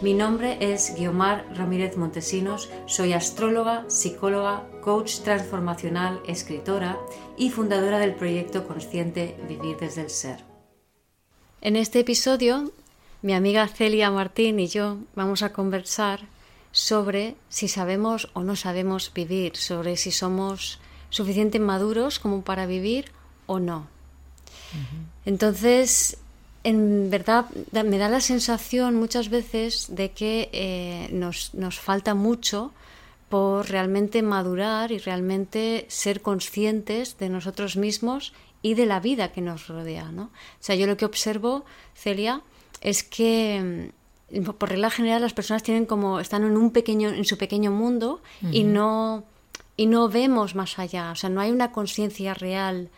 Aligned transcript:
Mi 0.00 0.14
nombre 0.14 0.58
es 0.60 0.94
Guiomar 0.96 1.44
Ramírez 1.56 1.96
Montesinos, 1.96 2.70
soy 2.86 3.14
astróloga, 3.14 3.84
psicóloga, 3.88 4.64
coach 4.80 5.22
transformacional, 5.24 6.20
escritora 6.24 6.96
y 7.36 7.50
fundadora 7.50 7.98
del 7.98 8.14
proyecto 8.14 8.64
consciente 8.68 9.36
Vivir 9.48 9.76
desde 9.76 10.02
el 10.02 10.10
Ser. 10.10 10.44
En 11.60 11.74
este 11.74 11.98
episodio, 11.98 12.70
mi 13.22 13.34
amiga 13.34 13.66
Celia 13.66 14.12
Martín 14.12 14.60
y 14.60 14.68
yo 14.68 14.98
vamos 15.16 15.42
a 15.42 15.52
conversar 15.52 16.20
sobre 16.70 17.34
si 17.48 17.66
sabemos 17.66 18.30
o 18.34 18.44
no 18.44 18.54
sabemos 18.54 19.12
vivir, 19.12 19.56
sobre 19.56 19.96
si 19.96 20.12
somos 20.12 20.78
suficientemente 21.10 21.58
maduros 21.58 22.20
como 22.20 22.42
para 22.42 22.66
vivir 22.66 23.10
o 23.46 23.58
no. 23.58 23.88
Entonces, 25.24 26.18
en 26.68 27.10
verdad 27.10 27.46
me 27.72 27.98
da 27.98 28.08
la 28.08 28.20
sensación 28.20 28.94
muchas 28.94 29.28
veces 29.30 29.86
de 29.88 30.10
que 30.10 30.50
eh, 30.52 31.08
nos, 31.12 31.54
nos, 31.54 31.78
falta 31.78 32.14
mucho 32.14 32.72
por 33.28 33.68
realmente 33.70 34.22
madurar 34.22 34.92
y 34.92 34.98
realmente 34.98 35.86
ser 35.88 36.20
conscientes 36.20 37.16
de 37.18 37.28
nosotros 37.28 37.76
mismos 37.76 38.32
y 38.60 38.74
de 38.74 38.86
la 38.86 39.00
vida 39.00 39.32
que 39.32 39.40
nos 39.40 39.68
rodea. 39.68 40.10
¿no? 40.12 40.24
O 40.24 40.60
sea, 40.60 40.76
yo 40.76 40.86
lo 40.86 40.96
que 40.96 41.04
observo, 41.04 41.64
Celia, 41.94 42.42
es 42.80 43.02
que 43.02 43.92
mm, 44.30 44.44
por 44.58 44.68
regla 44.68 44.90
general 44.90 45.22
las 45.22 45.34
personas 45.34 45.62
tienen 45.62 45.86
como 45.86 46.20
están 46.20 46.44
en 46.44 46.56
un 46.56 46.70
pequeño 46.70 47.08
en 47.08 47.24
su 47.24 47.38
pequeño 47.38 47.70
mundo 47.70 48.20
y 48.52 48.64
no 48.64 49.24
y 49.76 49.86
no 49.86 50.08
vemos 50.08 50.54
más 50.54 50.78
allá, 50.78 51.12
o 51.12 51.16
sea, 51.16 51.30
no 51.30 51.40
hay 51.40 51.50
una 51.50 51.72
conciencia 51.72 52.34
real 52.34 52.90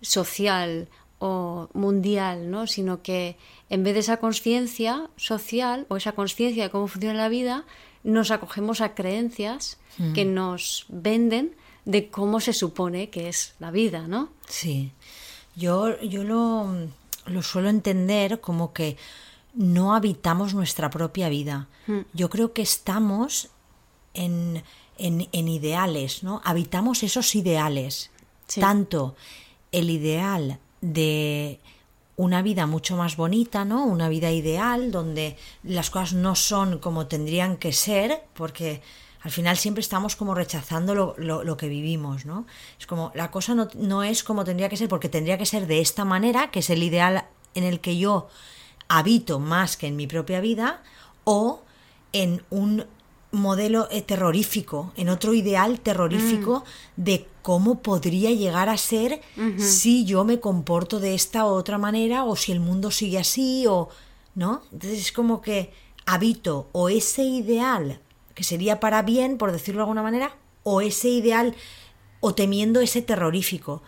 social 0.00 0.88
o 1.18 1.68
mundial, 1.72 2.50
¿no? 2.50 2.66
sino 2.66 3.02
que 3.02 3.36
en 3.70 3.82
vez 3.84 3.94
de 3.94 4.00
esa 4.00 4.18
conciencia 4.18 5.08
social 5.16 5.86
o 5.88 5.96
esa 5.96 6.12
conciencia 6.12 6.64
de 6.64 6.70
cómo 6.70 6.88
funciona 6.88 7.14
la 7.14 7.28
vida, 7.28 7.64
nos 8.02 8.30
acogemos 8.30 8.80
a 8.80 8.94
creencias 8.94 9.78
mm. 9.98 10.12
que 10.12 10.24
nos 10.24 10.86
venden 10.88 11.56
de 11.84 12.10
cómo 12.10 12.40
se 12.40 12.52
supone 12.52 13.10
que 13.10 13.28
es 13.28 13.54
la 13.58 13.70
vida, 13.70 14.06
¿no? 14.08 14.30
Sí. 14.48 14.92
Yo, 15.54 15.98
yo 16.02 16.24
lo, 16.24 16.68
lo 17.26 17.42
suelo 17.42 17.68
entender 17.68 18.40
como 18.40 18.72
que 18.72 18.96
no 19.54 19.94
habitamos 19.94 20.52
nuestra 20.52 20.90
propia 20.90 21.28
vida. 21.28 21.68
Mm. 21.86 22.00
Yo 22.12 22.28
creo 22.28 22.52
que 22.52 22.62
estamos 22.62 23.48
en, 24.12 24.62
en, 24.98 25.28
en 25.32 25.48
ideales, 25.48 26.22
¿no? 26.22 26.42
Habitamos 26.44 27.02
esos 27.02 27.34
ideales. 27.34 28.10
Tanto 28.60 29.16
el 29.72 29.90
ideal 29.90 30.60
de 30.80 31.60
una 32.16 32.42
vida 32.42 32.66
mucho 32.66 32.96
más 32.96 33.16
bonita, 33.16 33.64
¿no? 33.64 33.84
Una 33.84 34.08
vida 34.08 34.30
ideal 34.30 34.90
donde 34.90 35.36
las 35.62 35.90
cosas 35.90 36.14
no 36.14 36.34
son 36.34 36.78
como 36.78 37.06
tendrían 37.06 37.56
que 37.56 37.72
ser, 37.72 38.22
porque 38.34 38.82
al 39.22 39.30
final 39.30 39.56
siempre 39.56 39.80
estamos 39.80 40.16
como 40.16 40.34
rechazando 40.34 40.94
lo, 40.94 41.14
lo, 41.18 41.56
que 41.56 41.68
vivimos, 41.68 42.24
¿no? 42.24 42.46
Es 42.78 42.86
como 42.86 43.12
la 43.14 43.30
cosa 43.30 43.54
no, 43.54 43.68
no, 43.74 44.02
es 44.02 44.24
como 44.24 44.44
tendría 44.44 44.68
que 44.68 44.76
ser, 44.76 44.88
porque 44.88 45.08
tendría 45.08 45.36
que 45.36 45.46
ser 45.46 45.66
de 45.66 45.80
esta 45.80 46.04
manera, 46.04 46.50
que 46.50 46.60
es 46.60 46.70
el 46.70 46.82
ideal 46.82 47.26
en 47.54 47.64
el 47.64 47.80
que 47.80 47.98
yo 47.98 48.28
habito 48.88 49.38
más 49.38 49.76
que 49.76 49.88
en 49.88 49.96
mi 49.96 50.06
propia 50.06 50.40
vida, 50.40 50.82
o 51.24 51.62
en 52.12 52.42
un 52.50 52.86
modelo 53.36 53.88
eh, 53.90 54.02
terrorífico, 54.02 54.92
en 54.96 55.08
otro 55.08 55.34
ideal 55.34 55.80
terrorífico 55.80 56.64
mm. 56.96 57.02
de 57.02 57.28
cómo 57.42 57.80
podría 57.82 58.30
llegar 58.32 58.68
a 58.68 58.76
ser 58.76 59.20
si 59.58 60.04
yo 60.04 60.24
me 60.24 60.40
comporto 60.40 60.98
de 60.98 61.14
esta 61.14 61.44
u 61.44 61.50
otra 61.50 61.78
manera 61.78 62.24
o 62.24 62.34
si 62.34 62.50
el 62.50 62.58
mundo 62.58 62.90
sigue 62.90 63.18
así 63.18 63.66
o 63.68 63.88
no. 64.34 64.62
Entonces 64.72 65.00
es 65.00 65.12
como 65.12 65.40
que 65.40 65.72
habito 66.06 66.68
o 66.72 66.88
ese 66.88 67.22
ideal 67.22 68.00
que 68.34 68.44
sería 68.44 68.80
para 68.80 69.02
bien, 69.02 69.38
por 69.38 69.52
decirlo 69.52 69.78
de 69.78 69.82
alguna 69.84 70.02
manera, 70.02 70.36
o 70.62 70.80
ese 70.80 71.08
ideal 71.08 71.54
o 72.20 72.34
temiendo 72.34 72.80
ese 72.80 73.00
terrorífico. 73.00 73.82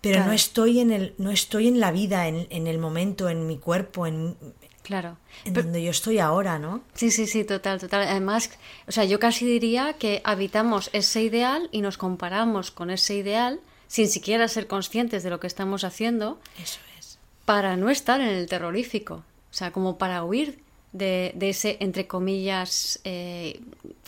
Pero 0.00 0.24
no 0.24 0.32
estoy 0.32 0.80
en 0.80 0.90
el 0.90 1.14
no 1.18 1.30
estoy 1.30 1.68
en 1.68 1.78
la 1.78 1.92
vida, 1.92 2.26
en, 2.26 2.48
en 2.50 2.66
el 2.66 2.78
momento, 2.78 3.28
en 3.28 3.46
mi 3.46 3.56
cuerpo, 3.56 4.08
en 4.08 4.36
Claro. 4.82 5.16
En 5.44 5.54
donde 5.54 5.82
yo 5.82 5.90
estoy 5.90 6.18
ahora, 6.18 6.58
¿no? 6.58 6.82
Sí, 6.94 7.10
sí, 7.10 7.26
sí, 7.26 7.44
total, 7.44 7.80
total. 7.80 8.02
Además, 8.08 8.50
o 8.88 8.92
sea, 8.92 9.04
yo 9.04 9.20
casi 9.20 9.46
diría 9.46 9.94
que 9.94 10.20
habitamos 10.24 10.90
ese 10.92 11.22
ideal 11.22 11.68
y 11.72 11.82
nos 11.82 11.98
comparamos 11.98 12.70
con 12.70 12.90
ese 12.90 13.14
ideal 13.14 13.60
sin 13.86 14.08
siquiera 14.08 14.48
ser 14.48 14.66
conscientes 14.66 15.22
de 15.22 15.30
lo 15.30 15.38
que 15.38 15.46
estamos 15.46 15.84
haciendo. 15.84 16.40
Eso 16.60 16.80
es. 16.98 17.18
Para 17.44 17.76
no 17.76 17.90
estar 17.90 18.20
en 18.20 18.28
el 18.28 18.48
terrorífico. 18.48 19.16
O 19.50 19.54
sea, 19.54 19.70
como 19.70 19.98
para 19.98 20.24
huir 20.24 20.60
de, 20.92 21.34
ese, 21.40 21.76
entre 21.80 22.06
comillas, 22.06 23.00
eh, 23.04 23.60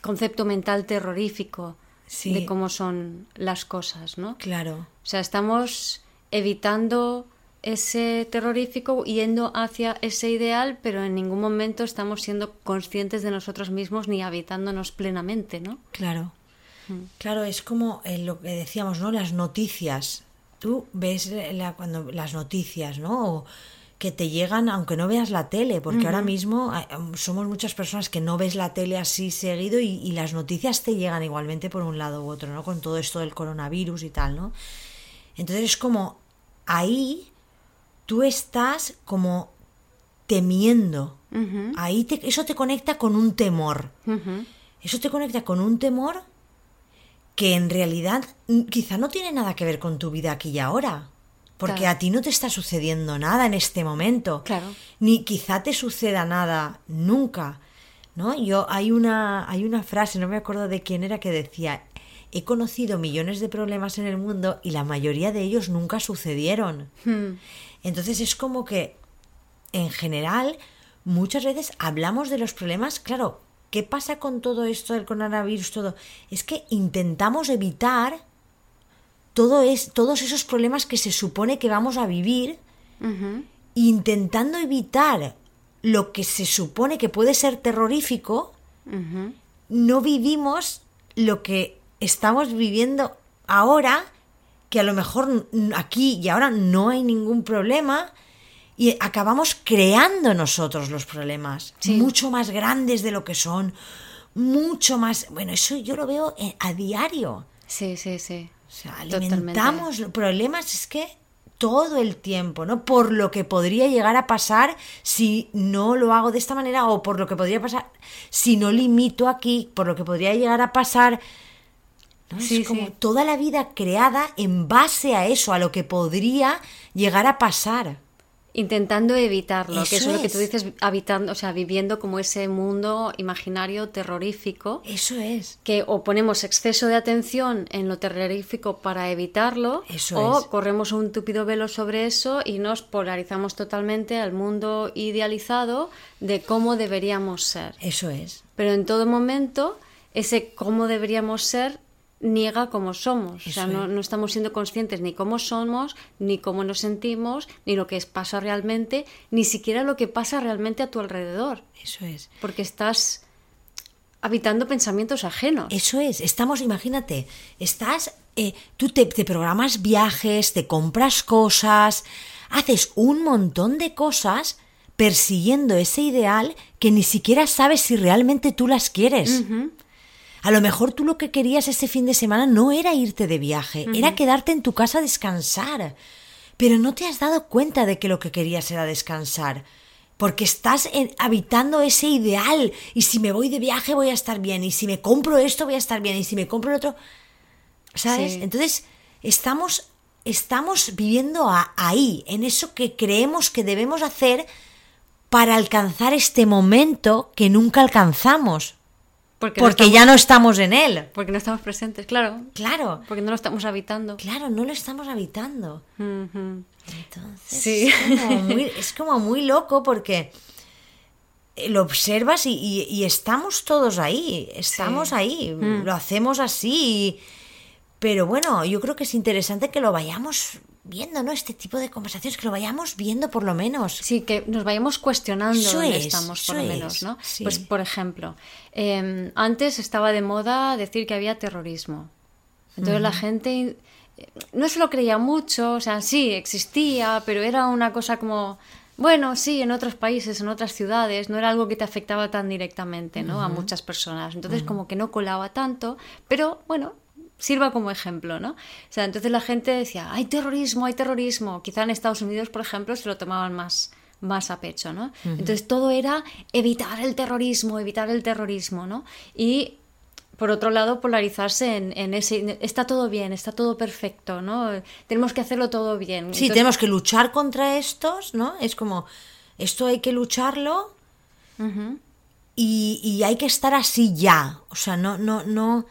concepto 0.03 0.45
mental 0.45 0.87
terrorífico 0.87 1.77
de 2.25 2.47
cómo 2.47 2.69
son 2.69 3.27
las 3.35 3.65
cosas, 3.65 4.19
¿no? 4.19 4.37
Claro. 4.39 4.87
O 5.03 5.07
sea, 5.07 5.21
estamos 5.21 6.03
evitando 6.31 7.27
ese 7.65 8.29
terrorífico 8.31 9.05
yendo 9.05 9.51
hacia 9.55 9.97
ese 10.03 10.31
ideal, 10.31 10.79
pero 10.83 11.03
en 11.03 11.15
ningún 11.15 11.41
momento 11.41 11.83
estamos 11.83 12.23
siendo 12.23 12.53
conscientes 12.63 13.23
de 13.23 13.31
nosotros 13.31 13.71
mismos 13.71 14.07
ni 14.07 14.23
habitándonos 14.23 14.93
plenamente, 14.93 15.61
¿no? 15.61 15.79
Claro. 15.91 16.33
Mm. 16.89 17.05
Claro, 17.19 17.45
es 17.45 17.63
como 17.63 18.03
eh, 18.05 18.19
lo 18.19 18.41
que 18.41 18.51
decíamos, 18.51 19.01
¿no? 19.01 19.11
Las 19.11 19.33
noticias. 19.33 20.25
Tú 20.59 20.87
ves 20.93 21.33
la, 21.53 21.73
cuando 21.73 22.13
las 22.13 22.35
noticias, 22.35 22.99
¿no? 22.99 23.45
que 23.99 24.11
te 24.11 24.29
llegan 24.29 24.69
aunque 24.69 24.97
no 24.97 25.09
veas 25.09 25.31
la 25.31 25.49
tele, 25.49 25.81
porque 25.81 26.05
ahora 26.05 26.21
mismo 26.21 26.73
um, 26.95 27.15
somos 27.15 27.47
muchas 27.47 27.75
personas 27.75 28.11
que 28.11 28.21
no 28.21 28.37
ves 28.37 28.55
la 28.55 28.75
tele 28.75 28.99
así 28.99 29.31
seguido 29.31 29.79
y, 29.81 30.01
y, 30.03 30.13
las 30.13 30.35
noticias 30.35 30.83
te 30.83 30.97
llegan 30.97 31.23
igualmente 31.23 31.71
por 31.71 31.83
un 31.83 31.97
lado 31.97 32.23
u 32.23 32.29
otro, 32.29 32.53
¿no? 32.53 32.63
Con 32.65 32.83
todo 32.83 32.99
esto 32.99 33.21
del 33.21 33.35
coronavirus 33.35 34.03
y 34.03 34.11
tal, 34.11 34.37
¿no? 34.37 34.53
Entonces 35.37 35.65
es 35.65 35.77
como 35.79 36.19
ahí 36.67 37.33
tú 38.07 38.23
estás 38.23 38.95
como 39.05 39.51
temiendo. 40.27 41.19
Ahí 41.77 42.07
eso 42.23 42.45
te 42.45 42.55
conecta 42.55 42.97
con 42.97 43.17
un 43.17 43.35
temor. 43.35 43.91
Eso 44.83 45.01
te 45.01 45.11
conecta 45.11 45.43
con 45.43 45.61
un 45.61 45.79
temor 45.79 46.23
que 47.35 47.55
en 47.55 47.71
realidad 47.71 48.25
quizá 48.71 48.99
no 48.99 49.09
tiene 49.09 49.33
nada 49.33 49.57
que 49.57 49.65
ver 49.65 49.79
con 49.79 49.99
tu 49.99 50.11
vida 50.11 50.33
aquí 50.33 50.51
y 50.51 50.59
ahora. 50.59 51.09
Porque 51.57 51.87
a 51.87 51.99
ti 51.99 52.11
no 52.11 52.21
te 52.21 52.31
está 52.31 52.51
sucediendo 52.51 53.19
nada 53.19 53.47
en 53.47 53.55
este 53.55 53.85
momento. 53.85 54.43
Claro. 54.45 54.67
Ni 55.01 55.25
quizá 55.25 55.63
te 55.63 55.73
suceda 55.73 56.25
nada 56.25 56.81
nunca. 56.89 57.61
¿No? 58.17 58.35
Yo 58.41 58.67
hay 58.69 58.93
una 58.93 59.51
hay 59.51 59.65
una 59.65 59.83
frase, 59.83 60.21
no 60.21 60.29
me 60.29 60.37
acuerdo 60.37 60.69
de 60.69 60.83
quién 60.83 61.03
era 61.03 61.19
que 61.19 61.33
decía, 61.33 61.83
he 62.31 62.45
conocido 62.45 62.99
millones 62.99 63.41
de 63.41 63.49
problemas 63.49 63.99
en 63.99 64.07
el 64.07 64.19
mundo 64.19 64.61
y 64.63 64.71
la 64.71 64.85
mayoría 64.85 65.33
de 65.33 65.43
ellos 65.43 65.69
nunca 65.69 65.99
sucedieron. 65.99 66.91
Hmm. 67.05 67.39
Entonces 67.85 68.21
es 68.21 68.35
como 68.35 68.65
que, 68.65 68.97
en 69.73 69.91
general, 69.91 70.59
muchas 71.05 71.45
veces 71.45 71.73
hablamos 71.79 72.31
de 72.31 72.39
los 72.39 72.55
problemas, 72.55 72.99
claro, 72.99 73.41
¿qué 73.71 73.83
pasa 73.85 74.19
con 74.19 74.41
todo 74.41 74.65
esto 74.65 74.95
del 74.95 75.05
coronavirus? 75.05 75.71
Todo? 75.71 75.95
Es 76.31 76.43
que 76.43 76.65
intentamos 76.71 77.49
evitar 77.49 78.25
todo 79.35 79.63
es, 79.63 79.93
todos 79.93 80.23
esos 80.23 80.45
problemas 80.45 80.87
que 80.87 80.97
se 80.97 81.13
supone 81.13 81.59
que 81.59 81.69
vamos 81.69 81.97
a 81.97 82.07
vivir, 82.07 82.59
intentando 83.75 84.59
evitar 84.59 85.37
lo 85.83 86.13
que 86.13 86.25
se 86.25 86.47
supone 86.47 86.97
que 86.97 87.09
puede 87.09 87.35
ser 87.35 87.57
terrorífico, 87.57 88.55
no 89.69 90.01
vivimos 90.01 90.83
lo 91.17 91.43
que 91.43 91.81
estamos 92.01 92.55
viviendo 92.55 93.17
ahora 93.47 94.05
que 94.75 94.81
a 94.81 94.83
lo 94.83 94.93
mejor 94.93 95.49
aquí 95.77 96.19
y 96.21 96.29
ahora 96.29 96.51
no 96.51 96.89
hay 96.89 97.05
ningún 97.05 97.45
problema 97.45 98.13
y 98.77 98.97
acabamos 98.99 99.57
creando 99.63 100.35
nosotros 100.35 100.91
los 100.91 101.07
problemas, 101.07 101.75
mucho 101.87 102.29
más 102.29 102.51
grandes 102.51 103.05
de 103.05 103.13
lo 103.13 103.23
que 103.23 103.37
son, 103.37 103.73
mucho 104.35 104.99
más... 104.99 105.29
Bueno, 105.31 105.53
eso 105.53 105.77
yo 105.77 105.95
lo 105.95 106.09
veo 106.09 106.35
eh, 106.39 106.57
a 106.59 106.75
diario. 106.75 107.47
Sí, 107.69 107.97
sí, 107.97 108.19
sí. 108.19 108.51
O 108.67 108.71
sea, 108.73 108.97
alimentamos 108.97 110.03
problemas, 110.13 110.75
es 110.75 110.89
que 110.89 111.07
todo 111.57 111.99
el 111.99 112.17
tiempo, 112.17 112.67
¿no? 112.67 112.85
Por 112.85 113.13
lo 113.13 113.31
que 113.31 113.45
podría 113.45 113.87
llegar 113.87 114.17
a 114.17 114.27
pasar 114.27 114.77
si 115.05 115.51
no 115.53 115.95
lo 115.95 116.13
hago 116.13 116.33
de 116.33 116.39
esta 116.39 116.57
manera 116.57 116.87
o 116.87 117.01
por 117.01 117.21
lo 117.21 117.29
que 117.29 117.37
podría 117.37 117.63
pasar 117.63 117.93
si 118.29 118.57
no 118.57 118.73
limito 118.73 119.29
aquí, 119.29 119.71
por 119.73 119.87
lo 119.87 119.95
que 119.95 120.05
podría 120.05 120.35
llegar 120.35 120.61
a 120.61 120.73
pasar. 120.73 121.21
¿No? 122.31 122.41
Sí, 122.41 122.63
es 122.63 122.69
como 122.69 122.87
sí. 122.87 122.93
toda 122.99 123.25
la 123.25 123.37
vida 123.37 123.71
creada 123.75 124.29
en 124.37 124.69
base 124.69 125.15
a 125.17 125.27
eso, 125.27 125.53
a 125.53 125.59
lo 125.59 125.71
que 125.73 125.85
podría 125.85 126.61
llegar 126.95 127.27
a 127.27 127.39
pasar. 127.39 127.99
Intentando 128.57 129.17
evitarlo, 129.17 129.83
que 129.83 129.97
eso 129.97 130.11
Eso 130.11 130.11
es 130.11 130.17
lo 130.17 130.23
que 130.23 130.29
tú 130.29 130.39
es. 130.39 130.53
dices, 130.53 130.73
habitando, 130.81 131.33
o 131.33 131.35
sea, 131.35 131.51
viviendo 131.51 131.99
como 131.99 132.21
ese 132.21 132.47
mundo 132.47 133.13
imaginario 133.17 133.89
terrorífico. 133.89 134.81
Eso 134.85 135.17
es. 135.17 135.59
que 135.65 135.83
o 135.89 136.05
ponemos 136.05 136.45
exceso 136.45 136.87
de 136.87 136.95
atención 136.95 137.67
en 137.73 137.89
lo 137.89 137.99
terrorífico 137.99 138.79
para 138.79 139.11
evitarlo, 139.11 139.83
Eso 139.89 140.21
o 140.21 140.39
es. 140.39 140.45
corremos 140.47 140.93
un 140.93 141.11
tupido 141.11 141.45
velo 141.45 141.67
sobre 141.67 142.07
eso 142.07 142.43
y 142.45 142.61
nos 142.61 142.83
polarizamos 142.83 143.57
totalmente 143.57 144.21
al 144.21 144.33
mundo 144.33 144.93
idealizado 144.95 145.91
de 146.21 146.41
cómo 146.41 146.77
deberíamos 146.77 147.43
ser. 147.43 147.75
Eso 147.81 148.09
es. 148.09 148.45
Pero 148.55 148.73
en 148.73 148.87
todo 148.87 149.05
momento, 149.05 149.81
ese 150.15 150.55
cómo 150.55 150.87
deberíamos 150.87 151.43
ser 151.43 151.81
niega 152.25 152.71
cómo 152.71 152.95
somos. 152.95 153.47
o 153.47 153.51
sea, 153.53 153.67
no, 153.67 153.87
no 153.87 154.01
estamos 154.01 154.33
siendo 154.33 154.53
conscientes 154.53 155.01
ni 155.01 155.13
cómo 155.13 155.39
somos, 155.39 155.95
ni 156.19 156.39
cómo 156.39 156.65
nos 156.65 156.79
sentimos, 156.81 157.49
ni 157.67 157.77
lo 157.77 157.87
que 157.87 157.97
es- 157.97 158.07
pasa 158.07 158.41
realmente, 158.41 159.05
ni 159.31 159.45
siquiera 159.45 159.83
lo 159.83 159.95
que 159.97 160.09
pasa 160.09 160.41
realmente 160.41 160.83
a 160.83 160.91
tu 160.91 161.01
alrededor. 161.01 161.63
Eso 161.83 162.05
es. 162.07 162.31
Porque 162.41 162.63
estás 162.63 163.27
habitando 164.23 164.67
pensamientos 164.67 165.25
ajenos. 165.25 165.67
Eso 165.71 166.01
es, 166.01 166.21
estamos, 166.23 166.61
imagínate, 166.63 167.27
estás, 167.59 168.15
eh, 168.37 168.55
tú 168.79 168.89
te, 168.89 169.05
te 169.05 169.25
programas 169.25 169.83
viajes, 169.83 170.55
te 170.55 170.67
compras 170.67 171.23
cosas, 171.23 172.05
haces 172.49 172.91
un 172.95 173.23
montón 173.23 173.77
de 173.77 173.95
cosas 173.95 174.59
persiguiendo 174.97 175.75
ese 175.77 176.01
ideal 176.03 176.55
que 176.79 176.91
ni 176.91 177.03
siquiera 177.03 177.47
sabes 177.47 177.83
si 177.83 177.97
realmente 177.97 178.53
tú 178.53 178.67
las 178.67 178.89
quieres. 178.89 179.43
A 180.45 180.51
lo 180.51 180.61
mejor 180.61 180.93
tú 180.93 181.05
lo 181.05 181.19
que 181.19 181.31
querías 181.31 181.69
ese 181.69 181.89
fin 181.89 182.07
de 182.07 182.15
semana 182.15 182.47
no 182.47 182.71
era 182.71 182.95
irte 182.95 183.27
de 183.27 183.39
viaje, 183.39 183.87
era 183.95 184.15
quedarte 184.15 184.53
en 184.53 184.63
tu 184.63 184.73
casa 184.75 184.99
a 184.99 185.03
descansar. 185.03 185.97
Pero 186.57 186.79
no 186.79 186.95
te 186.95 187.07
has 187.07 187.19
dado 187.19 187.47
cuenta 187.49 187.85
de 187.87 187.99
que 187.99 188.09
lo 188.09 188.19
que 188.21 188.31
querías 188.31 188.71
era 188.71 188.85
descansar. 188.85 189.65
Porque 190.17 190.45
estás 190.45 190.89
en- 190.93 191.13
habitando 191.19 191.81
ese 191.81 192.07
ideal. 192.07 192.73
Y 192.95 193.03
si 193.03 193.19
me 193.19 193.33
voy 193.33 193.49
de 193.49 193.59
viaje 193.59 193.95
voy 193.95 194.11
a 194.11 194.13
estar 194.13 194.39
bien. 194.39 194.63
Y 194.63 194.71
si 194.71 194.87
me 194.87 195.01
compro 195.01 195.37
esto 195.39 195.65
voy 195.65 195.75
a 195.75 195.79
estar 195.79 196.01
bien. 196.01 196.17
Y 196.17 196.23
si 196.25 196.37
me 196.37 196.47
compro 196.47 196.71
el 196.71 196.77
otro. 196.77 196.95
¿Sabes? 197.95 198.35
Sí. 198.35 198.39
Entonces, 198.43 198.85
estamos, 199.23 199.89
estamos 200.25 200.95
viviendo 200.95 201.51
a- 201.51 201.73
ahí, 201.77 202.23
en 202.29 202.45
eso 202.45 202.75
que 202.75 202.95
creemos 202.95 203.51
que 203.51 203.65
debemos 203.65 204.03
hacer 204.03 204.47
para 205.31 205.57
alcanzar 205.57 206.13
este 206.15 206.47
momento 206.47 207.33
que 207.35 207.51
nunca 207.51 207.81
alcanzamos. 207.81 208.75
Porque, 209.39 209.61
no 209.61 209.67
Porque 209.67 209.83
estamos- 209.85 209.95
ya 209.95 210.07
no 210.07 210.15
estamos 210.15 210.59
en 210.59 210.73
él. 210.73 211.09
Porque 211.13 211.33
no 211.33 211.39
estamos 211.39 211.61
presentes, 211.61 212.07
claro. 212.07 212.41
Claro, 212.55 213.03
Porque 213.09 213.21
no 213.23 213.31
lo 213.31 213.35
estamos 213.35 213.65
habitando. 213.65 214.17
claro, 214.17 214.49
no 214.49 214.65
lo 214.65 214.73
estamos 214.73 215.07
habitando. 215.09 215.83
Entonces, 215.99 217.39
Sí. 217.47 217.89
es, 217.89 218.21
como 218.21 218.43
muy, 218.43 218.63
es 218.65 218.93
como 218.93 219.19
muy 219.19 219.43
loco 219.43 219.83
porque 219.83 220.33
lo 221.69 221.83
observas 221.83 222.47
y, 222.47 222.53
y- 222.55 222.83
y 222.91 223.05
estamos 223.05 223.65
todos 223.65 223.99
ahí, 223.99 224.49
estamos 224.55 225.11
Sí. 225.11 225.15
ahí, 225.15 225.55
Mm. 225.55 225.83
lo 225.85 225.93
hacemos 225.93 226.39
así. 226.41 227.21
pero 228.01 228.27
bueno, 228.27 228.67
yo 228.67 228.81
creo 228.83 228.97
que 228.97 229.05
es 229.05 229.15
interesante 229.15 229.71
que 229.71 229.81
lo 229.81 229.91
vayamos 229.91 230.59
viendo, 230.85 231.23
¿no? 231.23 231.33
Este 231.33 231.55
tipo 231.55 231.79
de 231.79 231.91
conversaciones, 231.91 232.37
que 232.37 232.45
lo 232.47 232.53
vayamos 232.53 232.97
viendo 232.97 233.31
por 233.31 233.43
lo 233.43 233.55
menos. 233.55 233.97
Sí, 233.97 234.21
que 234.21 234.45
nos 234.47 234.65
vayamos 234.65 234.99
cuestionando 234.99 235.59
Eso 235.59 235.81
dónde 235.81 235.97
es, 235.97 236.07
estamos, 236.07 236.45
por 236.47 236.57
lo 236.57 236.63
menos, 236.63 237.03
¿no? 237.03 237.19
sí. 237.23 237.43
Pues, 237.43 237.59
por 237.59 237.81
ejemplo, 237.81 238.37
eh, 238.73 239.33
antes 239.35 239.79
estaba 239.79 240.13
de 240.13 240.23
moda 240.23 240.77
decir 240.77 241.07
que 241.07 241.15
había 241.15 241.39
terrorismo. 241.39 242.11
Entonces 242.77 243.01
la 243.01 243.13
gente 243.13 243.77
eh, 244.17 244.29
no 244.53 244.69
se 244.69 244.79
lo 244.79 244.91
creía 244.91 245.19
mucho, 245.19 245.75
o 245.75 245.81
sea, 245.81 246.01
sí, 246.01 246.33
existía, 246.33 247.23
pero 247.25 247.43
era 247.43 247.67
una 247.69 247.93
cosa 247.93 248.19
como, 248.19 248.59
bueno, 248.97 249.37
sí, 249.37 249.63
en 249.63 249.71
otros 249.71 249.95
países, 249.95 250.41
en 250.41 250.49
otras 250.49 250.73
ciudades, 250.73 251.31
no 251.31 251.39
era 251.39 251.51
algo 251.51 251.67
que 251.67 251.77
te 251.77 251.85
afectaba 251.85 252.31
tan 252.31 252.49
directamente, 252.49 253.23
¿no? 253.23 253.43
A 253.43 253.49
muchas 253.49 253.83
personas. 253.83 254.35
Entonces 254.35 254.63
como 254.63 254.87
que 254.87 254.97
no 254.97 255.11
colaba 255.11 255.53
tanto, 255.53 255.97
pero 256.29 256.63
bueno, 256.67 256.95
sirva 257.39 257.73
como 257.73 257.91
ejemplo, 257.91 258.41
¿no? 258.41 258.51
O 258.53 258.57
sea, 258.91 259.05
entonces 259.05 259.31
la 259.31 259.41
gente 259.41 259.71
decía, 259.71 260.13
hay 260.13 260.25
terrorismo, 260.27 260.87
hay 260.87 260.95
terrorismo. 260.95 261.63
Quizá 261.63 261.83
en 261.83 261.91
Estados 261.91 262.23
Unidos, 262.23 262.49
por 262.51 262.63
ejemplo, 262.63 262.97
se 262.97 263.09
lo 263.09 263.17
tomaban 263.17 263.53
más 263.53 263.91
más 264.21 264.51
a 264.51 264.59
pecho, 264.59 264.93
¿no? 264.93 265.13
Entonces 265.25 265.69
todo 265.69 265.91
era 265.91 266.25
evitar 266.53 267.01
el 267.01 267.15
terrorismo, 267.15 267.79
evitar 267.79 268.09
el 268.09 268.23
terrorismo, 268.23 268.87
¿no? 268.87 269.05
Y 269.35 269.75
por 270.37 270.51
otro 270.51 270.71
lado, 270.71 271.01
polarizarse 271.01 271.77
en, 271.77 271.97
en 271.97 272.15
ese, 272.15 272.59
está 272.61 272.87
todo 272.87 273.09
bien, 273.09 273.33
está 273.33 273.53
todo 273.53 273.77
perfecto, 273.77 274.43
¿no? 274.43 274.83
Tenemos 275.07 275.33
que 275.33 275.41
hacerlo 275.41 275.71
todo 275.71 275.97
bien. 275.99 276.25
Sí, 276.25 276.47
Entonces, 276.47 276.49
tenemos 276.49 276.79
que 276.79 276.89
luchar 276.89 277.31
contra 277.31 277.77
estos, 277.77 278.35
¿no? 278.35 278.55
Es 278.61 278.75
como, 278.75 279.07
esto 279.59 279.87
hay 279.87 280.01
que 280.01 280.11
lucharlo 280.13 280.95
y, 282.57 283.01
y 283.03 283.23
hay 283.23 283.37
que 283.37 283.47
estar 283.47 283.75
así 283.75 284.15
ya. 284.15 284.61
O 284.71 284.75
sea, 284.75 284.97
no, 284.97 285.19
no, 285.19 285.45
no. 285.45 285.87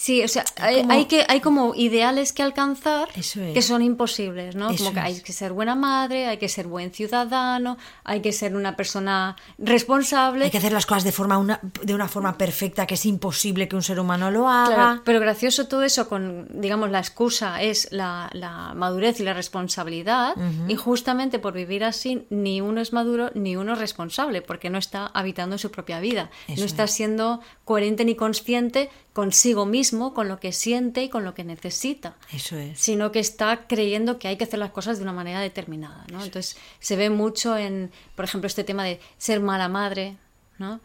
Sí, 0.00 0.24
o 0.24 0.28
sea, 0.28 0.46
hay, 0.56 0.80
como- 0.80 0.92
hay 0.94 1.04
que, 1.04 1.26
hay 1.28 1.40
como 1.42 1.74
ideales 1.74 2.32
que 2.32 2.42
alcanzar 2.42 3.10
Eso 3.16 3.42
es. 3.42 3.52
que 3.52 3.60
son 3.60 3.82
imposibles, 3.82 4.56
¿no? 4.56 4.70
Eso 4.70 4.84
como 4.84 4.94
que 4.94 5.00
hay 5.00 5.20
que 5.20 5.34
ser 5.34 5.52
buena 5.52 5.74
madre, 5.74 6.26
hay 6.26 6.38
que 6.38 6.48
ser 6.48 6.66
buen 6.68 6.90
ciudadano, 6.90 7.76
hay 8.02 8.22
que 8.22 8.32
ser 8.32 8.56
una 8.56 8.76
persona 8.76 9.36
responsable. 9.58 10.46
Hay 10.46 10.50
que 10.50 10.56
hacer 10.56 10.72
las 10.72 10.86
cosas 10.86 11.04
de, 11.04 11.12
forma 11.12 11.36
una, 11.36 11.60
de 11.82 11.94
una 11.94 12.08
forma 12.08 12.38
perfecta, 12.38 12.86
que 12.86 12.94
es 12.94 13.04
imposible 13.04 13.68
que 13.68 13.76
un 13.76 13.82
ser 13.82 14.00
humano 14.00 14.30
lo 14.30 14.48
haga. 14.48 14.74
Claro, 14.74 15.02
pero 15.04 15.20
gracioso 15.20 15.68
todo 15.68 15.82
eso 15.82 16.08
con, 16.08 16.48
digamos, 16.50 16.90
la 16.90 17.00
excusa 17.00 17.60
es 17.60 17.88
la, 17.90 18.30
la 18.32 18.72
madurez 18.74 19.20
y 19.20 19.24
la 19.24 19.34
responsabilidad 19.34 20.34
y 20.66 20.76
justamente 20.76 21.38
por 21.38 21.52
vivir 21.52 21.84
así 21.84 22.26
ni 22.30 22.62
uno 22.62 22.80
es 22.80 22.94
maduro 22.94 23.32
ni 23.34 23.54
uno 23.54 23.74
es 23.74 23.78
responsable 23.78 24.40
porque 24.40 24.70
no 24.70 24.78
está 24.78 25.08
habitando 25.08 25.58
su 25.58 25.70
propia 25.70 26.00
vida, 26.00 26.30
Eso 26.48 26.60
no 26.60 26.64
está 26.66 26.86
siendo 26.86 27.40
coherente 27.66 28.06
ni 28.06 28.14
consciente 28.14 28.88
consigo 29.20 29.66
mismo, 29.66 30.14
con 30.14 30.28
lo 30.28 30.38
que 30.40 30.52
siente 30.52 31.02
y 31.04 31.08
con 31.08 31.22
lo 31.24 31.32
que 31.34 31.44
necesita 31.44 32.16
Eso 32.32 32.56
es. 32.56 32.78
sino 32.78 33.12
que 33.12 33.20
está 33.20 33.66
creyendo 33.66 34.18
que 34.18 34.28
hay 34.28 34.36
que 34.36 34.44
hacer 34.44 34.58
las 34.58 34.70
cosas 34.70 34.96
de 34.98 35.02
una 35.04 35.12
manera 35.12 35.40
determinada, 35.40 36.04
¿no? 36.12 36.18
Entonces 36.24 36.56
se 36.78 36.96
ve 36.96 37.08
mucho 37.10 37.56
en, 37.56 37.90
por 38.16 38.24
ejemplo, 38.24 38.46
este 38.46 38.64
tema 38.64 38.84
de 38.84 38.98
ser 39.18 39.40
mala 39.40 39.68
madre, 39.68 40.16
¿no? 40.58 40.80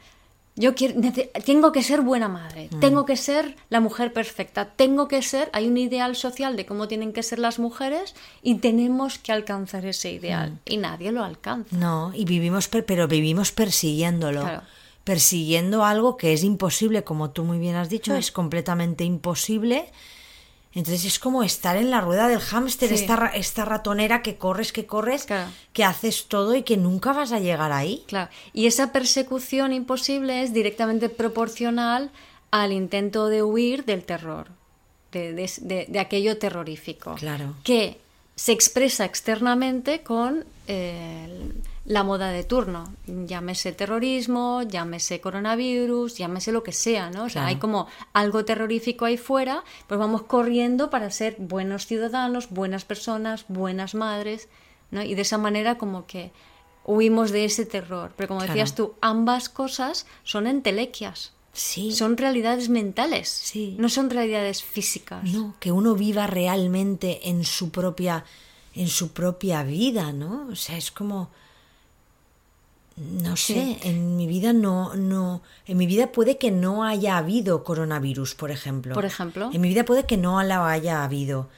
Yo 0.57 0.73
quiero, 0.73 0.95
tengo 1.45 1.73
que 1.73 1.83
ser 1.83 1.99
buena 1.99 2.29
madre, 2.29 2.69
tengo 2.79 3.05
que 3.05 3.17
ser 3.17 3.57
la 3.69 3.81
mujer 3.81 4.13
perfecta, 4.13 4.61
tengo 4.83 5.09
que 5.09 5.21
ser, 5.21 5.49
hay 5.51 5.67
un 5.67 5.75
ideal 5.77 6.15
social 6.15 6.55
de 6.55 6.65
cómo 6.65 6.87
tienen 6.87 7.11
que 7.11 7.23
ser 7.23 7.39
las 7.39 7.59
mujeres 7.59 8.15
y 8.41 8.55
tenemos 8.59 9.17
que 9.19 9.33
alcanzar 9.33 9.85
ese 9.85 10.11
ideal 10.13 10.57
y 10.65 10.77
nadie 10.77 11.11
lo 11.11 11.25
alcanza. 11.25 11.75
No, 11.75 12.13
y 12.15 12.23
vivimos, 12.23 12.69
per- 12.69 12.85
pero 12.85 13.05
vivimos 13.09 13.51
persiguiéndolo. 13.51 14.41
Claro. 14.43 14.61
Persiguiendo 15.05 15.85
algo 15.85 16.17
que 16.17 16.33
es 16.33 16.43
imposible, 16.43 17.03
como 17.05 17.29
tú 17.29 17.43
muy 17.45 17.57
bien 17.59 17.75
has 17.75 17.89
dicho, 17.89 18.13
Hmm. 18.13 18.17
es 18.17 18.31
completamente 18.33 19.03
imposible. 19.05 19.85
Entonces 20.73 21.05
es 21.05 21.19
como 21.19 21.43
estar 21.43 21.77
en 21.77 21.89
la 21.89 22.01
rueda 22.01 22.27
del 22.27 22.39
hámster, 22.41 22.89
Sí. 22.89 22.95
esta, 22.95 23.15
ra- 23.15 23.27
esta 23.33 23.63
ratonera 23.63 24.21
que 24.21 24.35
corres, 24.37 24.73
que 24.73 24.85
corres, 24.85 25.23
Claro. 25.25 25.49
que 25.71 25.85
haces 25.85 26.25
todo 26.25 26.53
y 26.53 26.63
que 26.63 26.75
nunca 26.75 27.13
vas 27.13 27.31
a 27.31 27.39
llegar 27.39 27.71
ahí. 27.71 28.03
Claro, 28.07 28.29
y 28.51 28.65
esa 28.65 28.91
persecución 28.91 29.71
imposible 29.71 30.41
es 30.43 30.51
directamente 30.53 31.07
proporcional 31.07 32.11
al 32.51 32.73
intento 32.73 33.27
de 33.27 33.41
huir 33.43 33.85
del 33.85 34.03
terror, 34.03 34.47
de, 35.13 35.31
de- 35.33 35.51
de- 35.61 35.85
de 35.87 35.99
aquello 35.99 36.37
terrorífico, 36.39 37.15
Claro. 37.15 37.53
que 37.63 37.97
se 38.35 38.51
expresa 38.51 39.05
externamente 39.05 40.01
con 40.01 40.43
eh, 40.67 41.51
la 41.85 42.03
moda 42.03 42.31
de 42.31 42.43
turno, 42.43 42.91
llámese 43.05 43.71
terrorismo, 43.71 44.63
llámese 44.63 45.21
coronavirus, 45.21 46.17
llámese 46.17 46.51
lo 46.51 46.63
que 46.63 46.71
sea, 46.71 47.11
¿no? 47.11 47.25
O 47.25 47.29
sea, 47.29 47.43
Claro. 47.43 47.47
hay 47.47 47.55
como 47.57 47.87
algo 48.13 48.43
terrorífico 48.43 49.05
ahí 49.05 49.17
fuera, 49.17 49.63
pues 49.87 49.99
vamos 49.99 50.23
corriendo 50.23 50.89
para 50.89 51.11
ser 51.11 51.35
buenos 51.37 51.85
ciudadanos, 51.85 52.49
buenas 52.49 52.85
personas, 52.85 53.45
buenas 53.49 53.93
madres, 53.93 54.49
¿no? 54.89 55.03
Y 55.03 55.13
de 55.13 55.21
esa 55.21 55.37
manera 55.37 55.77
como 55.77 56.07
que 56.07 56.31
huimos 56.85 57.29
de 57.31 57.45
ese 57.45 57.65
terror. 57.65 58.13
Pero 58.15 58.29
como 58.29 58.39
Claro. 58.39 58.53
decías 58.53 58.73
tú, 58.75 58.93
ambas 59.01 59.49
cosas 59.49 60.07
son 60.23 60.47
entelequias, 60.47 61.33
Sí. 61.53 61.91
son 61.91 62.17
realidades 62.17 62.67
mentales, 62.69 63.29
Sí. 63.29 63.75
no 63.79 63.89
son 63.89 64.09
realidades 64.09 64.63
físicas. 64.63 65.23
No, 65.31 65.53
que 65.59 65.71
uno 65.71 65.93
viva 65.95 66.25
realmente 66.27 67.29
en 67.29 67.43
su 67.43 67.69
propia 67.69 68.25
en 68.73 68.89
su 68.89 69.13
propia 69.13 69.63
vida, 69.63 70.11
¿no? 70.11 70.47
O 70.51 70.55
sea, 70.57 70.75
es 70.75 70.91
como 70.91 71.29
no 72.97 73.35
sé, 73.35 73.77
en 73.83 74.15
mi 74.15 74.25
vida 74.25 74.53
no 74.53 74.95
no 74.95 75.41
en 75.67 75.77
mi 75.77 75.85
vida 75.85 76.11
puede 76.13 76.37
que 76.37 76.51
no 76.51 76.83
haya 76.85 77.17
habido 77.17 77.63
coronavirus, 77.63 78.35
por 78.35 78.51
ejemplo. 78.51 78.93
Por 78.93 79.03
ejemplo. 79.05 79.49
En 79.53 79.59
mi 79.61 79.67
vida 79.67 79.83
puede 79.83 80.05
que 80.05 80.15
no 80.17 80.41
la 80.43 80.69
haya 80.69 81.03
habido. 81.03 81.49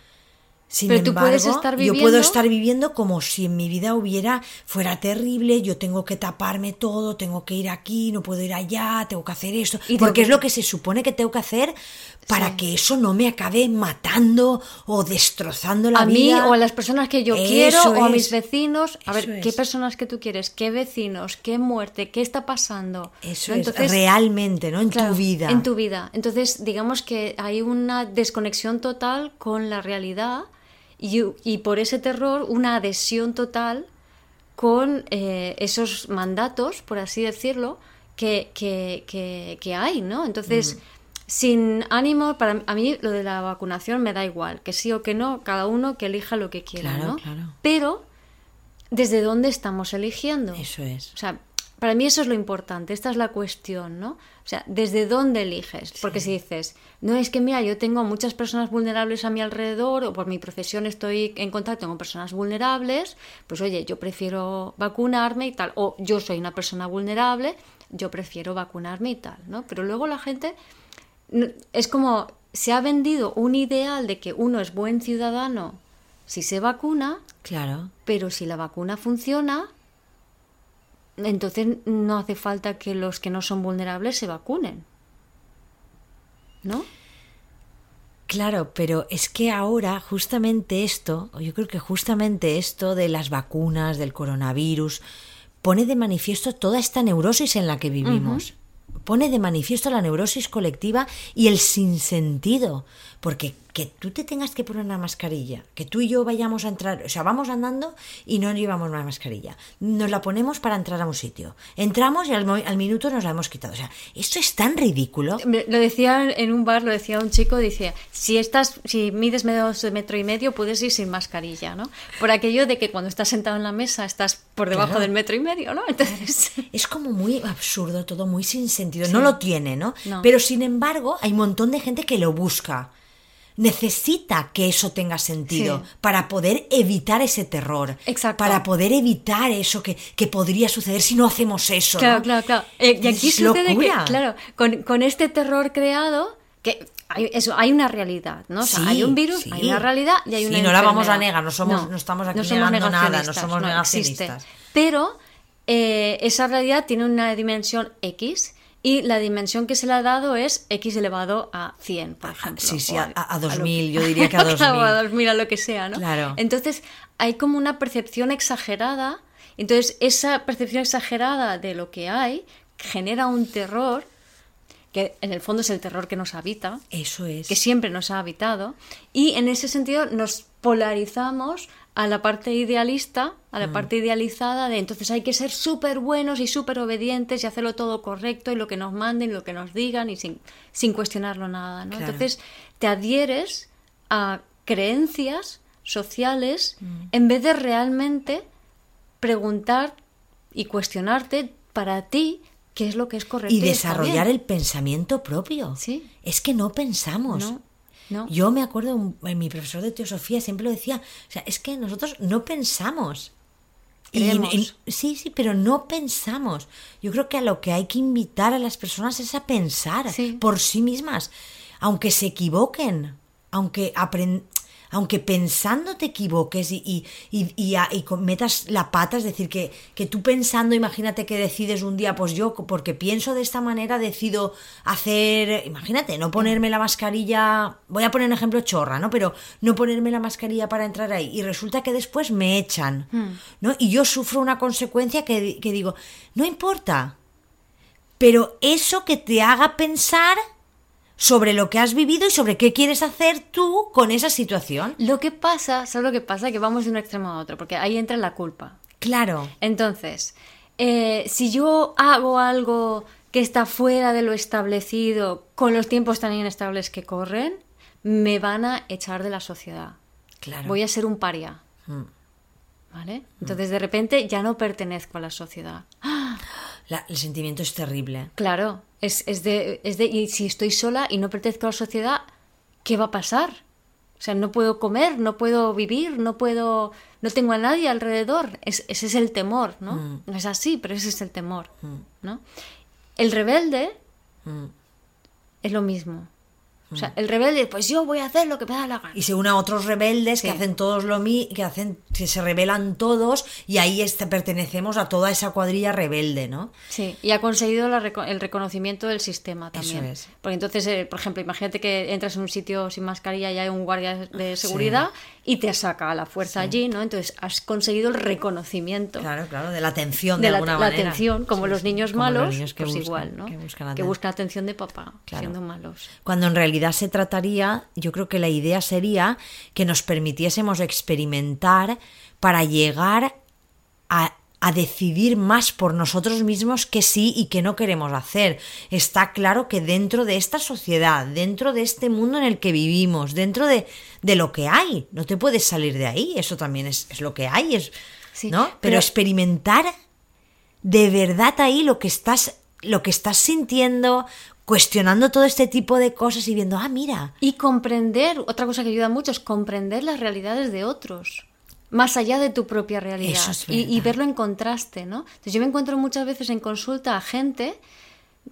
Sin 0.69 0.89
Pero 0.89 1.01
tú 1.01 1.09
embargo, 1.11 1.29
puedes 1.29 1.45
estar 1.45 1.75
yo 1.77 1.93
puedo 1.93 1.93
viviendo- 1.93 2.17
estar 2.19 2.49
viviendo 2.49 2.93
como 2.93 3.21
si 3.21 3.45
en 3.45 3.55
mi 3.55 3.69
vida 3.69 3.93
hubiera 3.95 4.41
fuera 4.65 4.99
terrible, 4.99 5.61
yo 5.61 5.77
tengo 5.77 6.03
que 6.03 6.17
taparme 6.17 6.73
todo, 6.73 7.15
tengo 7.15 7.45
que 7.45 7.53
ir 7.53 7.69
aquí, 7.69 8.11
no 8.11 8.21
puedo 8.21 8.41
ir 8.41 8.53
allá, 8.53 9.05
tengo 9.07 9.23
que 9.23 9.31
hacer 9.31 9.53
esto, 9.55 9.79
Y 9.87 9.97
porque 9.97 10.13
que- 10.15 10.21
es 10.23 10.27
lo 10.27 10.41
que 10.41 10.49
se 10.49 10.63
supone 10.63 11.03
que 11.03 11.13
tengo 11.13 11.31
que 11.31 11.39
hacer 11.39 11.73
para 12.27 12.57
que 12.57 12.73
eso 12.73 12.97
no 12.97 13.13
me 13.13 13.27
acabe 13.27 13.69
matando 13.69 14.61
o 14.85 15.03
destrozando 15.03 15.89
la 15.89 15.99
a 15.99 16.05
mí 16.05 16.13
vida. 16.13 16.45
o 16.47 16.53
a 16.53 16.57
las 16.57 16.73
personas 16.73 17.07
que 17.07 17.23
yo 17.23 17.35
Eso 17.35 17.47
quiero 17.47 17.81
o 17.83 18.03
a 18.03 18.09
mis 18.09 18.29
vecinos. 18.31 18.99
A 19.05 19.17
Eso 19.17 19.27
ver, 19.27 19.39
¿qué 19.41 19.49
es. 19.49 19.55
personas 19.55 19.95
que 19.95 20.05
tú 20.05 20.19
quieres? 20.19 20.49
¿Qué 20.49 20.69
vecinos? 20.69 21.37
¿Qué 21.37 21.57
muerte? 21.57 22.09
¿Qué 22.09 22.21
está 22.21 22.45
pasando? 22.45 23.11
Eso 23.21 23.55
¿No? 23.55 23.61
es 23.61 23.75
realmente, 23.91 24.71
¿no? 24.71 24.81
En 24.81 24.89
claro, 24.89 25.11
tu 25.13 25.17
vida. 25.17 25.49
En 25.49 25.63
tu 25.63 25.73
vida. 25.75 26.09
Entonces, 26.13 26.65
digamos 26.65 27.01
que 27.01 27.33
hay 27.37 27.61
una 27.61 28.03
desconexión 28.05 28.81
total 28.81 29.31
con 29.37 29.69
la 29.69 29.81
realidad 29.81 30.41
y, 30.99 31.23
y 31.45 31.59
por 31.59 31.79
ese 31.79 31.97
terror 31.97 32.45
una 32.49 32.75
adhesión 32.75 33.33
total 33.35 33.85
con 34.55 35.05
eh, 35.11 35.55
esos 35.59 36.09
mandatos, 36.09 36.81
por 36.81 36.97
así 36.99 37.21
decirlo, 37.21 37.77
que, 38.15 38.49
que, 38.53 39.03
que- 39.07 39.57
que 39.61 39.75
hay, 39.75 40.01
¿no? 40.01 40.25
Entonces, 40.25 40.79
sin 41.27 41.83
ánimo, 41.89 42.37
para 42.37 42.63
a 42.65 42.73
mí 42.75 42.97
lo 43.01 43.11
de 43.11 43.23
la 43.23 43.41
vacunación 43.41 44.01
me 44.01 44.13
da 44.13 44.23
igual, 44.25 44.61
que 44.61 44.73
sí 44.73 44.91
o 44.93 45.03
que 45.03 45.13
no, 45.13 45.41
cada 45.43 45.67
uno 45.67 45.97
que 45.97 46.05
elija 46.07 46.35
lo 46.37 46.49
que 46.49 46.63
quiera, 46.63 46.95
Claro, 46.95 47.07
¿no? 47.07 47.15
claro. 47.17 47.41
Pero, 47.61 48.05
¿desde 48.91 49.21
dónde 49.21 49.49
estamos 49.49 49.93
eligiendo? 49.93 50.53
Eso 50.53 50.83
es. 50.83 51.13
O 51.13 51.17
sea, 51.17 51.39
para 51.79 51.93
mí 51.93 52.05
eso 52.07 52.21
es 52.21 52.27
lo 52.27 52.33
importante, 52.33 52.93
esta 52.93 53.11
es 53.11 53.17
la 53.17 53.27
cuestión, 53.27 53.99
¿no? 53.99 54.11
O 54.11 54.49
sea, 54.49 54.63
¿desde 54.65 55.05
dónde 55.05 55.41
eliges? 55.43 55.93
Porque 56.01 56.21
si 56.21 56.31
dices, 56.31 56.75
no 57.01 57.15
es 57.15 57.29
que 57.29 57.41
mira, 57.41 57.61
yo 57.61 57.77
tengo 57.77 58.03
muchas 58.05 58.33
personas 58.33 58.71
vulnerables 58.71 59.25
a 59.25 59.29
mi 59.29 59.41
alrededor 59.41 60.05
o 60.05 60.13
por 60.13 60.25
mi 60.25 60.39
profesión 60.39 60.85
estoy 60.87 61.33
en 61.35 61.51
contacto 61.51 61.87
con 61.87 61.97
personas 61.97 62.31
vulnerables, 62.33 63.17
pues 63.45 63.59
oye, 63.61 63.83
yo 63.85 63.99
prefiero 63.99 64.73
vacunarme 64.77 65.45
y 65.47 65.51
tal, 65.51 65.73
o 65.75 65.95
yo 65.99 66.19
soy 66.21 66.39
una 66.39 66.55
persona 66.55 66.87
vulnerable, 66.87 67.55
yo 67.89 68.09
prefiero 68.09 68.53
vacunarme 68.53 69.11
y 69.11 69.15
tal, 69.17 69.37
¿no? 69.47 69.63
Pero 69.67 69.83
luego 69.83 70.07
la 70.07 70.17
gente 70.17 70.55
es 71.73 71.87
como 71.87 72.27
se 72.53 72.73
ha 72.73 72.81
vendido 72.81 73.33
un 73.33 73.55
ideal 73.55 74.07
de 74.07 74.19
que 74.19 74.33
uno 74.33 74.59
es 74.59 74.73
buen 74.73 75.01
ciudadano 75.01 75.75
si 76.25 76.41
se 76.41 76.59
vacuna, 76.59 77.19
Claro. 77.43 77.89
pero 78.05 78.29
si 78.29 78.45
la 78.45 78.55
vacuna 78.55 78.97
funciona, 78.97 79.67
entonces 81.17 81.77
no 81.85 82.17
hace 82.17 82.35
falta 82.35 82.77
que 82.77 82.93
los 82.95 83.19
que 83.19 83.29
no 83.29 83.41
son 83.41 83.63
vulnerables 83.63 84.17
se 84.17 84.27
vacunen. 84.27 84.83
¿No? 86.63 86.83
Claro, 88.27 88.73
pero 88.73 89.07
es 89.09 89.29
que 89.29 89.51
ahora 89.51 89.99
justamente 90.01 90.83
esto, 90.83 91.29
yo 91.39 91.53
creo 91.53 91.67
que 91.67 91.79
justamente 91.79 92.57
esto 92.57 92.93
de 92.93 93.07
las 93.07 93.29
vacunas, 93.29 93.97
del 93.97 94.11
coronavirus, 94.11 95.01
pone 95.61 95.85
de 95.85 95.95
manifiesto 95.95 96.53
toda 96.53 96.77
esta 96.77 97.03
neurosis 97.03 97.55
en 97.55 97.67
la 97.67 97.77
que 97.77 97.89
vivimos. 97.89 98.53
Pone 99.07 99.29
de 99.29 99.39
manifiesto 99.39 99.89
la 99.89 100.01
neurosis 100.01 100.49
colectiva 100.49 101.07
y 101.33 101.47
el 101.47 101.59
sinsentido. 101.59 102.83
Porque 103.19 103.55
que 103.73 103.85
tú 103.99 104.09
te 104.11 104.23
tengas 104.23 104.51
que 104.55 104.63
poner 104.63 104.83
una 104.85 104.97
mascarilla, 104.97 105.63
que 105.75 105.85
tú 105.85 106.01
y 106.01 106.07
yo 106.07 106.23
vayamos 106.23 106.65
a 106.65 106.69
entrar, 106.69 107.03
o 107.05 107.09
sea, 107.09 107.21
vamos 107.21 107.47
andando 107.49 107.95
y 108.25 108.39
no 108.39 108.51
llevamos 108.51 108.89
una 108.89 109.03
mascarilla. 109.03 109.55
Nos 109.79 110.09
la 110.09 110.21
ponemos 110.21 110.59
para 110.59 110.75
entrar 110.75 110.99
a 111.01 111.05
un 111.05 111.13
sitio. 111.13 111.55
Entramos 111.75 112.27
y 112.27 112.33
al, 112.33 112.49
al 112.49 112.77
minuto 112.77 113.09
nos 113.11 113.23
la 113.23 113.31
hemos 113.31 113.49
quitado. 113.49 113.73
O 113.73 113.77
sea, 113.77 113.91
esto 114.15 114.39
es 114.39 114.55
tan 114.55 114.77
ridículo. 114.77 115.37
Lo 115.45 115.77
decía 115.79 116.27
en 116.29 116.53
un 116.53 116.65
bar, 116.65 116.81
lo 116.83 116.91
decía 116.91 117.19
un 117.19 117.29
chico, 117.29 117.57
dice, 117.57 117.93
si 118.11 118.37
estás, 118.39 118.79
si 118.85 119.11
mides 119.11 119.45
menos 119.45 119.81
de 119.81 119.91
metro 119.91 120.17
y 120.17 120.23
medio, 120.23 120.53
puedes 120.53 120.81
ir 120.81 120.91
sin 120.91 121.09
mascarilla, 121.09 121.75
¿no? 121.75 121.87
Por 122.19 122.31
aquello 122.31 122.65
de 122.65 122.79
que 122.79 122.89
cuando 122.89 123.09
estás 123.09 123.29
sentado 123.29 123.57
en 123.57 123.63
la 123.63 123.71
mesa 123.71 124.05
estás 124.05 124.41
por 124.55 124.69
debajo 124.69 124.87
Claro. 124.89 125.01
del 125.01 125.11
metro 125.11 125.35
y 125.35 125.39
medio, 125.39 125.73
¿no? 125.75 125.81
Entonces, 125.87 126.51
Es 126.71 126.87
como 126.87 127.11
muy 127.11 127.41
absurdo, 127.43 128.05
todo 128.05 128.25
muy 128.25 128.43
sin 128.43 128.69
sentido. 128.69 129.07
No 129.09 129.21
lo 129.21 129.37
tiene, 129.37 129.75
¿no? 129.75 129.93
No. 130.05 130.21
Pero 130.23 130.39
sin 130.39 130.61
embargo, 130.63 131.17
hay 131.21 131.31
un 131.31 131.37
montón 131.37 131.69
de 131.71 131.79
gente 131.79 132.03
que 132.05 132.17
lo 132.17 132.31
busca. 132.33 132.89
Necesita 133.57 134.51
que 134.53 134.69
eso 134.69 134.91
tenga 134.91 135.17
sentido 135.17 135.81
Sí. 135.83 135.91
para 135.99 136.27
poder 136.27 136.67
evitar 136.69 137.21
ese 137.21 137.43
terror. 137.43 137.97
Exacto. 138.05 138.37
Para 138.37 138.61
poder 138.63 138.93
evitar 138.93 139.51
eso 139.51 139.81
que, 139.83 139.95
que 140.15 140.27
podría 140.27 140.69
suceder 140.69 141.01
si 141.01 141.15
no 141.15 141.25
hacemos 141.25 141.69
eso. 141.71 141.97
Claro, 141.99 142.17
¿no? 142.19 142.23
claro, 142.23 142.45
claro. 142.45 142.65
Eh, 142.79 142.99
y 143.01 143.07
aquí 143.07 143.27
Es 143.29 143.35
sucede 143.35 143.69
locura. 143.73 144.03
que, 144.05 144.11
claro, 144.11 144.35
con, 144.55 144.83
con 144.83 145.01
este 145.01 145.27
terror 145.27 145.73
creado, 145.73 146.37
que 146.61 146.85
hay, 147.09 147.29
eso, 147.33 147.55
hay 147.57 147.71
una 147.71 147.87
realidad, 147.87 148.45
¿no? 148.47 148.61
O 148.61 148.65
sea, 148.65 148.79
Sí, 148.81 148.85
hay 148.89 149.03
un 149.03 149.15
virus, 149.15 149.41
sí. 149.41 149.49
hay 149.51 149.67
una 149.67 149.79
realidad 149.79 150.17
y 150.25 150.35
hay 150.35 150.43
Sí, 150.45 150.49
una 150.49 150.61
no 150.61 150.71
la 150.71 150.81
vamos 150.83 151.07
a 151.09 151.17
negar, 151.17 151.43
no 151.43 151.51
somos- 151.51 151.89
no 151.89 151.97
estamos 151.97 152.27
aquí 152.27 152.39
somos 152.43 152.71
negando 152.71 152.89
nada, 152.91 153.03
no 153.05 153.09
negacionistas, 153.09 153.35
somos 153.41 153.57
existe. 153.57 154.23
negacionistas. 154.27 154.45
Pero 154.73 155.17
eh, 155.65 156.17
esa 156.21 156.47
realidad 156.47 156.85
tiene 156.85 157.05
una 157.05 157.35
dimensión 157.35 157.91
X 158.01 158.53
y 158.83 159.01
la 159.01 159.17
dimensión 159.19 159.67
que 159.67 159.75
se 159.75 159.85
le 159.87 159.93
ha 159.93 160.01
dado 160.01 160.35
es 160.35 160.65
X 160.69 160.95
elevado 160.95 161.49
a 161.53 161.75
100, 161.79 162.15
por 162.15 162.29
ejemplo. 162.31 162.65
sí, 162.65 162.79
sí, 162.79 162.95
o 162.95 162.99
a- 162.99 163.03
a 163.05 163.35
lo- 163.39 163.49
2000, 163.49 163.91
yo 163.91 164.01
diría 164.05 164.29
que 164.29 164.37
a 164.37 164.43
2000. 164.43 164.57
Claro, 164.57 164.81
a 164.81 165.03
2000, 165.03 165.29
a 165.29 165.33
lo 165.33 165.47
que 165.47 165.57
sea, 165.57 165.89
¿no? 165.89 165.97
Claro. 165.97 166.33
Entonces, 166.37 166.83
hay 167.17 167.33
como 167.35 167.57
una 167.57 167.79
percepción 167.79 168.31
exagerada. 168.31 169.19
Entonces, 169.57 169.97
esa 169.99 170.45
percepción 170.45 170.81
exagerada 170.81 171.57
de 171.57 171.73
lo 171.75 171.89
que 171.91 172.07
hay 172.09 172.45
genera 172.77 173.27
un 173.27 173.47
terror, 173.51 174.05
que 174.93 175.15
en 175.21 175.33
el 175.33 175.41
fondo 175.41 175.61
es 175.61 175.69
el 175.71 175.79
terror 175.79 176.07
que 176.07 176.15
nos 176.15 176.35
habita, 176.35 176.79
Eso 176.91 177.25
es. 177.25 177.47
que 177.47 177.55
siempre 177.55 177.89
nos 177.89 178.09
ha 178.11 178.19
habitado, 178.19 178.75
y 179.13 179.33
en 179.33 179.47
ese 179.47 179.67
sentido 179.67 180.05
nos 180.05 180.45
polarizamos 180.61 181.69
a 181.99 182.05
la 182.05 182.21
parte 182.21 182.53
idealista, 182.53 183.33
a 183.51 183.57
Mm. 183.57 183.59
la 183.59 183.71
parte 183.71 183.95
idealizada 183.97 184.69
de 184.69 184.77
entonces 184.77 185.09
hay 185.09 185.21
que 185.21 185.33
ser 185.33 185.49
súper 185.49 185.97
buenos 185.97 186.39
y 186.39 186.45
súper 186.45 186.77
obedientes 186.77 187.43
y 187.43 187.47
hacerlo 187.47 187.73
todo 187.73 188.03
correcto 188.03 188.51
y 188.51 188.55
lo 188.55 188.67
que 188.67 188.77
nos 188.77 188.93
manden 188.93 189.31
y 189.31 189.33
lo 189.33 189.43
que 189.43 189.51
nos 189.53 189.73
digan 189.73 190.09
y 190.11 190.15
sin, 190.15 190.39
sin 190.71 190.93
cuestionarlo 190.93 191.47
nada, 191.47 191.85
¿no? 191.85 191.97
Claro. 191.97 192.05
Entonces 192.05 192.39
te 192.77 192.85
adhieres 192.85 193.69
a 194.11 194.41
creencias 194.65 195.59
sociales 195.81 196.77
Mm. 196.81 196.85
en 197.13 197.27
vez 197.29 197.41
de 197.41 197.53
realmente 197.53 198.43
preguntar 199.19 199.95
y 200.53 200.65
cuestionarte 200.65 201.53
para 201.73 202.03
ti 202.09 202.41
qué 202.73 202.87
es 202.87 202.95
lo 202.95 203.07
que 203.07 203.17
es 203.17 203.25
correcto. 203.25 203.55
y 203.55 203.59
desarrollar 203.59 204.27
el 204.27 204.39
pensamiento 204.41 205.23
propio. 205.23 205.75
Sí. 205.75 206.07
Es 206.21 206.41
que 206.41 206.53
no 206.53 206.71
pensamos. 206.73 207.43
No, 207.51 207.61
no. 208.09 208.27
Yo 208.29 208.51
me 208.51 208.61
acuerdo, 208.63 208.95
un- 208.95 209.17
mi 209.21 209.49
profesor 209.49 209.81
de 209.81 209.91
teosofía 209.91 210.41
siempre 210.41 210.63
lo 210.63 210.71
decía, 210.71 211.01
o 211.27 211.31
sea, 211.31 211.43
es 211.45 211.59
que 211.59 211.77
nosotros 211.77 212.15
no 212.19 212.45
pensamos. 212.45 213.31
Y- 214.13 214.21
sí, 214.87 215.15
sí, 215.17 215.29
pero 215.29 215.53
no 215.53 215.85
pensamos. 215.87 216.67
Yo 217.01 217.11
creo 217.11 217.27
que 217.27 217.37
a 217.37 217.41
lo 217.41 217.59
que 217.59 217.73
hay 217.73 217.85
que 217.87 217.99
invitar 217.99 218.53
a 218.53 218.59
las 218.59 218.77
personas 218.77 219.19
es 219.19 219.35
a 219.35 219.45
pensar 219.45 220.11
Sí. 220.13 220.33
por 220.39 220.59
sí 220.59 220.81
mismas, 220.81 221.29
aunque 221.81 222.11
se 222.11 222.27
equivoquen, 222.27 223.15
aunque 223.51 223.91
aunque 224.89 225.19
pensando 225.19 225.97
te 225.97 226.05
equivoques 226.05 226.71
y, 226.71 226.81
y, 226.85 227.05
y, 227.31 227.53
y 227.55 227.75
a- 227.75 227.89
y 227.91 228.03
cometas 228.03 228.65
la 228.69 228.91
pata, 228.91 229.17
es 229.17 229.23
decir, 229.23 229.49
que, 229.49 229.71
que 229.95 230.05
tú 230.05 230.21
pensando, 230.21 230.75
imagínate 230.75 231.25
que 231.25 231.37
decides 231.37 231.81
un 231.83 231.97
día, 231.97 232.15
pues 232.15 232.33
yo, 232.33 232.53
porque 232.53 232.93
pienso 232.93 233.33
de 233.33 233.41
esta 233.41 233.61
manera, 233.61 233.99
decido 233.99 234.53
hacer, 234.83 235.65
imagínate, 235.65 236.17
no 236.17 236.31
ponerme 236.31 236.69
la 236.69 236.79
mascarilla, 236.79 237.77
voy 237.87 238.03
a 238.03 238.11
poner 238.11 238.27
un 238.27 238.33
ejemplo 238.33 238.61
chorra, 238.61 238.99
¿no? 238.99 239.09
Pero 239.09 239.33
no 239.61 239.75
ponerme 239.75 240.11
la 240.11 240.19
mascarilla 240.19 240.69
para 240.69 240.85
entrar 240.85 241.11
ahí 241.11 241.29
y 241.37 241.41
resulta 241.43 241.83
que 241.83 241.93
después 241.93 242.31
me 242.31 242.57
echan, 242.57 243.07
¿no? 243.61 243.75
Y 243.79 243.89
yo 243.89 244.05
sufro 244.05 244.39
una 244.39 244.57
consecuencia 244.57 245.25
que 245.25 245.57
digo, 245.61 245.95
no 246.35 246.45
importa, 246.45 247.17
pero 248.17 248.57
eso 248.61 249.05
que 249.05 249.17
te 249.17 249.41
haga 249.41 249.77
pensar 249.77 250.37
sobre 251.17 251.53
lo 251.53 251.69
que 251.69 251.79
has 251.79 251.93
vivido 251.93 252.27
y 252.27 252.31
sobre 252.31 252.57
qué 252.57 252.71
quieres 252.71 253.03
hacer 253.03 253.39
tú 253.39 253.89
con 253.91 254.11
esa 254.11 254.29
situación. 254.29 254.95
Lo 254.99 255.19
que 255.19 255.31
pasa, 255.31 255.85
¿sabes 255.85 256.05
lo 256.05 256.11
que 256.11 256.21
pasa? 256.21 256.51
Que 256.51 256.59
vamos 256.59 256.85
de 256.85 256.91
un 256.91 256.97
extremo 256.97 257.29
a 257.29 257.39
otro, 257.39 257.57
porque 257.57 257.75
ahí 257.75 257.97
entra 257.97 258.15
la 258.15 258.35
culpa. 258.35 258.77
Claro, 258.99 259.47
Entonces, 259.61 260.35
eh, 260.77 261.25
si 261.27 261.51
yo 261.51 261.93
hago 261.97 262.39
algo 262.39 263.05
que 263.31 263.41
está 263.41 263.65
fuera 263.65 264.13
de 264.13 264.21
lo 264.21 264.33
establecido, 264.33 265.45
con 265.55 265.73
los 265.73 265.87
tiempos 265.87 266.19
tan 266.19 266.33
inestables 266.33 266.89
que 266.89 267.03
corren, 267.03 267.53
me 268.03 268.39
van 268.39 268.65
a 268.65 268.85
echar 268.89 269.23
de 269.23 269.29
la 269.29 269.39
sociedad. 269.39 269.93
claro. 270.39 270.67
Voy 270.67 270.81
a 270.81 270.87
ser 270.87 271.05
un 271.05 271.17
paria. 271.17 271.61
Mm. 271.87 272.03
¿Vale? 272.93 273.23
Entonces, 273.41 273.69
de 273.69 273.79
repente, 273.79 274.27
ya 274.27 274.41
no 274.41 274.57
pertenezco 274.57 275.17
a 275.17 275.21
la 275.21 275.29
sociedad. 275.29 275.85
La- 276.89 277.05
el 277.09 277.17
sentimiento 277.17 277.61
es 277.63 277.73
terrible. 277.73 278.29
Claro, 278.35 278.81
es, 279.01 279.23
es 279.27 279.43
de, 279.43 279.81
es 279.83 279.97
de. 279.97 280.05
Y 280.05 280.27
si 280.29 280.45
estoy 280.45 280.71
sola 280.71 281.07
y 281.09 281.17
no 281.17 281.29
pertenezco 281.29 281.65
a 281.65 281.69
la 281.69 281.73
sociedad, 281.73 282.21
¿qué 282.83 282.97
va 282.97 283.05
a 283.05 283.11
pasar? 283.11 283.49
O 284.19 284.21
sea, 284.21 284.33
no 284.33 284.51
puedo 284.51 284.79
comer, 284.79 285.19
no 285.19 285.37
puedo 285.37 285.73
vivir, 285.73 286.17
no 286.17 286.37
puedo. 286.37 286.91
No 287.21 287.29
tengo 287.29 287.51
a 287.53 287.57
nadie 287.57 287.89
alrededor. 287.89 288.57
Es- 288.63 288.85
ese 288.87 289.07
es 289.07 289.15
el 289.15 289.31
temor, 289.31 289.75
¿no? 289.79 289.93
Mm. 289.93 290.21
No 290.27 290.37
es 290.37 290.45
así, 290.45 290.77
pero 290.77 290.93
ese 290.95 291.09
es 291.09 291.21
el 291.21 291.29
temor, 291.29 291.69
¿no? 292.21 292.39
El 293.17 293.31
rebelde 293.31 293.91
Mm. 294.45 294.65
es 295.63 295.71
lo 295.71 295.81
mismo. 295.81 296.27
O 296.91 296.95
sea, 296.95 297.11
el 297.17 297.27
rebelde, 297.27 297.67
pues 297.67 297.87
yo 297.89 298.05
voy 298.05 298.19
a 298.19 298.25
hacer 298.25 298.47
lo 298.47 298.57
que 298.57 298.65
me 298.65 298.73
da 298.75 298.87
la 298.87 298.99
gana. 298.99 299.11
Y 299.13 299.23
se 299.23 299.33
une 299.33 299.49
a 299.49 299.55
otros 299.55 299.85
rebeldes 299.85 300.41
que 300.41 300.49
hacen 300.49 300.75
todos 300.75 301.03
lo 301.03 301.19
mismo, 301.19 301.53
que 301.53 301.63
hacen, 301.63 301.99
que 302.13 302.27
se 302.27 302.41
rebelan 302.41 302.95
todos 302.95 303.45
y 303.67 303.77
ahí 303.79 304.01
este, 304.01 304.25
pertenecemos 304.27 304.95
a 304.97 305.09
toda 305.09 305.29
esa 305.29 305.51
cuadrilla 305.51 305.91
rebelde, 305.91 306.47
¿no? 306.47 306.71
Sí, 306.89 307.17
y 307.21 307.31
ha 307.31 307.41
conseguido 307.41 307.89
la 307.89 307.97
el 308.27 308.39
reconocimiento 308.39 309.07
del 309.07 309.19
sistema 309.19 309.69
también. 309.71 310.05
es. 310.05 310.29
Porque 310.41 310.53
entonces, 310.53 310.87
eh, 310.87 311.05
por 311.09 311.19
ejemplo, 311.19 311.41
imagínate 311.43 311.79
que 311.81 312.13
entras 312.13 312.35
en 312.37 312.43
un 312.43 312.47
sitio 312.49 312.89
sin 312.89 313.03
mascarilla 313.03 313.51
y 313.51 313.57
hay 313.57 313.67
un 313.69 313.83
guardia 313.83 314.15
de 314.31 314.55
seguridad 314.55 315.09
y 315.43 315.57
te 315.57 315.73
saca 315.73 316.09
a 316.11 316.15
la 316.15 316.25
fuerza 316.25 316.61
allí, 316.61 316.87
¿no? 316.87 317.01
Entonces 317.01 317.33
has 317.41 317.59
conseguido 317.61 318.09
el 318.09 318.15
reconocimiento 318.15 319.19
Claro, 319.19 319.45
claro, 319.47 319.71
de 319.71 319.81
la 319.81 319.89
atención 319.89 320.39
de, 320.41 320.47
de 320.47 320.51
la, 320.51 320.57
alguna 320.57 320.73
la 320.73 320.79
manera. 320.79 321.01
atención, 321.09 321.45
como 321.45 321.67
los 321.67 321.83
niños 321.83 322.11
como 322.13 322.23
los 322.25 322.33
malos, 322.33 322.53
niños 322.55 322.73
que 322.73 322.83
pues 322.83 322.95
buscan- 322.95 323.03
igual, 323.05 323.37
¿no? 323.37 323.45
Que 323.45 323.57
buscan, 323.57 323.87
que 323.87 323.91
atención. 323.91 324.07
buscan 324.07 324.31
atención 324.31 324.65
de 324.65 324.73
papá, 324.73 325.13
Claro. 325.25 325.41
siendo 325.41 325.61
malos. 325.61 326.09
Cuando 326.23 326.47
en 326.47 326.55
realidad 326.55 326.76
se 326.93 327.07
trataría, 327.09 327.87
yo 327.95 328.11
creo 328.11 328.27
que 328.29 328.39
la 328.39 328.49
idea 328.49 328.81
sería 328.81 329.37
que 329.73 329.85
nos 329.85 330.03
permitiésemos 330.03 330.79
experimentar 330.79 331.99
para 332.39 332.63
llegar 332.63 333.35
a, 334.09 334.35
a 334.59 334.71
decidir 334.71 335.37
más 335.37 335.71
por 335.71 335.93
nosotros 335.93 336.43
mismos 336.43 336.85
que 336.85 337.01
sí 337.01 337.33
y 337.35 337.45
que 337.45 337.61
no 337.61 337.75
queremos 337.75 338.11
hacer. 338.13 338.59
Está 338.91 339.31
claro 339.33 339.67
que 339.67 339.81
dentro 339.81 340.25
de 340.25 340.37
esta 340.37 340.59
sociedad, 340.59 341.25
dentro 341.25 341.73
de 341.73 341.81
este 341.81 342.09
mundo 342.09 342.37
en 342.37 342.43
el 342.45 342.59
que 342.59 342.71
vivimos, 342.71 343.33
dentro 343.33 343.67
de, 343.67 343.85
de 344.21 344.35
lo 344.35 344.51
que 344.51 344.67
hay, 344.67 345.07
no 345.11 345.25
te 345.25 345.37
puedes 345.37 345.63
salir 345.63 345.97
de 345.97 346.07
ahí, 346.07 346.33
eso 346.37 346.57
también 346.57 346.87
es, 346.87 347.07
es 347.09 347.21
lo 347.21 347.33
que 347.33 347.47
hay, 347.47 347.75
es, 347.75 347.91
Sí, 348.33 348.51
¿no? 348.51 348.65
Pero, 348.65 348.77
pero- 348.81 348.97
experimentar 348.97 349.85
de 350.83 351.09
verdad 351.09 351.55
ahí 351.59 351.83
lo 351.83 351.97
que 351.99 352.07
estás, 352.07 352.57
lo 352.81 353.01
que 353.03 353.09
estás 353.09 353.37
sintiendo, 353.37 354.25
cuestionando 354.67 355.31
todo 355.31 355.45
este 355.45 355.65
tipo 355.67 355.97
de 355.97 356.13
cosas 356.13 356.45
y 356.49 356.53
viendo, 356.53 356.77
ah, 356.77 356.89
mira, 356.89 357.33
Y 357.39 357.53
comprender, 357.53 358.37
otra 358.47 358.65
cosa 358.65 358.83
que 358.83 358.89
ayuda 358.89 359.07
mucho 359.07 359.31
es 359.31 359.39
comprender 359.39 360.03
las 360.03 360.19
realidades 360.19 360.73
de 360.73 360.83
otros, 360.83 361.45
más 361.89 362.17
allá 362.17 362.37
de 362.37 362.49
tu 362.49 362.67
propia 362.67 362.99
realidad. 362.99 363.31
Eso 363.41 363.51
es 363.51 363.69
y, 363.69 363.85
y 363.85 364.01
verlo 364.01 364.25
en 364.25 364.33
contraste, 364.33 365.05
¿no? 365.05 365.19
Entonces 365.19 365.53
yo 365.53 365.61
me 365.61 365.67
encuentro 365.67 365.97
muchas 365.97 366.25
veces 366.25 366.49
en 366.49 366.59
consulta 366.59 367.15
a 367.15 367.21
gente, 367.21 367.79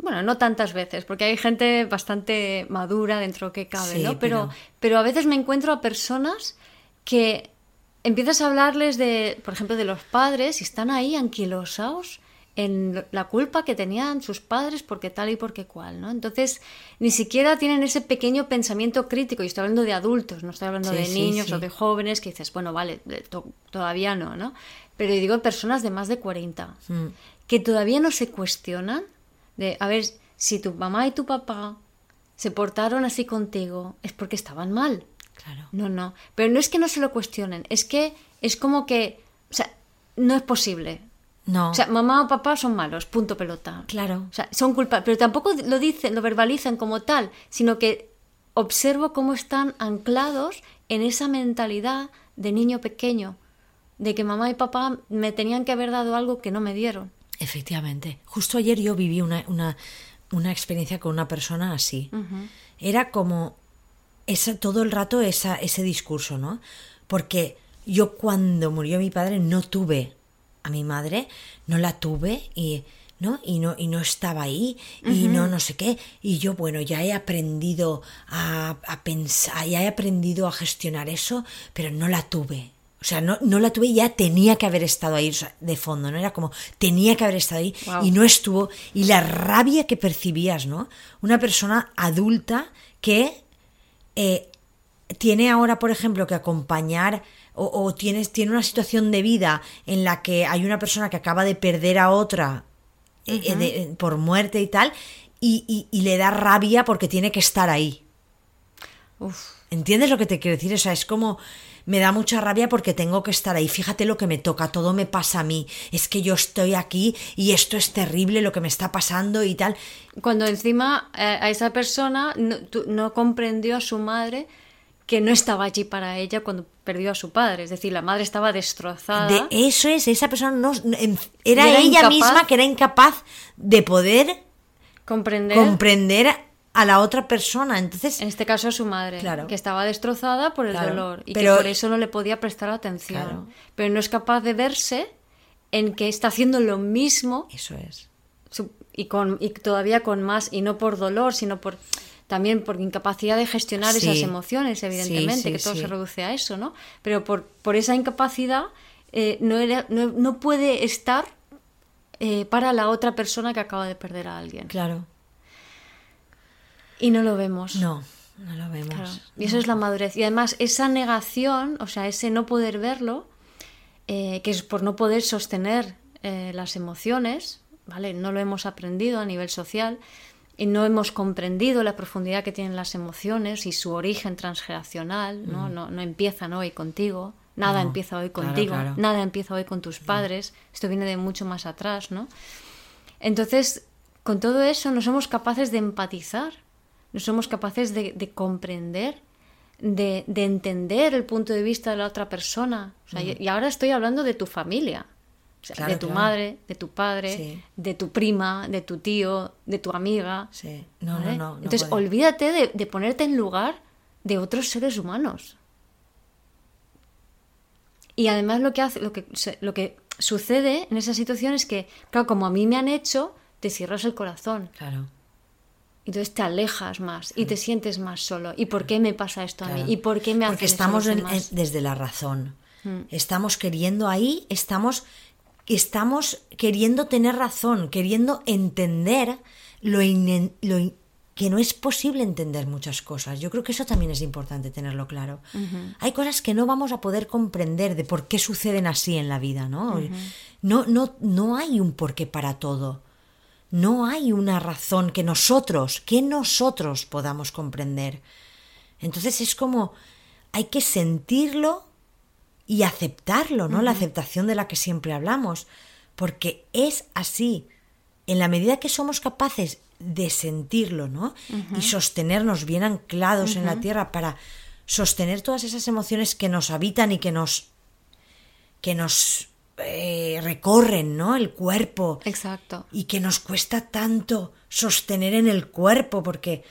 bueno, 0.01 0.23
no 0.23 0.37
tantas 0.37 0.71
veces, 0.71 1.03
porque 1.03 1.25
hay 1.25 1.35
gente 1.35 1.83
bastante 1.83 2.65
madura 2.69 3.19
dentro 3.19 3.51
que 3.51 3.67
cabe, 3.67 3.95
Sí, 3.97 4.03
¿no? 4.03 4.17
Pero, 4.17 4.47
pero- 4.47 4.49
pero 4.79 4.97
a 4.99 5.01
veces 5.03 5.25
me 5.25 5.35
encuentro 5.35 5.73
a 5.73 5.81
personas 5.81 6.55
que 7.03 7.49
empiezas 8.05 8.39
a 8.39 8.47
hablarles 8.47 8.97
de, 8.97 9.37
por 9.43 9.53
ejemplo, 9.53 9.75
de 9.75 9.83
los 9.83 9.99
padres 10.01 10.61
y 10.61 10.63
están 10.63 10.91
ahí 10.91 11.17
anquilosados 11.17 12.21
en 12.57 13.05
la 13.11 13.25
culpa 13.25 13.65
que 13.65 13.75
tenían 13.75 14.21
sus 14.21 14.39
padres 14.39 14.81
porque 14.81 15.09
tal 15.09 15.29
y 15.29 15.35
porque 15.35 15.65
cual, 15.65 15.99
¿no? 15.99 16.09
Entonces, 16.09 16.61
ni 16.99 17.11
siquiera 17.11 17.57
tienen 17.57 17.83
ese 17.83 17.99
pequeño 18.01 18.47
pensamiento 18.47 19.09
crítico, 19.09 19.43
y 19.43 19.47
estoy 19.47 19.63
hablando 19.63 19.81
de 19.83 19.91
adultos, 19.93 20.43
no 20.43 20.51
estoy 20.51 20.67
hablando 20.69 20.91
Sí, 20.91 20.95
de 20.97 21.05
sí, 21.05 21.13
niños 21.21 21.47
sí. 21.47 21.53
o 21.53 21.59
de 21.59 21.67
jóvenes 21.69 22.21
que 22.21 22.29
dices, 22.29 22.53
bueno, 22.53 22.71
vale, 22.71 23.01
to- 23.29 23.45
todavía 23.71 24.15
no, 24.15 24.37
¿no? 24.37 24.53
Pero 24.95 25.13
yo 25.13 25.19
digo 25.19 25.39
personas 25.41 25.83
de 25.83 25.89
más 25.91 26.07
de 26.07 26.19
40, 26.19 26.75
Mm. 26.87 27.07
que 27.47 27.59
todavía 27.59 27.99
no 27.99 28.09
se 28.11 28.29
cuestionan 28.29 29.03
de, 29.57 29.75
a 29.81 29.87
ver, 29.89 30.05
si 30.37 30.59
tu 30.59 30.73
mamá 30.73 31.05
y 31.07 31.11
tu 31.11 31.25
papá 31.25 31.75
se 32.37 32.51
portaron 32.51 33.03
así 33.05 33.25
contigo, 33.25 33.95
es 34.03 34.13
porque 34.13 34.35
estaban 34.37 34.71
mal. 34.71 35.03
claro, 35.35 35.67
No, 35.73 35.89
no. 35.89 36.13
Pero 36.35 36.53
no 36.53 36.59
es 36.61 36.69
que 36.69 36.79
no 36.79 36.87
se 36.87 37.01
lo 37.01 37.11
cuestionen, 37.11 37.65
es 37.69 37.83
que 37.83 38.13
es 38.41 38.55
como 38.55 38.85
que, 38.85 39.19
o 39.51 39.53
sea, 39.53 39.69
no 40.15 40.33
es 40.35 40.41
posible. 40.41 41.01
No, 41.45 41.71
O 41.71 41.73
sea, 41.73 41.87
mamá 41.87 42.23
o 42.23 42.27
papá 42.27 42.55
son 42.55 42.75
malos, 42.75 43.05
punto 43.05 43.37
pelota. 43.37 43.83
claro, 43.87 44.25
O 44.29 44.33
sea, 44.33 44.47
son 44.51 44.73
culpables, 44.73 45.05
pero 45.05 45.17
tampoco 45.17 45.51
lo 45.65 45.79
dicen, 45.79 46.15
lo 46.15 46.21
verbalizan 46.21 46.75
como 46.77 47.01
tal, 47.03 47.29
sino 47.49 47.77
que 47.77 48.09
observo 48.55 49.13
cómo 49.13 49.33
están 49.33 49.75
anclados 49.79 50.63
en 50.89 51.01
esa 51.01 51.27
mentalidad 51.27 52.09
de 52.35 52.51
niño 52.51 52.81
pequeño, 52.81 53.35
de 53.97 54.15
que 54.15 54.23
mamá 54.23 54.49
y 54.49 54.55
papá 54.55 54.97
me 55.09 55.31
tenían 55.31 55.65
que 55.65 55.71
haber 55.71 55.91
dado 55.91 56.15
algo 56.15 56.41
que 56.41 56.51
no 56.51 56.61
me 56.61 56.73
dieron. 56.73 57.11
efectivamente. 57.39 58.19
Justo 58.25 58.57
ayer 58.57 58.79
yo 58.79 58.95
viví 58.95 59.21
una, 59.21 59.43
una, 59.47 59.77
una 60.31 60.51
experiencia 60.51 60.99
con 60.99 61.11
una 61.11 61.27
persona 61.27 61.73
así. 61.73 62.09
Era 62.79 63.11
como 63.11 63.55
esa, 64.25 64.57
todo 64.57 64.81
el 64.83 64.91
rato 64.91 65.21
esa, 65.21 65.55
ese 65.55 65.83
discurso, 65.83 66.37
¿no? 66.37 66.59
Porque 67.07 67.57
yo 67.85 68.15
cuando 68.15 68.71
murió 68.71 68.97
mi 68.99 69.11
padre 69.11 69.39
no 69.39 69.61
tuve 69.61 70.13
a 70.65 70.69
mi 70.69 70.83
madre, 70.83 71.27
no 71.67 71.77
la 71.77 71.99
tuve 71.99 72.49
y 72.55 72.83
¿no? 73.17 73.39
Y 73.45 73.59
no, 73.59 73.75
y 73.77 73.87
no 73.87 73.99
estaba 74.01 74.41
ahí, 74.43 74.77
y 75.05 75.29
no, 75.29 75.47
no 75.47 75.61
sé 75.61 75.75
qué. 75.75 75.97
Y 76.21 76.37
yo, 76.37 76.53
bueno, 76.55 76.81
ya 76.81 77.01
he 77.01 77.13
aprendido 77.13 78.01
a, 78.27 78.75
a 78.85 79.03
pensar, 79.03 79.65
ya 79.65 79.81
he 79.81 79.87
aprendido 79.87 80.47
a 80.47 80.51
gestionar 80.51 81.07
eso, 81.07 81.45
pero 81.73 81.91
no 81.91 82.09
la 82.09 82.23
tuve. 82.23 82.71
O 82.99 83.05
sea, 83.05 83.21
no, 83.21 83.37
no 83.39 83.59
la 83.59 83.71
tuve, 83.71 83.93
ya 83.93 84.09
tenía 84.09 84.57
que 84.57 84.65
haber 84.65 84.83
estado 84.83 85.15
ahí 85.15 85.29
o 85.29 85.33
sea, 85.33 85.55
de 85.61 85.77
fondo, 85.77 86.11
¿no? 86.11 86.17
Era 86.17 86.33
como, 86.33 86.51
tenía 86.77 87.15
que 87.15 87.23
haber 87.23 87.37
estado 87.37 87.59
ahí 87.61 87.73
Wow. 87.85 88.03
y 88.05 88.11
no 88.11 88.23
estuvo. 88.23 88.69
Y 88.93 89.05
la 89.05 89.21
rabia 89.21 89.87
que 89.87 89.95
percibías, 89.95 90.65
¿no? 90.65 90.89
Una 91.21 91.39
persona 91.39 91.93
adulta 91.95 92.67
que 92.99 93.43
eh, 94.17 94.49
tiene 95.19 95.49
ahora, 95.51 95.79
por 95.79 95.91
ejemplo, 95.91 96.27
que 96.27 96.35
acompañar 96.35 97.23
o, 97.55 97.83
o 97.83 97.93
tienes, 97.95 98.31
tiene 98.31 98.51
una 98.51 98.63
situación 98.63 99.11
de 99.11 99.21
vida 99.21 99.61
en 99.85 100.03
la 100.03 100.21
que 100.21 100.45
hay 100.45 100.65
una 100.65 100.79
persona 100.79 101.09
que 101.09 101.17
acaba 101.17 101.43
de 101.45 101.55
perder 101.55 101.97
a 101.99 102.09
otra 102.11 102.63
eh, 103.25 103.41
eh, 103.43 103.55
de- 103.55 103.95
por 103.97 104.17
muerte 104.17 104.61
y 104.61 104.67
tal, 104.67 104.93
y, 105.39 105.63
y- 105.67 105.87
y 105.91 106.01
le 106.01 106.17
da 106.17 106.29
rabia 106.31 106.85
porque 106.85 107.07
tiene 107.07 107.31
que 107.31 107.39
estar 107.39 107.69
ahí. 107.69 108.03
Uf. 109.19 109.51
¿Entiendes 109.71 110.09
lo 110.09 110.17
que 110.17 110.25
te 110.25 110.39
quiero 110.39 110.57
decir? 110.57 110.73
O 110.73 110.77
sea, 110.77 110.93
es 110.93 111.05
como 111.05 111.37
me 111.87 111.99
da 111.99 112.11
mucha 112.11 112.41
rabia 112.41 112.67
porque 112.67 112.93
tengo 112.95 113.21
que 113.23 113.31
estar 113.31 113.55
ahí. 113.55 113.67
Fíjate 113.67 114.05
lo 114.05 114.17
que 114.17 114.25
me 114.27 114.37
toca, 114.39 114.71
todo 114.71 114.93
me 114.93 115.05
pasa 115.05 115.41
a 115.41 115.43
mí. 115.43 115.67
Es 115.91 116.07
que 116.07 116.21
yo 116.23 116.33
estoy 116.33 116.73
aquí 116.73 117.15
y 117.35 117.51
esto 117.51 117.77
es 117.77 117.91
terrible 117.93 118.41
lo 118.41 118.51
que 118.51 118.59
me 118.61 118.67
está 118.67 118.91
pasando 118.91 119.43
y 119.43 119.53
tal. 119.55 119.75
Cuando 120.21 120.45
encima 120.47 121.11
eh, 121.15 121.21
a 121.41 121.49
esa 121.49 121.71
persona 121.71 122.33
no 122.87 123.13
comprendió 123.13 123.77
a 123.77 123.81
su 123.81 123.99
madre 123.99 124.47
que 125.05 125.21
no 125.21 125.31
estaba 125.31 125.65
allí 125.65 125.83
para 125.83 126.17
ella 126.17 126.41
cuando 126.41 126.65
perdió 126.83 127.11
a 127.11 127.15
su 127.15 127.29
padre. 127.31 127.63
Es 127.63 127.69
decir, 127.69 127.93
la 127.93 128.01
madre 128.01 128.23
estaba 128.23 128.51
destrozada. 128.51 129.27
De 129.27 129.43
eso 129.51 129.87
es, 129.89 130.07
esa 130.07 130.27
persona 130.29 130.51
no 130.51 130.71
era, 131.43 131.77
ella 131.79 132.09
misma 132.09 132.47
que 132.47 132.55
era 132.55 132.63
incapaz 132.63 133.23
de 133.55 133.83
poder 133.83 134.43
comprender, 135.05 135.57
comprender 135.57 136.35
a 136.73 136.85
la 136.85 136.99
otra 136.99 137.27
persona. 137.27 137.77
Entonces, 137.79 138.19
en 138.21 138.27
este 138.27 138.45
caso 138.45 138.67
a 138.69 138.71
su 138.71 138.85
madre, 138.85 139.19
Claro. 139.19 139.47
que 139.47 139.55
estaba 139.55 139.85
destrozada 139.85 140.53
por 140.53 140.65
el 140.65 140.73
Claro, 140.73 140.89
dolor 140.89 141.23
y 141.25 141.33
pero- 141.33 141.53
que 141.53 141.57
por 141.57 141.67
eso 141.67 141.87
no 141.89 141.97
le 141.97 142.07
podía 142.07 142.39
prestar 142.39 142.69
atención. 142.69 143.21
Claro. 143.23 143.47
Pero 143.75 143.93
no 143.93 143.99
es 143.99 144.09
capaz 144.09 144.41
de 144.41 144.53
verse 144.53 145.09
en 145.71 145.93
que 145.93 146.07
está 146.09 146.29
haciendo 146.29 146.59
lo 146.59 146.77
mismo 146.77 147.47
eso 147.53 147.75
es. 147.75 148.09
y, 148.93 149.05
con, 149.05 149.37
y 149.41 149.49
todavía 149.49 150.01
con 150.03 150.23
más, 150.23 150.47
y 150.51 150.61
no 150.61 150.77
por 150.77 150.97
dolor, 150.97 151.33
sino 151.33 151.59
por 151.61 151.77
también 152.27 152.63
por 152.63 152.79
incapacidad 152.81 153.37
de 153.37 153.45
gestionar 153.45 153.93
Sí. 153.93 153.99
esas 153.99 154.21
emociones, 154.23 154.81
evidentemente, 154.83 155.35
Sí, 155.35 155.41
sí, 155.43 155.51
que 155.51 155.59
todo 155.59 155.75
se 155.75 155.87
reduce 155.87 156.23
a 156.23 156.33
eso, 156.33 156.57
¿no? 156.57 156.73
Pero 157.01 157.23
por, 157.23 157.43
por 157.45 157.75
esa 157.75 157.93
incapacidad 157.95 158.65
eh, 159.11 159.37
no, 159.41 159.57
era, 159.57 159.85
no, 159.89 160.07
no 160.07 160.39
puede 160.39 160.83
estar 160.83 161.25
eh, 162.19 162.45
para 162.45 162.73
la 162.73 162.89
otra 162.89 163.15
persona 163.15 163.53
que 163.53 163.59
acaba 163.59 163.85
de 163.87 163.95
perder 163.95 164.27
a 164.27 164.37
alguien. 164.37 164.67
Claro. 164.67 165.05
Y 166.99 167.11
no 167.11 167.21
lo 167.23 167.35
vemos. 167.35 167.75
No, 167.75 168.03
no 168.37 168.55
lo 168.55 168.69
vemos. 168.69 168.95
Claro. 168.95 169.11
Y 169.37 169.45
eso 169.45 169.57
es 169.57 169.67
la 169.67 169.75
madurez. 169.75 170.15
Y 170.15 170.23
además 170.23 170.55
esa 170.59 170.87
negación, 170.87 171.77
o 171.79 171.87
sea, 171.87 172.07
ese 172.07 172.29
no 172.29 172.45
poder 172.45 172.79
verlo, 172.79 173.27
eh, 174.07 174.41
que 174.43 174.51
es 174.51 174.63
por 174.63 174.81
no 174.83 174.95
poder 174.95 175.21
sostener 175.21 175.95
eh, 176.23 176.51
las 176.53 176.75
emociones, 176.75 177.61
¿vale? 177.85 178.13
No 178.13 178.31
lo 178.31 178.39
hemos 178.39 178.65
aprendido 178.65 179.19
a 179.19 179.25
nivel 179.25 179.49
social 179.49 179.99
y 180.57 180.65
no 180.67 180.85
hemos 180.85 181.11
comprendido 181.11 181.83
la 181.83 181.95
profundidad 181.95 182.43
que 182.43 182.51
tienen 182.51 182.75
las 182.75 182.95
emociones 182.95 183.65
y 183.65 183.71
su 183.71 183.91
origen 183.91 184.35
transgeneracional, 184.35 185.51
¿no? 185.51 185.69
No, 185.69 185.89
no 185.89 186.01
empiezan 186.01 186.53
hoy 186.53 186.71
contigo, 186.71 187.33
nada 187.55 187.81
No, 187.81 187.87
empieza 187.87 188.17
hoy 188.17 188.29
contigo, 188.29 188.73
claro. 188.73 188.93
nada 188.97 189.21
empieza 189.21 189.53
hoy 189.53 189.65
con 189.65 189.81
tus 189.81 189.99
padres, 189.99 190.53
esto 190.73 190.87
viene 190.87 191.05
de 191.05 191.17
mucho 191.17 191.45
más 191.45 191.65
atrás, 191.65 192.11
¿no? 192.11 192.27
Entonces, 193.19 193.85
con 194.23 194.39
todo 194.39 194.63
eso 194.63 194.91
no 194.91 195.01
somos 195.01 195.27
capaces 195.27 195.71
de 195.71 195.77
empatizar, 195.79 196.53
no 197.11 197.19
somos 197.19 197.47
capaces 197.47 197.93
de, 197.93 198.13
de 198.15 198.31
comprender, 198.31 199.21
de, 199.79 200.23
de 200.27 200.45
entender 200.45 201.13
el 201.13 201.25
punto 201.25 201.53
de 201.53 201.63
vista 201.63 201.91
de 201.91 201.97
la 201.97 202.05
otra 202.07 202.29
persona. 202.29 202.93
O 203.07 203.09
sea, 203.09 203.21
y, 203.21 203.35
y 203.39 203.47
ahora 203.49 203.67
estoy 203.67 203.91
hablando 203.91 204.23
de 204.23 204.33
tu 204.33 204.45
familia, 204.45 205.05
o 205.65 205.67
sea, 205.67 205.75
Claro, 205.77 205.93
de 205.93 205.97
tu 205.99 206.05
claro. 206.07 206.21
madre, 206.21 206.57
de 206.67 206.75
tu 206.75 206.89
padre, 206.89 207.35
Sí. 207.35 207.63
de 207.75 207.93
tu 207.95 208.09
prima, 208.11 208.67
de 208.67 208.81
tu 208.81 208.99
tío, 208.99 209.55
de 209.65 209.79
tu 209.79 209.89
amiga. 209.91 210.47
Sí. 210.51 210.85
No, 210.99 211.13
¿vale? 211.19 211.31
no, 211.31 211.37
no. 211.37 211.49
no 211.51 211.55
Entonces, 211.63 211.85
puede. 211.85 212.05
olvídate 212.05 212.51
de, 212.51 212.71
de 212.71 212.85
ponerte 212.85 213.23
en 213.23 213.35
lugar 213.35 213.81
de 214.23 214.37
otros 214.37 214.69
seres 214.69 214.99
humanos. 214.99 215.57
Y 218.15 218.27
además 218.27 218.61
lo 218.61 218.73
que 218.73 218.81
hace, 218.81 218.99
lo 219.01 219.11
que, 219.11 219.25
lo 219.61 219.73
que 219.73 219.97
sucede 220.19 220.87
en 220.89 220.97
esa 220.97 221.13
situación 221.13 221.53
es 221.53 221.65
que, 221.65 221.87
claro, 222.11 222.27
como 222.27 222.45
a 222.45 222.49
mí 222.49 222.67
me 222.67 222.77
han 222.77 222.87
hecho, 222.87 223.35
te 223.59 223.69
cierras 223.69 224.05
el 224.05 224.13
corazón. 224.13 224.69
Claro. 224.77 225.05
Entonces 226.05 226.33
te 226.35 226.43
alejas 226.43 226.99
más 226.99 227.33
y 227.35 227.45
te 227.45 227.57
sientes 227.57 227.97
más 227.97 228.21
solo. 228.21 228.53
¿Y 228.55 228.67
por 228.67 228.85
qué 228.85 228.99
me 228.99 229.13
pasa 229.15 229.43
esto 229.43 229.65
a 229.65 229.69
mí? 229.69 229.83
¿Y 229.87 229.97
por 229.97 230.21
qué 230.21 230.35
me 230.35 230.45
Porque 230.45 230.65
estamos 230.65 231.05
desde 231.49 231.81
la 231.81 231.95
razón. 231.95 232.55
Mm. 232.83 233.01
Estamos 233.09 233.57
queriendo 233.57 234.07
ahí, 234.07 234.45
estamos, 234.49 235.03
estamos 235.67 236.43
queriendo 236.57 237.07
tener 237.07 237.35
razón, 237.35 237.89
queriendo 237.89 238.41
entender 238.45 239.39
lo, 239.81 239.99
lo 240.61 240.91
que 241.35 241.49
no 241.49 241.57
es 241.57 241.73
posible 241.73 242.23
entender 242.23 242.65
muchas 242.65 243.01
cosas. 243.01 243.41
Yo 243.41 243.51
creo 243.51 243.63
que 243.63 243.73
eso 243.73 243.85
también 243.85 244.11
es 244.11 244.21
importante 244.21 244.71
tenerlo 244.71 245.05
claro. 245.07 245.41
Hay 245.99 246.13
cosas 246.13 246.41
que 246.41 246.53
no 246.53 246.65
vamos 246.65 246.93
a 246.93 247.01
poder 247.01 247.27
comprender 247.27 247.95
de 247.95 248.05
por 248.05 248.27
qué 248.27 248.39
suceden 248.39 248.87
así 248.87 249.17
en 249.17 249.27
la 249.27 249.37
vida, 249.37 249.67
¿no? 249.67 249.99
no, 250.61 250.85
no, 250.85 251.15
no 251.19 251.57
hay 251.57 251.79
un 251.81 251.91
porqué 251.91 252.25
para 252.25 252.57
todo. 252.59 253.03
No 253.69 254.05
hay 254.05 254.31
una 254.31 254.61
razón 254.61 255.11
que 255.11 255.23
nosotros, 255.23 255.99
que 255.99 256.21
nosotros 256.21 257.05
podamos 257.05 257.51
comprender. 257.51 258.21
Entonces 258.99 259.41
es 259.41 259.55
como 259.55 259.91
hay 260.53 260.65
que 260.65 260.79
sentirlo 260.79 261.83
y 262.67 262.83
aceptarlo, 262.83 263.67
¿no? 263.67 263.81
La 263.81 263.91
aceptación 263.91 264.47
de 264.47 264.55
la 264.55 264.67
que 264.67 264.75
siempre 264.75 265.13
hablamos, 265.13 265.67
porque 266.15 266.65
es 266.73 267.05
así. 267.13 267.67
En 268.27 268.39
la 268.39 268.47
medida 268.47 268.77
que 268.77 268.89
somos 268.89 269.19
capaces 269.19 269.79
de 269.99 270.29
sentirlo, 270.29 271.07
¿no? 271.07 271.35
Y 271.77 271.81
sostenernos 271.81 272.65
bien 272.65 272.83
anclados 272.83 273.55
en 273.55 273.65
la 273.65 273.79
tierra 273.79 274.11
para 274.11 274.37
sostener 274.85 275.41
todas 275.41 275.63
esas 275.63 275.87
emociones 275.87 276.35
que 276.35 276.49
nos 276.49 276.71
habitan 276.71 277.11
y 277.11 277.19
que 277.19 277.31
nos 277.31 277.67
que 278.81 278.93
nos 278.93 279.47
eh, 279.77 280.39
recorren, 280.43 281.17
¿no? 281.17 281.35
El 281.35 281.51
cuerpo. 281.51 282.19
Exacto. 282.25 282.85
Y 282.91 283.05
que 283.05 283.19
nos 283.19 283.39
cuesta 283.39 283.89
tanto 283.89 284.53
sostener 284.69 285.33
en 285.33 285.47
el 285.47 285.67
cuerpo 285.67 286.21
porque 286.21 286.63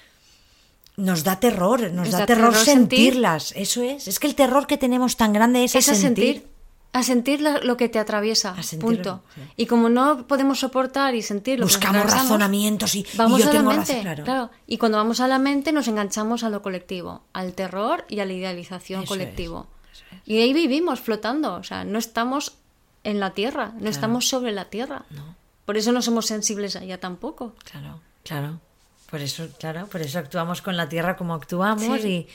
nos 0.97 1.25
da 1.25 1.41
terror, 1.41 1.91
nos, 1.93 2.11
da, 2.11 2.27
terror, 2.27 2.55
sentirlas. 2.55 3.53
Eso 3.57 3.83
es. 3.83 4.07
Es 4.07 4.19
que 4.19 4.27
el 4.27 4.35
terror 4.35 4.67
que 4.67 4.79
tenemos 4.79 5.17
tan 5.17 5.33
grande 5.33 5.65
es, 5.65 5.75
a 5.75 5.83
sentir. 5.83 6.47
A 6.93 7.03
sentir 7.03 7.41
lo 7.41 7.77
que 7.77 7.89
te 7.89 7.99
atraviesa. 7.99 8.51
A 8.57 8.79
punto. 8.79 9.23
Y 9.57 9.67
como 9.67 9.89
no 9.89 10.29
podemos 10.29 10.61
soportar 10.61 11.17
y 11.17 11.23
sentirlo, 11.23 11.67
buscamos 11.67 12.05
razonamientos 12.05 12.95
y, 12.95 13.05
vamos 13.15 13.43
yo 13.43 13.49
a 13.49 13.53
tengo 13.53 13.73
la 13.73 13.79
mente. 13.79 14.23
claro. 14.23 14.51
Y 14.67 14.79
cuando 14.79 14.99
vamos 14.99 15.19
a 15.19 15.27
la 15.27 15.41
mente 15.41 15.73
nos 15.73 15.89
enganchamos 15.89 16.45
a 16.45 16.51
lo 16.51 16.63
colectivo, 16.63 17.23
al 17.33 17.55
terror 17.55 18.05
y 18.09 18.21
a 18.21 18.27
la 18.27 18.33
idealización 18.33 19.05
colectivo. 19.07 19.67
Y 20.25 20.39
ahí 20.39 20.53
vivimos 20.53 21.01
flotando. 21.01 21.55
O 21.55 21.65
sea, 21.65 21.85
no 21.85 21.99
estamos 21.99 22.55
en 23.03 23.19
la 23.19 23.31
tierra, 23.31 23.73
no 23.81 23.91
estamos 23.91 24.29
sobre 24.29 24.53
la 24.53 24.67
tierra. 24.67 25.05
No. 25.11 25.35
Por 25.65 25.77
eso 25.77 25.93
no 25.93 26.03
somos 26.03 26.27
sensibles 26.27 26.77
a 26.77 26.85
ella 26.85 27.01
tampoco. 27.01 27.55
Claro, 27.65 28.01
claro. 28.23 28.61
Por 29.15 29.23
eso, 29.23 29.47
claro, 29.61 29.87
por 29.87 30.01
eso 30.01 30.19
actuamos 30.19 30.61
con 30.61 30.77
la 30.77 30.89
tierra 30.89 31.17
como 31.17 31.35
actuamos 31.35 32.05
y, 32.05 32.27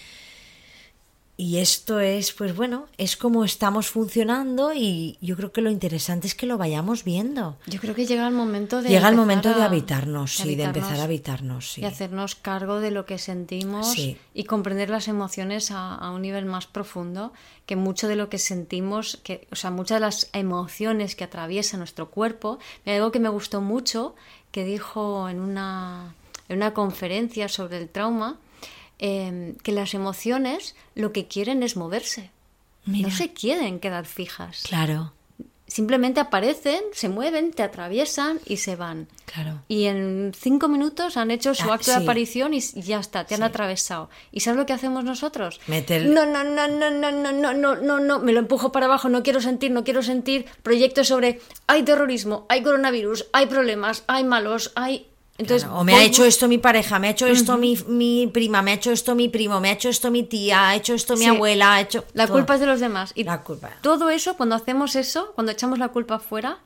y 1.35 1.57
esto 1.57 1.99
es, 1.99 2.31
pues 2.31 2.55
bueno, 2.55 2.85
es 2.97 3.17
como 3.17 3.43
estamos 3.43 3.89
funcionando 3.89 4.71
y 4.73 5.17
yo 5.19 5.35
creo 5.35 5.51
que 5.51 5.59
lo 5.59 5.71
interesante 5.71 6.25
es 6.25 6.35
que 6.35 6.45
lo 6.45 6.57
vayamos 6.57 7.03
viendo. 7.03 7.57
Yo 7.65 7.81
creo 7.81 7.93
que 7.95 8.05
llega 8.05 8.25
el 8.25 8.33
momento 8.33 8.81
de 8.81 8.87
llega 8.87 9.09
el 9.09 9.17
momento 9.17 9.53
de 9.53 9.61
habitarnos, 9.61 10.37
sí, 10.37 10.55
de 10.55 10.63
empezar 10.63 11.01
a 11.01 11.03
habitarnos, 11.03 11.73
sí. 11.73 11.81
y 11.81 11.83
hacernos 11.83 12.35
cargo 12.35 12.79
de 12.79 12.91
lo 12.91 13.05
que 13.05 13.17
sentimos 13.17 13.97
y 13.97 14.43
comprender 14.45 14.89
las 14.89 15.09
emociones 15.09 15.71
a, 15.71 15.95
a, 15.95 16.11
un 16.11 16.21
nivel 16.21 16.45
más 16.45 16.65
profundo, 16.65 17.33
que 17.65 17.75
mucho 17.75 18.07
de 18.07 18.15
lo 18.15 18.29
que 18.29 18.37
sentimos, 18.37 19.19
que, 19.21 19.49
o 19.51 19.57
sea, 19.57 19.69
muchas 19.69 19.97
de 19.97 19.99
las 19.99 20.29
emociones 20.31 21.17
que 21.17 21.25
atraviesa 21.25 21.75
nuestro 21.75 22.09
cuerpo, 22.09 22.57
algo 22.85 23.11
que 23.11 23.19
me 23.19 23.27
gustó 23.27 23.59
mucho 23.59 24.15
que 24.51 24.63
dijo 24.63 25.29
en 25.29 25.39
una 25.39 26.15
en 26.49 26.57
una 26.57 26.73
conferencia 26.73 27.47
sobre 27.47 27.77
el 27.77 27.89
trauma, 27.89 28.38
em, 28.97 29.55
que 29.55 29.71
las 29.71 29.93
emociones 29.93 30.75
lo 30.95 31.13
que 31.13 31.27
quieren 31.27 31.63
es 31.63 31.77
moverse. 31.77 32.31
No 32.85 33.12
se 33.12 33.31
quieren 33.33 33.79
quedar 33.79 34.05
fijas. 34.05 34.63
Claro. 34.67 35.13
Simplemente 35.67 36.19
aparecen, 36.19 36.81
se 36.93 37.09
mueven, 37.09 37.51
te 37.51 37.62
atraviesan 37.62 38.39
y 38.47 38.57
se 38.57 38.75
van. 38.75 39.07
Claro. 39.25 39.62
Y 39.67 39.85
en 39.85 40.31
cinco 40.35 40.67
minutos 40.67 41.15
han 41.15 41.29
hecho 41.29 41.53
su 41.53 41.69
ah, 41.69 41.75
acto 41.75 41.91
de 41.91 41.97
aparición 41.97 42.55
y 42.55 42.59
ya 42.59 42.99
está, 42.99 43.25
te 43.25 43.35
han 43.35 43.43
atravesado. 43.43 44.09
¿Y 44.31 44.39
sabes 44.39 44.57
lo 44.57 44.65
que 44.65 44.73
hacemos 44.73 45.03
nosotros? 45.03 45.62
Meter... 45.67 46.07
No, 46.07 46.25
no, 46.25 46.43
no, 46.43 46.67
no, 46.67 46.89
no, 46.89 47.12
no, 47.12 47.31
no, 47.31 47.53
no, 47.53 47.75
no, 47.75 47.99
no, 47.99 48.19
me 48.19 48.33
lo 48.33 48.39
empujo 48.39 48.71
para 48.71 48.88
abajo, 48.88 49.09
no 49.09 49.21
quiero 49.21 49.41
sentir, 49.41 49.69
no 49.69 49.83
quiero 49.83 50.01
sentir. 50.01 50.47
Proyectos 50.63 51.07
sobre 51.07 51.39
hay 51.67 51.83
terrorismo, 51.83 52.47
hay 52.49 52.63
coronavirus, 52.63 53.27
hay 53.31 53.45
problemas, 53.45 54.03
hay 54.07 54.23
malos, 54.23 54.71
hay 54.75 55.05
o 55.71 55.84
me 55.84 55.93
ha 55.95 56.04
hecho 56.04 56.25
esto 56.25 56.47
mi 56.47 56.58
pareja, 56.58 56.99
me 56.99 57.08
ha 57.08 57.12
hecho 57.12 57.28
esto 57.28 57.58
mi, 57.58 57.78
mi, 57.88 58.28
prima, 58.28 58.62
me 58.62 58.71
ha 58.71 58.73
hecho 58.75 58.91
esto 58.91 59.15
mi 59.15 59.30
primo, 59.30 59.60
me 59.60 59.69
ha 59.69 59.73
hecho 59.73 59.89
esto 59.89 60.12
mi 60.12 60.23
tía, 60.23 60.69
ha 60.69 60.75
hecho 60.75 60.93
esto 60.93 61.15
mi 61.15 61.25
abuela, 61.25 61.75
ha 61.75 61.82
hecho... 61.82 62.04
La 62.13 62.28
culpa 62.28 62.56
es 62.56 62.60
de 62.60 62.65
los 62.65 62.80
demás. 62.80 63.12
Y 63.15 63.23
la 63.23 63.41
culpa. 63.41 63.69
Todo 63.82 64.10
eso, 64.10 64.36
cuando 64.36 64.56
hacemos 64.56 64.95
eso, 64.95 65.32
cuando 65.36 65.52
echamos 65.52 65.80
la 65.80 65.89
culpa 65.89 66.15
afuera, 66.15 66.60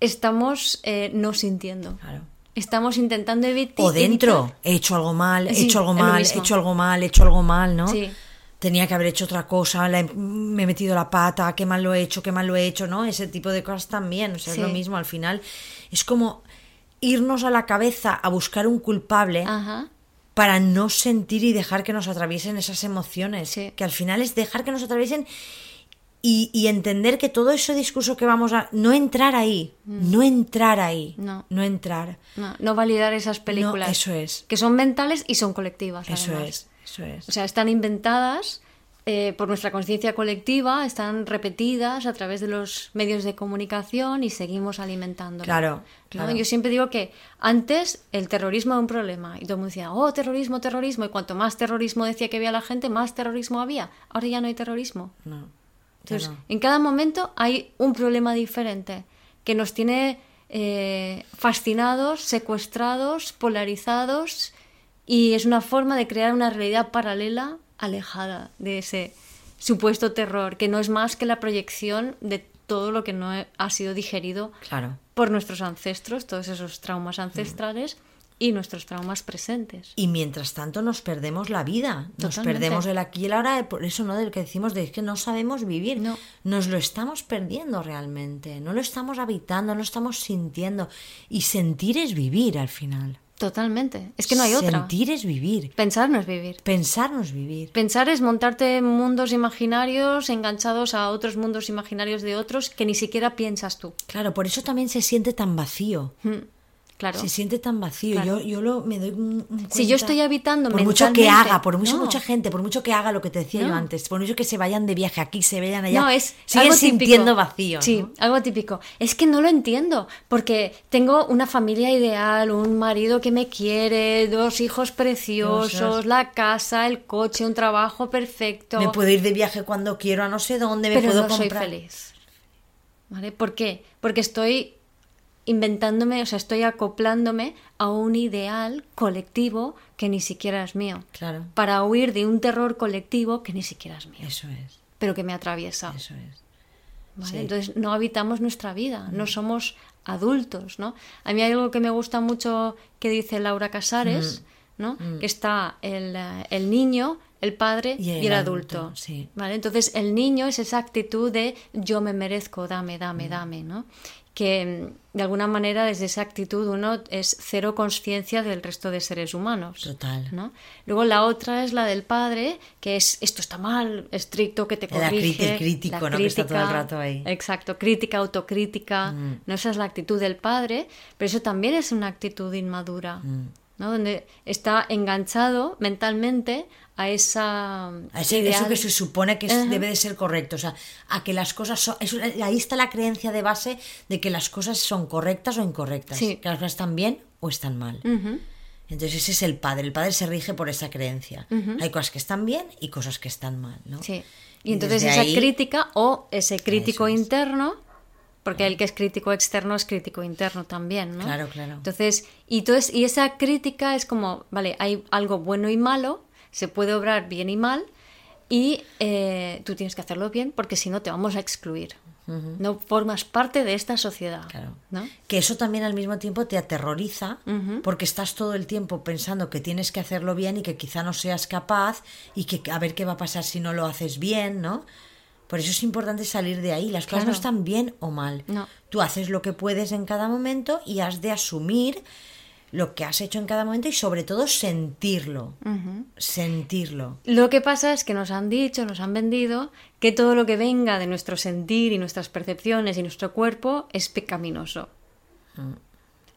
estamos 0.00 0.80
eh, 0.82 1.10
no 1.12 1.34
sintiendo. 1.34 1.96
Claro. 1.96 2.22
Estamos 2.54 2.96
intentando 2.96 3.46
evitar... 3.46 3.84
O 3.84 3.92
dentro, 3.92 4.52
he 4.62 4.74
hecho 4.74 4.94
algo 4.94 5.12
mal, 5.12 5.48
he 5.48 5.60
hecho 5.60 5.78
algo 5.80 5.94
mal, 5.94 6.22
he 6.24 6.38
hecho 6.38 6.54
algo 6.54 6.74
mal, 6.74 7.02
he 7.02 7.06
hecho 7.06 7.22
algo 7.22 7.42
mal, 7.42 7.76
¿no? 7.76 7.88
Sí. 7.88 8.10
Tenía 8.58 8.86
que 8.86 8.94
haber 8.94 9.06
hecho 9.08 9.24
otra 9.24 9.46
cosa, 9.46 9.88
me 9.88 10.62
he 10.62 10.66
metido 10.66 10.94
la 10.94 11.08
pata, 11.08 11.54
qué 11.54 11.64
mal 11.64 11.82
lo 11.82 11.94
he 11.94 12.02
hecho, 12.02 12.22
qué 12.22 12.30
mal 12.30 12.46
lo 12.46 12.56
he 12.56 12.66
hecho, 12.66 12.86
¿no? 12.86 13.06
Ese 13.06 13.26
tipo 13.26 13.48
de 13.50 13.62
cosas 13.62 13.88
también, 13.88 14.32
o 14.34 14.38
sea, 14.38 14.52
es 14.52 14.58
lo 14.58 14.68
mismo 14.68 14.98
al 14.98 15.06
final. 15.06 15.40
Es 15.90 16.04
como 16.04 16.42
irnos 17.00 17.44
a 17.44 17.50
la 17.50 17.66
cabeza 17.66 18.14
a 18.14 18.28
buscar 18.28 18.66
un 18.66 18.78
culpable 18.78 19.44
para 20.34 20.60
no 20.60 20.88
sentir 20.88 21.44
y 21.44 21.52
dejar 21.52 21.82
que 21.82 21.92
nos 21.92 22.08
atraviesen 22.08 22.56
esas 22.56 22.84
emociones. 22.84 23.58
Que 23.76 23.84
al 23.84 23.90
final 23.90 24.22
es 24.22 24.34
dejar 24.34 24.64
que 24.64 24.72
nos 24.72 24.82
atraviesen 24.82 25.26
y, 26.22 26.66
entender 26.66 27.18
que 27.18 27.28
todo 27.28 27.50
ese 27.50 27.74
discurso 27.74 28.16
que 28.16 28.26
vamos 28.26 28.52
a... 28.52 28.68
No 28.72 28.92
entrar 28.92 29.34
ahí, 29.34 29.74
mm. 29.84 30.10
no 30.10 30.22
entrar 30.22 30.78
ahí, 30.78 31.14
no, 31.16 31.46
no 31.48 31.62
entrar. 31.62 32.18
No, 32.58 32.74
validar 32.74 33.14
esas 33.14 33.40
películas. 33.40 33.90
eso 33.90 34.12
es. 34.12 34.44
Que 34.46 34.56
son 34.56 34.74
mentales 34.74 35.24
y 35.26 35.36
son 35.36 35.54
colectivas. 35.54 36.08
Eso 36.10 36.38
es, 36.38 36.68
eso 36.84 37.04
es. 37.04 37.28
O 37.28 37.32
sea, 37.32 37.44
están 37.44 37.68
inventadas 37.68 38.60
eh, 39.12 39.32
por 39.32 39.48
nuestra 39.48 39.72
conciencia 39.72 40.14
colectiva, 40.14 40.86
están 40.86 41.26
repetidas 41.26 42.06
a 42.06 42.12
través 42.12 42.40
de 42.40 42.46
los 42.46 42.90
medios 42.94 43.24
de 43.24 43.34
comunicación 43.34 44.22
y 44.22 44.30
seguimos 44.30 44.78
alimentando. 44.78 45.42
Claro, 45.42 45.82
Yo 46.12 46.44
siempre 46.44 46.70
digo 46.70 46.90
que 46.90 47.10
antes 47.40 48.04
el 48.12 48.28
terrorismo 48.28 48.74
era 48.74 48.78
un 48.78 48.86
problema 48.86 49.36
y 49.36 49.46
todo 49.46 49.54
el 49.54 49.56
mundo 49.56 49.66
decía, 49.66 49.92
oh, 49.92 50.12
terrorismo, 50.12 50.60
terrorismo, 50.60 51.06
y 51.06 51.08
cuanto 51.08 51.34
más 51.34 51.56
terrorismo 51.56 52.04
decía 52.04 52.28
que 52.28 52.36
había 52.36 52.52
la 52.52 52.60
gente, 52.60 52.88
más 52.88 53.16
terrorismo 53.16 53.60
había. 53.60 53.90
Ahora 54.10 54.28
ya 54.28 54.40
no 54.40 54.46
hay 54.46 54.54
terrorismo. 54.54 55.10
No. 55.24 55.48
Entonces, 56.04 56.30
en 56.48 56.60
cada 56.60 56.78
momento 56.78 57.32
hay 57.34 57.74
un 57.78 57.94
problema 57.94 58.32
diferente 58.32 59.02
que 59.42 59.56
nos 59.56 59.74
tiene 59.74 60.20
eh, 60.50 61.24
fascinados, 61.36 62.20
secuestrados, 62.20 63.32
polarizados 63.32 64.52
y 65.04 65.32
es 65.32 65.46
una 65.46 65.62
forma 65.62 65.96
de 65.96 66.06
crear 66.06 66.32
una 66.32 66.50
realidad 66.50 66.92
paralela 66.92 67.58
alejada 67.80 68.50
de 68.58 68.78
ese 68.78 69.12
supuesto 69.58 70.12
terror, 70.12 70.56
que 70.56 70.68
no 70.68 70.78
es 70.78 70.88
más 70.88 71.16
que 71.16 71.26
la 71.26 71.40
proyección 71.40 72.16
de 72.20 72.38
todo 72.66 72.92
lo 72.92 73.02
que 73.02 73.12
no 73.12 73.30
ha 73.56 73.70
sido 73.70 73.94
digerido 73.94 74.52
claro. 74.68 74.96
por 75.14 75.30
nuestros 75.30 75.60
ancestros, 75.60 76.26
todos 76.26 76.46
esos 76.46 76.80
traumas 76.80 77.18
ancestrales. 77.18 77.96
Y 78.42 78.52
nuestros 78.52 78.86
traumas 78.86 79.22
presentes. 79.22 79.92
Y 79.96 80.06
mientras 80.06 80.54
tanto 80.54 80.80
nos 80.80 81.02
perdemos 81.02 81.50
la 81.50 81.62
vida, 81.62 82.08
nos 82.16 82.38
perdemos 82.38 82.86
el 82.86 82.96
aquí 82.96 83.20
y 83.20 83.24
el 83.26 83.34
ahora, 83.34 83.68
por 83.68 83.84
eso 83.84 84.02
no 84.02 84.16
del 84.16 84.30
que 84.30 84.40
decimos 84.40 84.72
de 84.72 84.90
que 84.90 85.02
no 85.02 85.16
sabemos 85.16 85.66
vivir, 85.66 86.00
no. 86.00 86.16
nos 86.42 86.66
lo 86.68 86.78
estamos 86.78 87.22
perdiendo 87.22 87.82
realmente, 87.82 88.58
no 88.62 88.72
lo 88.72 88.80
estamos 88.80 89.18
habitando, 89.18 89.74
no 89.74 89.80
lo 89.80 89.82
estamos 89.82 90.20
sintiendo. 90.20 90.88
Y 91.28 91.42
sentir 91.42 91.98
es 91.98 92.14
vivir 92.14 92.58
al 92.58 92.68
final. 92.68 93.18
Totalmente. 93.40 94.12
Es 94.18 94.26
que 94.26 94.36
no 94.36 94.42
hay 94.42 94.54
otra. 94.54 94.80
Sentir 94.80 95.10
es 95.10 95.24
vivir. 95.24 95.72
Pensar 95.74 96.10
no 96.10 96.20
es 96.20 96.26
vivir. 96.26 96.58
Pensar 96.62 97.10
no 97.10 97.22
es 97.22 97.32
vivir. 97.32 97.70
Pensar 97.70 98.10
es 98.10 98.20
montarte 98.20 98.82
mundos 98.82 99.32
imaginarios 99.32 100.28
enganchados 100.28 100.92
a 100.92 101.08
otros 101.08 101.38
mundos 101.38 101.70
imaginarios 101.70 102.20
de 102.20 102.36
otros 102.36 102.68
que 102.68 102.84
ni 102.84 102.94
siquiera 102.94 103.36
piensas 103.36 103.78
tú. 103.78 103.94
Claro, 104.08 104.34
por 104.34 104.46
eso 104.46 104.60
también 104.60 104.90
se 104.90 105.00
siente 105.00 105.32
tan 105.32 105.56
vacío. 105.56 106.12
Se 107.14 107.28
siente 107.28 107.58
tan 107.58 107.80
vacío. 107.80 108.22
Yo, 108.22 108.40
yo 108.40 108.60
lo, 108.60 108.82
me 108.82 108.98
doy 108.98 109.10
un, 109.10 109.46
Si 109.70 109.86
yo 109.86 109.96
estoy 109.96 110.20
habitando 110.20 110.70
Por 110.70 110.82
mucho 110.84 111.12
que 111.12 111.28
haga, 111.28 111.62
por 111.62 111.78
mucho 111.78 111.96
mucha 111.96 112.20
gente, 112.20 112.50
por 112.50 112.62
mucho 112.62 112.82
que 112.82 112.92
haga 112.92 113.12
lo 113.12 113.20
que 113.20 113.30
te 113.30 113.40
decía 113.40 113.62
yo 113.62 113.74
antes, 113.74 114.08
por 114.08 114.20
mucho 114.20 114.36
que 114.36 114.44
se 114.44 114.58
vayan 114.58 114.86
de 114.86 114.94
viaje 114.94 115.20
aquí, 115.20 115.42
se 115.42 115.60
vayan 115.60 115.84
allá, 115.84 116.00
no, 116.00 116.08
es 116.08 116.34
siguen 116.44 116.74
sintiendo 116.74 117.34
vacío. 117.34 117.80
Sí, 117.80 118.04
algo 118.18 118.42
típico. 118.42 118.80
Es 118.98 119.14
que 119.14 119.26
no 119.26 119.40
lo 119.40 119.48
entiendo, 119.48 120.08
porque 120.28 120.74
tengo 120.88 121.26
una 121.26 121.46
familia 121.46 121.90
ideal, 121.90 122.50
un 122.50 122.78
marido 122.78 123.20
que 123.20 123.30
me 123.30 123.48
quiere, 123.48 124.28
dos 124.28 124.60
hijos 124.60 124.92
preciosos, 124.92 126.06
la 126.06 126.32
casa, 126.32 126.86
el 126.86 127.02
coche, 127.02 127.46
un 127.46 127.54
trabajo 127.54 128.10
perfecto. 128.10 128.78
Me 128.78 128.88
puedo 128.90 129.08
ir 129.08 129.22
de 129.22 129.32
viaje 129.32 129.62
cuando 129.62 129.98
quiero 129.98 130.24
a 130.24 130.28
no 130.28 130.38
sé 130.38 130.58
dónde, 130.58 130.90
me 130.90 131.00
puedo 131.00 131.22
no 131.22 131.28
comprar. 131.28 131.62
soy 131.64 131.70
feliz. 131.70 132.12
¿Vale? 133.08 133.32
¿Por 133.32 133.54
qué? 133.54 133.84
Porque 134.00 134.20
estoy 134.20 134.74
inventándome, 135.50 136.22
o 136.22 136.26
sea, 136.26 136.36
estoy 136.36 136.62
acoplándome 136.62 137.56
a 137.76 137.90
un 137.90 138.14
ideal 138.14 138.84
colectivo 138.94 139.74
que 139.96 140.08
ni 140.08 140.20
siquiera 140.20 140.62
es 140.62 140.76
mío. 140.76 141.02
Claro. 141.10 141.44
Para 141.54 141.82
huir 141.82 142.12
de 142.12 142.24
un 142.24 142.40
terror 142.40 142.76
colectivo 142.76 143.42
que 143.42 143.52
ni 143.52 143.62
siquiera 143.62 143.98
es 143.98 144.06
mío. 144.06 144.26
Eso 144.26 144.46
es. 144.48 144.78
Pero 144.98 145.12
que 145.12 145.24
me 145.24 145.32
atraviesa. 145.32 145.92
Eso 145.96 146.14
es. 146.14 146.42
¿vale? 147.16 147.30
Sí. 147.30 147.38
Entonces 147.38 147.76
no 147.76 147.92
habitamos 147.92 148.40
nuestra 148.40 148.72
vida, 148.74 149.08
no 149.10 149.26
somos 149.26 149.74
adultos, 150.04 150.78
¿no? 150.78 150.94
A 151.24 151.32
mí 151.32 151.42
hay 151.42 151.50
algo 151.52 151.72
que 151.72 151.80
me 151.80 151.90
gusta 151.90 152.20
mucho 152.20 152.76
que 153.00 153.10
dice 153.10 153.40
Laura 153.40 153.70
Casares, 153.70 154.44
¿no? 154.78 154.96
Que 155.18 155.26
está 155.26 155.76
el, 155.82 156.14
eh, 156.16 156.46
el 156.50 156.70
niño, 156.70 157.18
el 157.40 157.54
padre 157.54 157.96
y 157.98 158.10
el, 158.10 158.32
adulto. 158.32 158.78
adulto, 158.78 158.96
sí. 158.96 159.28
¿vale? 159.34 159.54
Entonces 159.54 159.92
el 159.94 160.14
niño 160.14 160.46
es 160.46 160.58
esa 160.58 160.78
actitud 160.78 161.32
de 161.32 161.56
yo 161.72 162.00
me 162.00 162.12
merezco, 162.12 162.68
dame, 162.68 162.98
dame, 162.98 163.28
dame, 163.28 163.62
¿no? 163.62 163.84
Que 164.34 164.64
mm, 165.12 165.16
de 165.16 165.22
alguna 165.24 165.48
manera 165.48 165.84
desde 165.84 166.04
esa 166.04 166.20
actitud 166.22 166.68
uno 166.68 167.00
es 167.10 167.36
cero 167.40 167.74
conciencia 167.74 168.42
del 168.44 168.62
resto 168.62 168.90
de 168.92 169.00
seres 169.00 169.34
humanos. 169.34 169.80
Total. 169.82 170.28
¿no? 170.30 170.52
Luego 170.86 171.04
la 171.04 171.24
otra 171.24 171.64
es 171.64 171.72
la 171.72 171.84
del 171.84 172.04
padre, 172.04 172.58
que 172.80 172.94
es 172.96 173.18
esto 173.20 173.40
está 173.40 173.58
mal, 173.58 174.06
estricto, 174.12 174.68
que 174.68 174.76
te 174.76 174.86
La 174.88 175.10
corrige. 175.10 175.52
el 175.54 175.58
crítico, 175.58 175.98
la 176.04 176.10
¿no? 176.10 176.16
Que 176.16 176.26
está 176.26 176.46
todo 176.46 176.60
el 176.60 176.68
rato 176.68 176.98
ahí. 176.98 177.22
Exacto, 177.26 177.76
crítica, 177.76 178.18
autocrítica. 178.18 179.10
Mm. 179.12 179.40
¿no? 179.46 179.54
Esa 179.54 179.70
es 179.70 179.76
la 179.76 179.84
actitud 179.84 180.20
del 180.20 180.36
padre, 180.36 180.86
pero 181.18 181.26
eso 181.26 181.42
también 181.42 181.74
es 181.74 181.90
una 181.90 182.06
actitud 182.06 182.52
inmadura, 182.54 183.16
Mm. 183.24 183.48
¿no? 183.78 183.90
Donde 183.90 184.26
está 184.44 184.86
enganchado 184.88 185.76
mentalmente 185.80 186.66
a 187.00 187.08
esa... 187.08 187.88
A 187.88 188.20
ese- 188.20 188.38
ideal. 188.38 188.54
eso 188.60 188.68
que 188.68 188.76
se 188.76 188.90
supone 188.90 189.38
que 189.38 189.46
es- 189.46 189.70
debe 189.70 189.88
de 189.88 189.96
ser 189.96 190.16
correcto, 190.16 190.56
o 190.56 190.58
sea, 190.58 190.74
a 191.08 191.22
que 191.24 191.32
las 191.32 191.54
cosas 191.54 191.80
son... 191.80 191.96
eso- 192.00 192.18
ahí 192.42 192.56
está 192.56 192.76
la 192.76 192.90
creencia 192.90 193.32
de 193.32 193.42
base 193.42 193.78
de 194.08 194.20
que 194.20 194.30
las 194.30 194.50
cosas 194.50 194.78
son 194.78 195.06
correctas 195.06 195.58
o 195.58 195.62
incorrectas, 195.62 196.18
Sí. 196.18 196.36
que 196.36 196.48
las 196.48 196.58
cosas 196.58 196.72
están 196.72 196.94
bien 196.96 197.22
o 197.40 197.48
están 197.48 197.78
mal. 197.78 198.00
Entonces 198.88 199.22
ese 199.22 199.32
es 199.32 199.42
el 199.42 199.56
padre, 199.56 199.82
el 199.86 199.92
padre 199.92 200.12
se 200.12 200.26
rige 200.26 200.52
por 200.54 200.68
esa 200.68 200.90
creencia. 200.90 201.46
Hay 201.80 201.90
cosas 201.90 202.10
que 202.10 202.18
están 202.18 202.44
bien 202.44 202.66
y 202.80 202.88
cosas 202.88 203.18
que 203.18 203.28
están 203.28 203.60
mal, 203.60 203.80
¿no? 203.84 204.02
Sí. 204.02 204.22
Y 204.62 204.72
entonces 204.74 205.02
desde 205.02 205.12
esa 205.12 205.20
ahí- 205.22 205.34
crítica 205.34 205.88
o 205.94 206.28
ese 206.32 206.58
crítico 206.58 207.06
es. 207.06 207.18
interno, 207.18 207.76
porque 208.42 208.66
el 208.66 208.76
que 208.76 208.84
es 208.84 208.92
crítico 208.92 209.32
externo 209.32 209.74
es 209.74 209.84
crítico 209.84 210.22
interno 210.22 210.64
también, 210.64 211.16
¿no? 211.16 211.24
Claro, 211.24 211.48
claro. 211.48 211.74
Entonces, 211.74 212.24
y, 212.48 212.58
entonces, 212.58 212.92
y 212.92 213.04
esa 213.04 213.36
crítica 213.38 213.94
es 213.94 214.04
como, 214.06 214.44
vale, 214.50 214.76
hay 214.78 215.04
algo 215.10 215.38
bueno 215.38 215.70
y 215.70 215.76
malo, 215.76 216.24
se 216.50 216.68
puede 216.68 216.94
obrar 216.94 217.28
bien 217.28 217.48
y 217.48 217.56
mal, 217.56 217.84
y 218.48 218.82
eh, 218.98 219.62
tú 219.64 219.76
tienes 219.76 219.94
que 219.94 220.00
hacerlo 220.00 220.28
bien 220.30 220.52
porque 220.52 220.76
si 220.76 220.90
no 220.90 221.00
te 221.02 221.10
vamos 221.10 221.36
a 221.36 221.40
excluir. 221.40 221.96
No 222.60 222.78
formas 222.78 223.24
parte 223.24 223.64
de 223.64 223.74
esta 223.74 223.96
sociedad. 223.96 224.46
Claro. 224.48 224.76
¿no? 224.90 225.08
Que 225.26 225.38
eso 225.38 225.56
también 225.56 225.82
al 225.82 225.94
mismo 225.94 226.18
tiempo 226.18 226.46
te 226.46 226.56
aterroriza 226.58 227.38
porque 227.82 228.04
estás 228.04 228.36
todo 228.36 228.54
el 228.54 228.68
tiempo 228.68 229.02
pensando 229.02 229.50
que 229.50 229.58
tienes 229.58 229.90
que 229.90 229.98
hacerlo 229.98 230.36
bien 230.36 230.56
y 230.56 230.62
que 230.62 230.76
quizá 230.76 231.02
no 231.02 231.12
seas 231.12 231.48
capaz 231.48 232.04
y 232.36 232.44
que 232.44 232.70
a 232.70 232.78
ver 232.78 232.94
qué 232.94 233.04
va 233.04 233.12
a 233.12 233.16
pasar 233.16 233.42
si 233.42 233.58
no 233.58 233.72
lo 233.72 233.84
haces 233.84 234.20
bien, 234.20 234.60
¿no? 234.60 234.84
Por 235.48 235.58
eso 235.58 235.72
es 235.72 235.82
importante 235.82 236.24
salir 236.24 236.60
de 236.60 236.72
ahí. 236.72 236.90
Las 236.90 237.08
cosas 237.08 237.26
no 237.26 237.32
están 237.32 237.64
bien 237.64 237.96
o 237.98 238.12
mal. 238.12 238.44
No. 238.46 238.68
Tú 238.88 239.02
haces 239.02 239.28
lo 239.28 239.42
que 239.42 239.52
puedes 239.52 239.90
en 239.90 240.04
cada 240.04 240.28
momento 240.28 240.80
y 240.86 241.00
has 241.00 241.20
de 241.20 241.32
asumir 241.32 242.04
lo 242.72 242.94
que 242.94 243.04
has 243.04 243.20
hecho 243.20 243.38
en 243.38 243.46
cada 243.46 243.64
momento 243.64 243.88
y 243.88 243.92
sobre 243.92 244.22
todo 244.22 244.46
sentirlo. 244.46 245.54
Sentirlo. 246.16 247.18
Lo 247.24 247.50
que 247.50 247.60
pasa 247.60 247.92
es 247.92 248.04
que 248.04 248.14
nos 248.14 248.30
han 248.30 248.48
dicho, 248.48 248.84
nos 248.86 249.00
han 249.00 249.12
vendido, 249.12 249.72
que 249.98 250.12
todo 250.12 250.34
lo 250.34 250.46
que 250.46 250.56
venga 250.56 250.98
de 250.98 251.06
nuestro 251.06 251.36
sentir 251.36 251.92
y 251.92 251.98
nuestras 251.98 252.28
percepciones 252.28 252.96
y 252.96 253.02
nuestro 253.02 253.32
cuerpo 253.32 253.88
es 253.92 254.08
pecaminoso. 254.08 254.88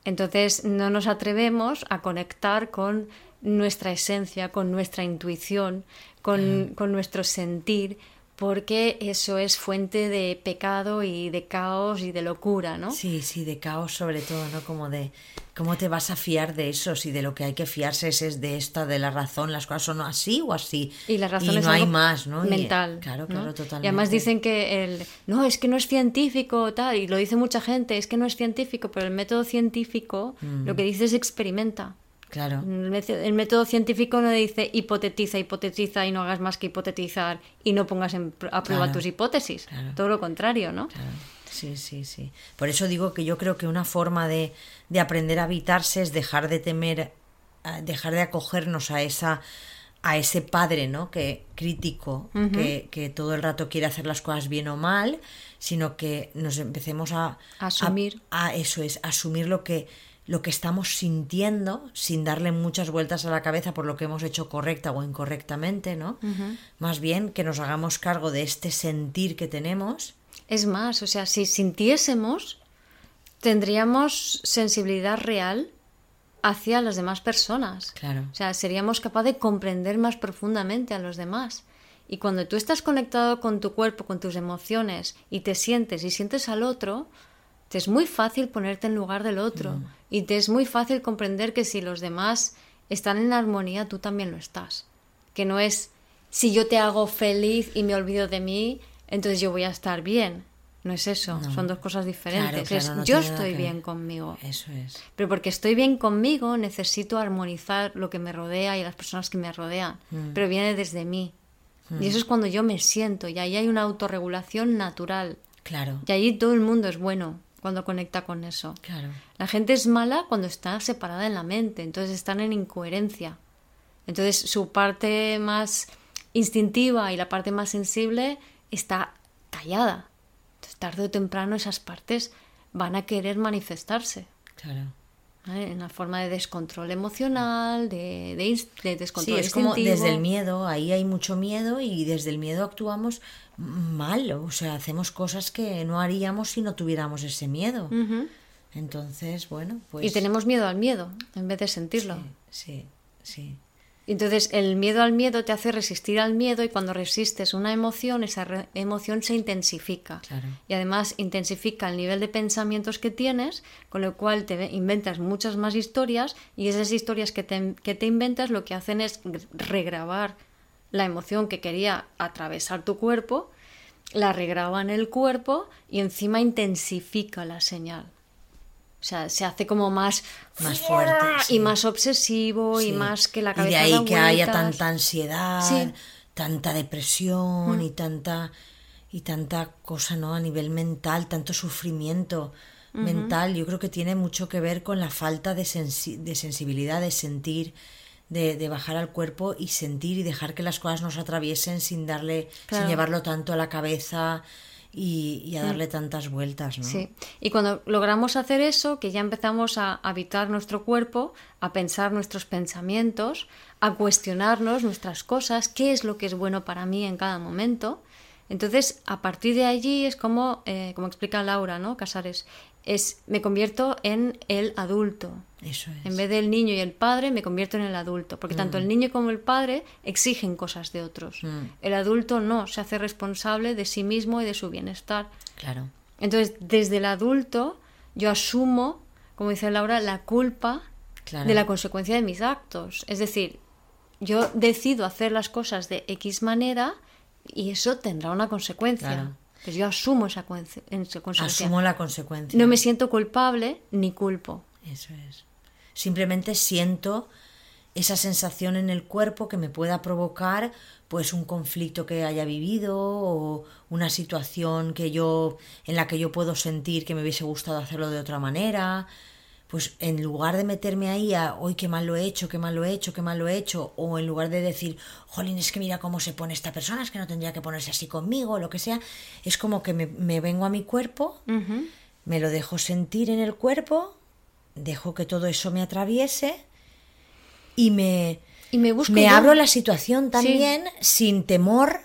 Entonces 0.06 0.66
no 0.66 0.90
nos 0.90 1.08
atrevemos 1.08 1.86
a 1.90 2.02
conectar 2.02 2.72
con 2.72 3.08
nuestra 3.42 3.92
esencia, 3.92 4.50
con 4.50 4.72
nuestra 4.72 5.04
intuición, 5.04 5.84
con, 6.22 6.74
con 6.76 6.92
nuestro 6.92 7.24
sentir, 7.24 7.98
porque 8.36 8.98
eso 9.00 9.38
es 9.38 9.58
fuente 9.58 10.10
de 10.10 10.40
pecado 10.44 11.04
y 11.04 11.30
de 11.30 11.46
caos 11.46 12.02
y 12.02 12.12
de 12.12 12.22
locura, 12.24 12.78
¿no? 12.78 12.92
Sí, 12.92 13.22
sí, 13.22 13.46
de 13.46 13.60
caos 13.60 13.94
sobre 13.94 14.22
todo, 14.22 14.44
¿no? 14.50 14.62
Como 14.62 14.90
de 14.90 15.12
cómo 15.56 15.78
te 15.78 15.88
vas 15.88 16.10
a 16.10 16.16
fiar 16.16 16.56
de 16.56 16.70
eso, 16.70 16.96
si 16.96 17.12
de 17.12 17.22
lo 17.22 17.36
que 17.36 17.44
hay 17.44 17.54
que 17.54 17.68
fiarse 17.68 18.08
es, 18.08 18.24
es 18.24 18.42
de 18.42 18.58
esta, 18.58 18.88
de 18.88 18.98
la 18.98 19.12
razón, 19.12 19.52
las 19.52 19.68
cosas 19.68 19.84
son 19.84 20.02
así 20.02 20.42
o 20.42 20.52
así. 20.52 20.92
Y 21.08 21.20
la 21.20 21.28
razón 21.28 21.62
no 21.62 21.70
hay 21.70 21.86
más, 21.86 22.26
¿no? 22.26 22.44
Y- 22.44 22.50
mental. 22.50 23.00
claro, 23.02 23.24
¿no? 23.24 23.36
claro, 23.36 23.54
totalmente. 23.54 23.86
Y 23.86 23.88
además 23.90 24.10
dicen 24.10 24.42
que 24.42 24.84
el 24.84 25.06
no, 25.28 25.46
es 25.46 25.60
que 25.60 25.68
no 25.68 25.78
es 25.78 25.88
científico, 25.88 26.74
tal, 26.74 26.98
y 26.98 27.08
lo 27.08 27.18
dice 27.18 27.36
mucha 27.36 27.62
gente, 27.62 27.98
es 28.00 28.08
que 28.08 28.18
no 28.18 28.26
es 28.26 28.36
científico, 28.36 28.90
pero 28.92 29.06
el 29.06 29.14
método 29.14 29.44
científico 29.44 30.36
Mm. 30.42 30.66
lo 30.66 30.76
que 30.76 30.84
dice 30.84 31.06
es 31.06 31.14
experimenta. 31.14 31.96
Claro, 32.34 32.64
El 32.66 33.34
método, 33.34 33.64
científico 33.66 34.20
no 34.20 34.32
dice 34.32 34.68
hipotetiza, 34.74 35.38
hipotetiza 35.38 36.08
y 36.08 36.12
no 36.12 36.24
hagas 36.24 36.40
más 36.40 36.58
que 36.58 36.66
hipotetizar 36.66 37.40
y 37.64 37.74
no 37.74 37.86
pongas 37.86 38.16
en 38.16 38.34
a 38.52 38.64
prueba 38.64 38.86
Claro, 38.86 38.92
tus 38.92 39.06
hipótesis. 39.06 39.68
claro. 39.68 39.92
Todo 39.96 40.10
lo 40.10 40.20
contrario, 40.20 40.72
¿no? 40.72 40.88
claro. 40.88 41.12
Sí, 41.52 41.78
sí, 41.78 42.04
sí. 42.06 42.32
Por 42.56 42.70
eso 42.70 42.88
digo 42.88 43.14
que 43.14 43.24
yo 43.24 43.38
creo 43.38 43.56
que 43.58 43.68
una 43.68 43.86
forma 43.86 44.28
de, 44.28 44.52
de 44.90 45.00
aprender 45.00 45.38
a 45.38 45.44
habitarse 45.44 46.02
es 46.02 46.12
dejar 46.12 46.48
de 46.48 46.58
temer, 46.58 47.12
dejar 47.84 48.14
de 48.14 48.22
acogernos 48.22 48.90
a 48.90 49.04
esa 49.04 49.42
a 50.06 50.18
ese 50.18 50.42
padre, 50.42 50.88
¿no? 50.90 51.12
Que 51.12 51.46
crítico, 51.56 52.30
que, 52.52 52.90
que 52.92 53.10
todo 53.10 53.36
el 53.36 53.44
rato 53.44 53.70
quiere 53.70 53.86
hacer 53.88 54.06
las 54.08 54.22
cosas 54.22 54.50
bien 54.50 54.68
o 54.68 54.76
mal, 54.76 55.20
sino 55.60 55.96
que 55.96 56.30
nos 56.34 56.58
empecemos 56.58 57.12
a 57.14 57.38
Asumir. 57.60 58.22
a, 58.32 58.48
a 58.48 58.56
eso 58.56 58.84
es 58.84 59.00
asumir 59.04 59.48
lo 59.48 59.64
que 59.64 59.88
lo 60.26 60.42
que 60.42 60.50
estamos 60.50 60.98
sintiendo 60.98 61.90
sin 61.94 62.24
darle 62.24 62.52
muchas 62.52 62.90
vueltas 62.90 63.26
a 63.26 63.30
la 63.30 63.42
cabeza 63.42 63.74
por 63.74 63.86
lo 63.86 63.98
que 63.98 64.06
hemos 64.06 64.24
hecho 64.24 64.48
correcta 64.48 64.92
o 64.92 65.04
incorrectamente, 65.04 65.96
¿no? 65.96 66.18
Más 66.80 67.00
bien 67.00 67.30
que 67.30 67.44
nos 67.44 67.60
hagamos 67.60 68.00
cargo 68.00 68.32
de 68.32 68.44
este 68.44 68.72
sentir 68.72 69.36
que 69.36 69.48
tenemos. 69.48 70.16
Es 70.48 70.66
más, 70.66 71.02
o 71.02 71.08
sea, 71.08 71.26
si 71.26 71.46
sintiésemos, 71.46 72.60
tendríamos 73.42 74.40
sensibilidad 74.44 75.20
real 75.20 75.70
hacia 76.42 76.82
las 76.82 76.96
demás 76.96 77.22
personas. 77.22 77.92
Claro. 77.92 78.26
O 78.32 78.36
sea, 78.36 78.54
seríamos 78.54 79.02
capaces 79.02 79.34
de 79.34 79.40
comprender 79.40 79.98
más 79.98 80.18
profundamente 80.18 80.94
a 80.94 81.00
los 81.00 81.18
demás. 81.18 81.64
Y 82.08 82.18
cuando 82.18 82.48
tú 82.48 82.58
estás 82.58 82.82
conectado 82.82 83.40
con 83.40 83.60
tu 83.60 83.74
cuerpo, 83.74 84.06
con 84.06 84.20
tus 84.20 84.36
emociones, 84.36 85.16
y 85.30 85.42
te 85.42 85.56
sientes 85.56 86.04
y 86.04 86.12
sientes 86.12 86.50
al 86.50 86.64
otro, 86.64 87.08
te 87.74 87.80
es 87.80 87.88
muy 87.88 88.06
fácil 88.06 88.50
ponerte 88.50 88.86
en 88.86 88.94
lugar 88.94 89.24
del 89.24 89.40
otro. 89.40 89.82
Y 90.12 90.22
te 90.22 90.38
es 90.38 90.48
muy 90.48 90.64
fácil 90.64 91.02
comprender 91.02 91.54
que 91.54 91.66
si 91.66 91.82
los 91.82 92.02
demás 92.02 92.56
están 92.88 93.18
en 93.18 93.34
armonía, 93.34 93.90
tú 93.90 93.98
también 93.98 94.30
lo 94.30 94.38
estás. 94.38 94.86
Que 95.34 95.44
no 95.44 95.58
es, 95.58 95.90
si 96.30 96.54
yo 96.54 96.68
te 96.68 96.78
hago 96.78 97.08
feliz 97.08 97.72
y 97.74 97.82
me 97.82 97.96
olvido 97.96 98.28
de 98.28 98.42
mí, 98.42 98.80
entonces 99.08 99.42
yo 99.42 99.50
voy 99.50 99.64
a 99.64 99.72
estar 99.72 100.04
bien. 100.04 100.44
No 100.84 100.94
es 100.94 101.08
eso, 101.08 101.42
son 101.56 101.66
dos 101.66 101.80
cosas 101.80 102.06
diferentes. 102.06 102.68
claro, 102.68 102.84
es, 102.84 102.90
no 102.96 103.06
yo 103.06 103.18
estoy 103.18 103.56
bien 103.56 103.78
ver. 103.78 103.82
conmigo. 103.82 104.38
Eso 104.44 104.72
es. 104.72 105.02
Pero 105.16 105.28
porque 105.28 105.50
estoy 105.50 105.74
bien 105.74 105.98
conmigo, 105.98 106.58
necesito 106.58 107.18
armonizar 107.18 107.92
lo 107.96 108.12
que 108.12 108.20
me 108.20 108.34
rodea 108.34 108.78
y 108.78 108.84
las 108.84 108.94
personas 108.94 109.32
que 109.32 109.40
me 109.40 109.52
rodean. 109.52 109.98
Mm. 110.12 110.34
Pero 110.36 110.48
viene 110.48 110.76
desde 110.76 111.06
mí. 111.06 111.34
Y 112.00 112.06
eso 112.06 112.20
es 112.20 112.26
cuando 112.26 112.46
yo 112.46 112.62
me 112.62 112.78
siento. 112.78 113.28
Y 113.30 113.40
ahí 113.40 113.56
hay 113.56 113.68
una 113.68 113.82
autorregulación 113.82 114.78
natural. 114.78 115.38
Claro. 115.64 116.02
Y 116.06 116.12
allí 116.12 116.34
todo 116.34 116.54
el 116.54 116.60
mundo 116.60 116.88
es 116.88 117.00
bueno 117.00 117.40
cuando 117.64 117.86
conecta 117.86 118.26
con 118.26 118.44
eso. 118.44 118.76
Claro. 118.82 119.08
La 119.38 119.48
gente 119.48 119.74
es 119.74 119.88
mala 119.88 120.26
cuando 120.28 120.46
está 120.46 120.80
separada 120.82 121.26
en 121.26 121.34
la 121.34 121.44
mente. 121.44 121.82
Entonces 121.82 122.14
están 122.14 122.42
en 122.42 122.54
incoherencia. 122.54 123.38
Entonces 124.06 124.38
su 124.38 124.72
parte 124.72 125.40
más 125.40 125.88
instintiva 126.34 127.12
y 127.14 127.18
la 127.18 127.30
parte 127.30 127.52
más 127.52 127.70
sensible 127.70 128.38
está 128.70 129.14
callada. 129.50 130.10
Entonces 130.56 130.78
tarde 130.78 131.04
o 131.04 131.10
temprano 131.10 131.56
esas 131.56 131.80
partes 131.80 132.34
van 132.74 132.98
a 132.98 133.06
querer 133.06 133.38
manifestarse. 133.38 134.28
Claro. 134.56 134.92
¿Vale? 135.46 135.72
En 135.72 135.80
la 135.80 135.90
forma 135.90 136.22
de 136.22 136.30
descontrol 136.30 136.92
emocional, 136.92 137.90
de, 137.90 138.36
de, 138.38 138.44
de 138.44 138.56
Sí, 138.58 138.96
descontrol 138.96 139.40
es 139.40 139.52
como 139.52 139.68
instintivo. 139.70 139.96
desde 139.96 140.14
el 140.14 140.22
miedo, 140.22 140.68
ahí 140.68 140.92
hay 140.92 141.06
mucho 141.06 141.36
miedo 141.36 141.80
y 141.80 142.06
desde 142.06 142.30
el 142.30 142.38
miedo 142.38 142.64
actuamos 142.64 143.22
mal, 143.58 144.32
o 144.32 144.52
sea, 144.52 144.76
hacemos 144.76 145.12
cosas 145.12 145.52
que 145.52 145.86
no 145.86 146.00
haríamos 146.02 146.50
si 146.52 146.62
no 146.62 146.76
tuviéramos 146.76 147.24
ese 147.24 147.48
miedo. 147.48 147.90
Entonces, 148.74 149.50
bueno, 149.50 149.80
pues... 149.92 150.06
Y 150.06 150.12
tenemos 150.12 150.46
miedo 150.46 150.68
al 150.68 150.78
miedo 150.78 151.10
en 151.36 151.48
vez 151.48 151.60
de 151.60 151.68
sentirlo. 151.68 152.18
Sí, 152.50 152.86
sí. 153.22 153.56
Entonces 154.06 154.50
el 154.52 154.76
miedo 154.76 155.02
al 155.02 155.14
miedo 155.14 155.46
te 155.46 155.54
hace 155.54 155.72
resistir 155.72 156.20
al 156.20 156.34
miedo 156.34 156.64
y 156.64 156.70
cuando 156.70 156.94
resistes 156.94 157.54
una 157.54 157.72
emoción, 157.72 158.24
esa 158.24 158.68
emoción 158.74 159.24
se 159.24 159.36
intensifica. 159.36 160.22
Claro. 160.28 160.48
Y 160.68 160.74
además 160.74 161.14
intensifica 161.18 161.90
el 161.90 161.98
nivel 161.98 162.20
de 162.20 162.28
pensamientos 162.28 163.00
que 163.00 163.12
tienes, 163.12 163.64
con 163.90 164.02
lo 164.02 164.18
cual 164.18 164.46
te 164.46 164.66
inventas 164.72 165.20
muchas 165.20 165.56
más 165.56 165.76
historias 165.76 166.36
y 166.58 166.68
esas 166.68 166.92
historias 166.92 167.32
que 167.32 167.44
te, 167.44 167.76
que 167.82 167.96
te 167.96 168.06
inventas 168.06 168.50
lo 168.50 168.66
que 168.66 168.74
hacen 168.74 169.00
es 169.00 169.22
regrabar 169.54 170.36
la 170.92 171.06
emoción 171.06 171.48
que 171.48 171.62
quería 171.62 172.06
atravesar 172.18 172.84
tu 172.84 172.98
cuerpo, 172.98 173.50
la 174.14 174.34
regraba 174.34 174.82
en 174.82 174.90
el 174.90 175.10
cuerpo 175.10 175.68
y 175.90 176.02
encima 176.02 176.42
intensifica 176.42 177.46
la 177.46 177.62
señal. 177.62 178.06
O 179.04 179.06
sea, 179.06 179.28
se 179.28 179.44
hace 179.44 179.68
como 179.68 179.92
más, 179.92 180.24
Más 180.60 180.80
fuerte, 180.80 181.14
y 181.50 181.60
más 181.60 181.84
obsesivo 181.84 182.80
y 182.80 182.94
más 182.94 183.28
que 183.28 183.42
la 183.42 183.52
Y 183.52 183.56
cabeza 183.56 183.70
de 183.70 183.84
ahí 183.84 183.92
da 183.92 184.06
que 184.06 184.16
haya 184.16 184.50
tanta 184.50 184.88
ansiedad, 184.88 185.62
Sí. 185.68 185.76
Mm. 185.88 185.94
tanta 186.34 186.72
depresión 186.74 187.82
y 187.82 187.90
tanta 187.92 188.52
y 189.12 189.22
tanta 189.22 189.72
cosa, 189.84 190.16
¿no? 190.16 190.34
A 190.34 190.40
nivel 190.40 190.70
mental, 190.70 191.28
tanto 191.28 191.54
sufrimiento 191.54 192.54
mental. 192.94 193.54
Yo 193.56 193.66
creo 193.66 193.78
que 193.78 193.90
tiene 193.90 194.16
mucho 194.16 194.48
que 194.48 194.60
ver 194.62 194.84
con 194.84 195.00
la 195.00 195.10
falta 195.10 195.54
de, 195.54 195.64
sensi- 195.64 196.18
de 196.18 196.34
sensibilidad, 196.36 197.02
de 197.02 197.12
sentir, 197.12 197.74
de, 198.30 198.56
de 198.56 198.70
bajar 198.70 198.96
al 198.96 199.10
cuerpo 199.12 199.54
y 199.60 199.68
sentir 199.68 200.18
y 200.18 200.24
dejar 200.24 200.54
que 200.56 200.64
las 200.64 200.80
cosas 200.80 201.02
nos 201.02 201.18
atraviesen 201.18 201.82
sin 201.82 202.06
darle, 202.08 202.48
Claro. 202.68 202.86
Mm. 202.86 202.88
sin 202.88 202.90
llevarlo 202.90 203.22
tanto 203.22 203.52
a 203.54 203.56
la 203.58 203.68
cabeza 203.70 204.44
y, 204.94 205.42
y 205.46 205.58
a 205.58 205.64
darle 205.64 205.88
tantas 205.88 206.30
vueltas, 206.30 206.78
¿no? 206.78 206.84
Sí, 206.84 207.10
y 207.42 207.50
cuando 207.50 207.82
logramos 207.86 208.36
hacer 208.36 208.62
eso, 208.62 209.00
que 209.00 209.12
ya 209.12 209.20
empezamos 209.20 209.78
a 209.78 209.96
habitar 209.96 210.50
nuestro 210.50 210.86
cuerpo, 210.86 211.34
a 211.60 211.74
pensar 211.74 212.12
nuestros 212.12 212.46
pensamientos, 212.46 213.48
a 213.80 213.96
cuestionarnos 213.96 214.84
nuestras 214.84 215.24
cosas, 215.24 215.68
qué 215.68 215.92
es 215.92 216.04
lo 216.04 216.18
que 216.18 216.28
es 216.28 216.36
bueno 216.36 216.64
para 216.64 216.86
mí 216.86 217.04
en 217.06 217.18
cada 217.18 217.40
momento, 217.40 218.04
entonces 218.50 219.02
a 219.06 219.22
partir 219.22 219.56
de 219.56 219.66
allí 219.66 220.06
es 220.06 220.16
como, 220.16 220.62
eh, 220.66 220.92
como 220.96 221.08
explica 221.08 221.42
Laura, 221.42 221.80
¿no? 221.80 221.98
Casares, 221.98 222.46
es 222.86 223.22
me 223.28 223.42
convierto 223.42 223.96
en 224.04 224.38
el 224.48 224.74
adulto. 224.76 225.32
Eso 225.62 225.92
es. 225.92 226.06
En 226.06 226.18
vez 226.18 226.30
del 226.30 226.50
niño 226.50 226.74
y 226.74 226.80
el 226.80 226.92
padre, 226.92 227.32
me 227.32 227.42
convierto 227.42 227.78
en 227.78 227.84
el 227.84 227.96
adulto. 227.96 228.40
Porque 228.40 228.56
tanto 228.56 228.78
el 228.78 228.88
niño 228.88 229.10
como 229.12 229.30
el 229.30 229.40
padre 229.40 229.86
exigen 230.04 230.56
cosas 230.58 230.92
de 230.92 231.02
otros. 231.02 231.42
El 231.82 231.94
adulto 231.94 232.42
no, 232.42 232.68
se 232.68 232.82
hace 232.82 232.98
responsable 232.98 233.74
de 233.76 233.86
sí 233.86 234.04
mismo 234.04 234.42
y 234.42 234.46
de 234.46 234.54
su 234.54 234.70
bienestar. 234.70 235.30
Claro. 235.56 235.88
Entonces, 236.20 236.56
desde 236.60 236.98
el 236.98 237.06
adulto, 237.06 237.80
yo 238.16 238.30
asumo, 238.30 239.02
como 239.36 239.52
dice 239.52 239.72
Laura, 239.72 240.00
la 240.00 240.20
culpa 240.24 240.84
Claro. 241.24 241.48
de 241.48 241.54
la 241.54 241.66
consecuencia 241.66 242.16
de 242.16 242.22
mis 242.22 242.42
actos. 242.42 243.06
Es 243.08 243.18
decir, 243.20 243.58
yo 244.20 244.50
decido 244.54 245.06
hacer 245.06 245.32
las 245.32 245.48
cosas 245.48 245.88
de 245.88 246.04
X 246.10 246.44
manera 246.44 246.96
y 247.48 247.72
eso 247.72 247.98
tendrá 248.00 248.32
una 248.32 248.50
consecuencia. 248.50 249.08
Claro. 249.08 249.38
Pues 249.64 249.76
yo 249.76 249.88
asumo 249.88 250.28
esa, 250.28 250.44
consecuencia. 250.44 251.46
Asumo 251.46 251.82
la 251.82 251.96
consecuencia. 251.96 252.58
No 252.60 252.68
me 252.68 252.78
siento 252.78 253.10
culpable 253.10 253.82
ni 253.92 254.12
culpo. 254.12 254.64
Eso 254.86 255.14
es. 255.30 255.46
Simplemente 255.94 256.56
siento 256.56 257.30
esa 257.96 258.18
sensación 258.18 258.76
en 258.76 258.90
el 258.90 259.04
cuerpo 259.04 259.48
que 259.48 259.58
me 259.58 259.70
pueda 259.70 260.02
provocar 260.02 260.72
pues 261.08 261.32
un 261.32 261.46
conflicto 261.46 262.06
que 262.06 262.24
haya 262.24 262.44
vivido 262.44 262.98
o 262.98 263.66
una 263.90 264.10
situación 264.10 264.94
que 264.94 265.12
yo 265.12 265.58
en 265.86 265.96
la 265.96 266.08
que 266.08 266.18
yo 266.18 266.32
puedo 266.32 266.56
sentir 266.56 267.06
que 267.06 267.14
me 267.14 267.22
hubiese 267.22 267.44
gustado 267.44 267.78
hacerlo 267.78 268.10
de 268.10 268.20
otra 268.20 268.40
manera 268.40 269.08
pues 269.74 269.96
en 269.98 270.22
lugar 270.22 270.56
de 270.56 270.64
meterme 270.64 271.10
ahí 271.10 271.34
a 271.34 271.56
hoy 271.56 271.74
qué 271.74 271.88
mal 271.88 272.06
lo 272.06 272.16
he 272.16 272.24
hecho, 272.24 272.48
qué 272.48 272.60
mal 272.60 272.76
lo 272.76 272.86
he 272.86 272.92
hecho, 272.92 273.12
qué 273.12 273.24
mal 273.24 273.40
lo 273.40 273.48
he 273.48 273.58
hecho, 273.58 273.92
o 273.96 274.20
en 274.20 274.28
lugar 274.28 274.50
de 274.50 274.62
decir, 274.62 275.00
jolín, 275.26 275.58
es 275.58 275.72
que 275.72 275.80
mira 275.80 275.98
cómo 275.98 276.20
se 276.20 276.32
pone 276.32 276.54
esta 276.54 276.72
persona, 276.72 277.02
es 277.02 277.10
que 277.10 277.18
no 277.18 277.26
tendría 277.26 277.54
que 277.54 277.62
ponerse 277.62 277.90
así 277.90 278.06
conmigo, 278.06 278.54
o 278.54 278.60
lo 278.60 278.70
que 278.70 278.78
sea, 278.78 279.00
es 279.44 279.58
como 279.58 279.82
que 279.82 279.94
me, 279.94 280.06
me 280.06 280.42
vengo 280.42 280.66
a 280.66 280.70
mi 280.70 280.84
cuerpo, 280.84 281.42
me 282.26 282.40
lo 282.40 282.52
dejo 282.52 282.78
sentir 282.78 283.32
en 283.32 283.40
el 283.40 283.56
cuerpo, 283.56 284.16
dejo 284.76 285.16
que 285.16 285.26
todo 285.26 285.48
eso 285.48 285.72
me 285.72 285.82
atraviese 285.82 286.54
y 287.76 287.90
me, 287.90 288.42
Y 288.70 288.78
me 288.78 288.92
busco 288.92 289.12
me 289.12 289.28
abro 289.28 289.56
la 289.56 289.66
situación 289.66 290.30
también 290.30 290.84
sin 291.02 291.46
temor 291.46 292.02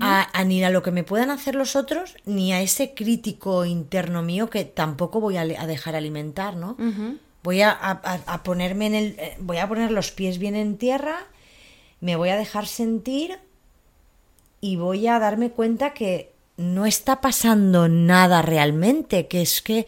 a, 0.00 0.28
a 0.38 0.44
ni 0.44 0.62
a 0.62 0.70
lo 0.70 0.82
que 0.82 0.90
me 0.90 1.04
puedan 1.04 1.30
hacer 1.30 1.54
los 1.54 1.74
otros, 1.74 2.14
ni 2.26 2.52
a 2.52 2.60
ese 2.60 2.94
crítico 2.94 3.64
interno 3.64 4.22
mío 4.22 4.50
que 4.50 4.64
tampoco 4.64 5.20
voy 5.20 5.36
a, 5.36 5.44
dejar 5.44 5.96
alimentar, 5.96 6.56
¿no? 6.56 6.76
Voy 7.42 7.62
a 7.62 8.00
ponerme 8.44 8.86
en 8.86 8.94
el. 8.94 9.06
eh, 9.18 9.36
Voy 9.40 9.56
a 9.56 9.66
poner 9.68 9.90
los 9.90 10.10
pies 10.12 10.38
bien 10.38 10.54
en 10.54 10.76
tierra, 10.76 11.16
me 12.00 12.16
voy 12.16 12.28
a 12.28 12.36
dejar 12.36 12.66
sentir 12.66 13.38
y 14.60 14.76
voy 14.76 15.06
a 15.06 15.18
darme 15.18 15.50
cuenta 15.50 15.94
que 15.94 16.32
no 16.58 16.84
está 16.84 17.22
pasando 17.22 17.88
nada 17.88 18.42
realmente, 18.42 19.26
que 19.28 19.40
es 19.40 19.62
que 19.62 19.86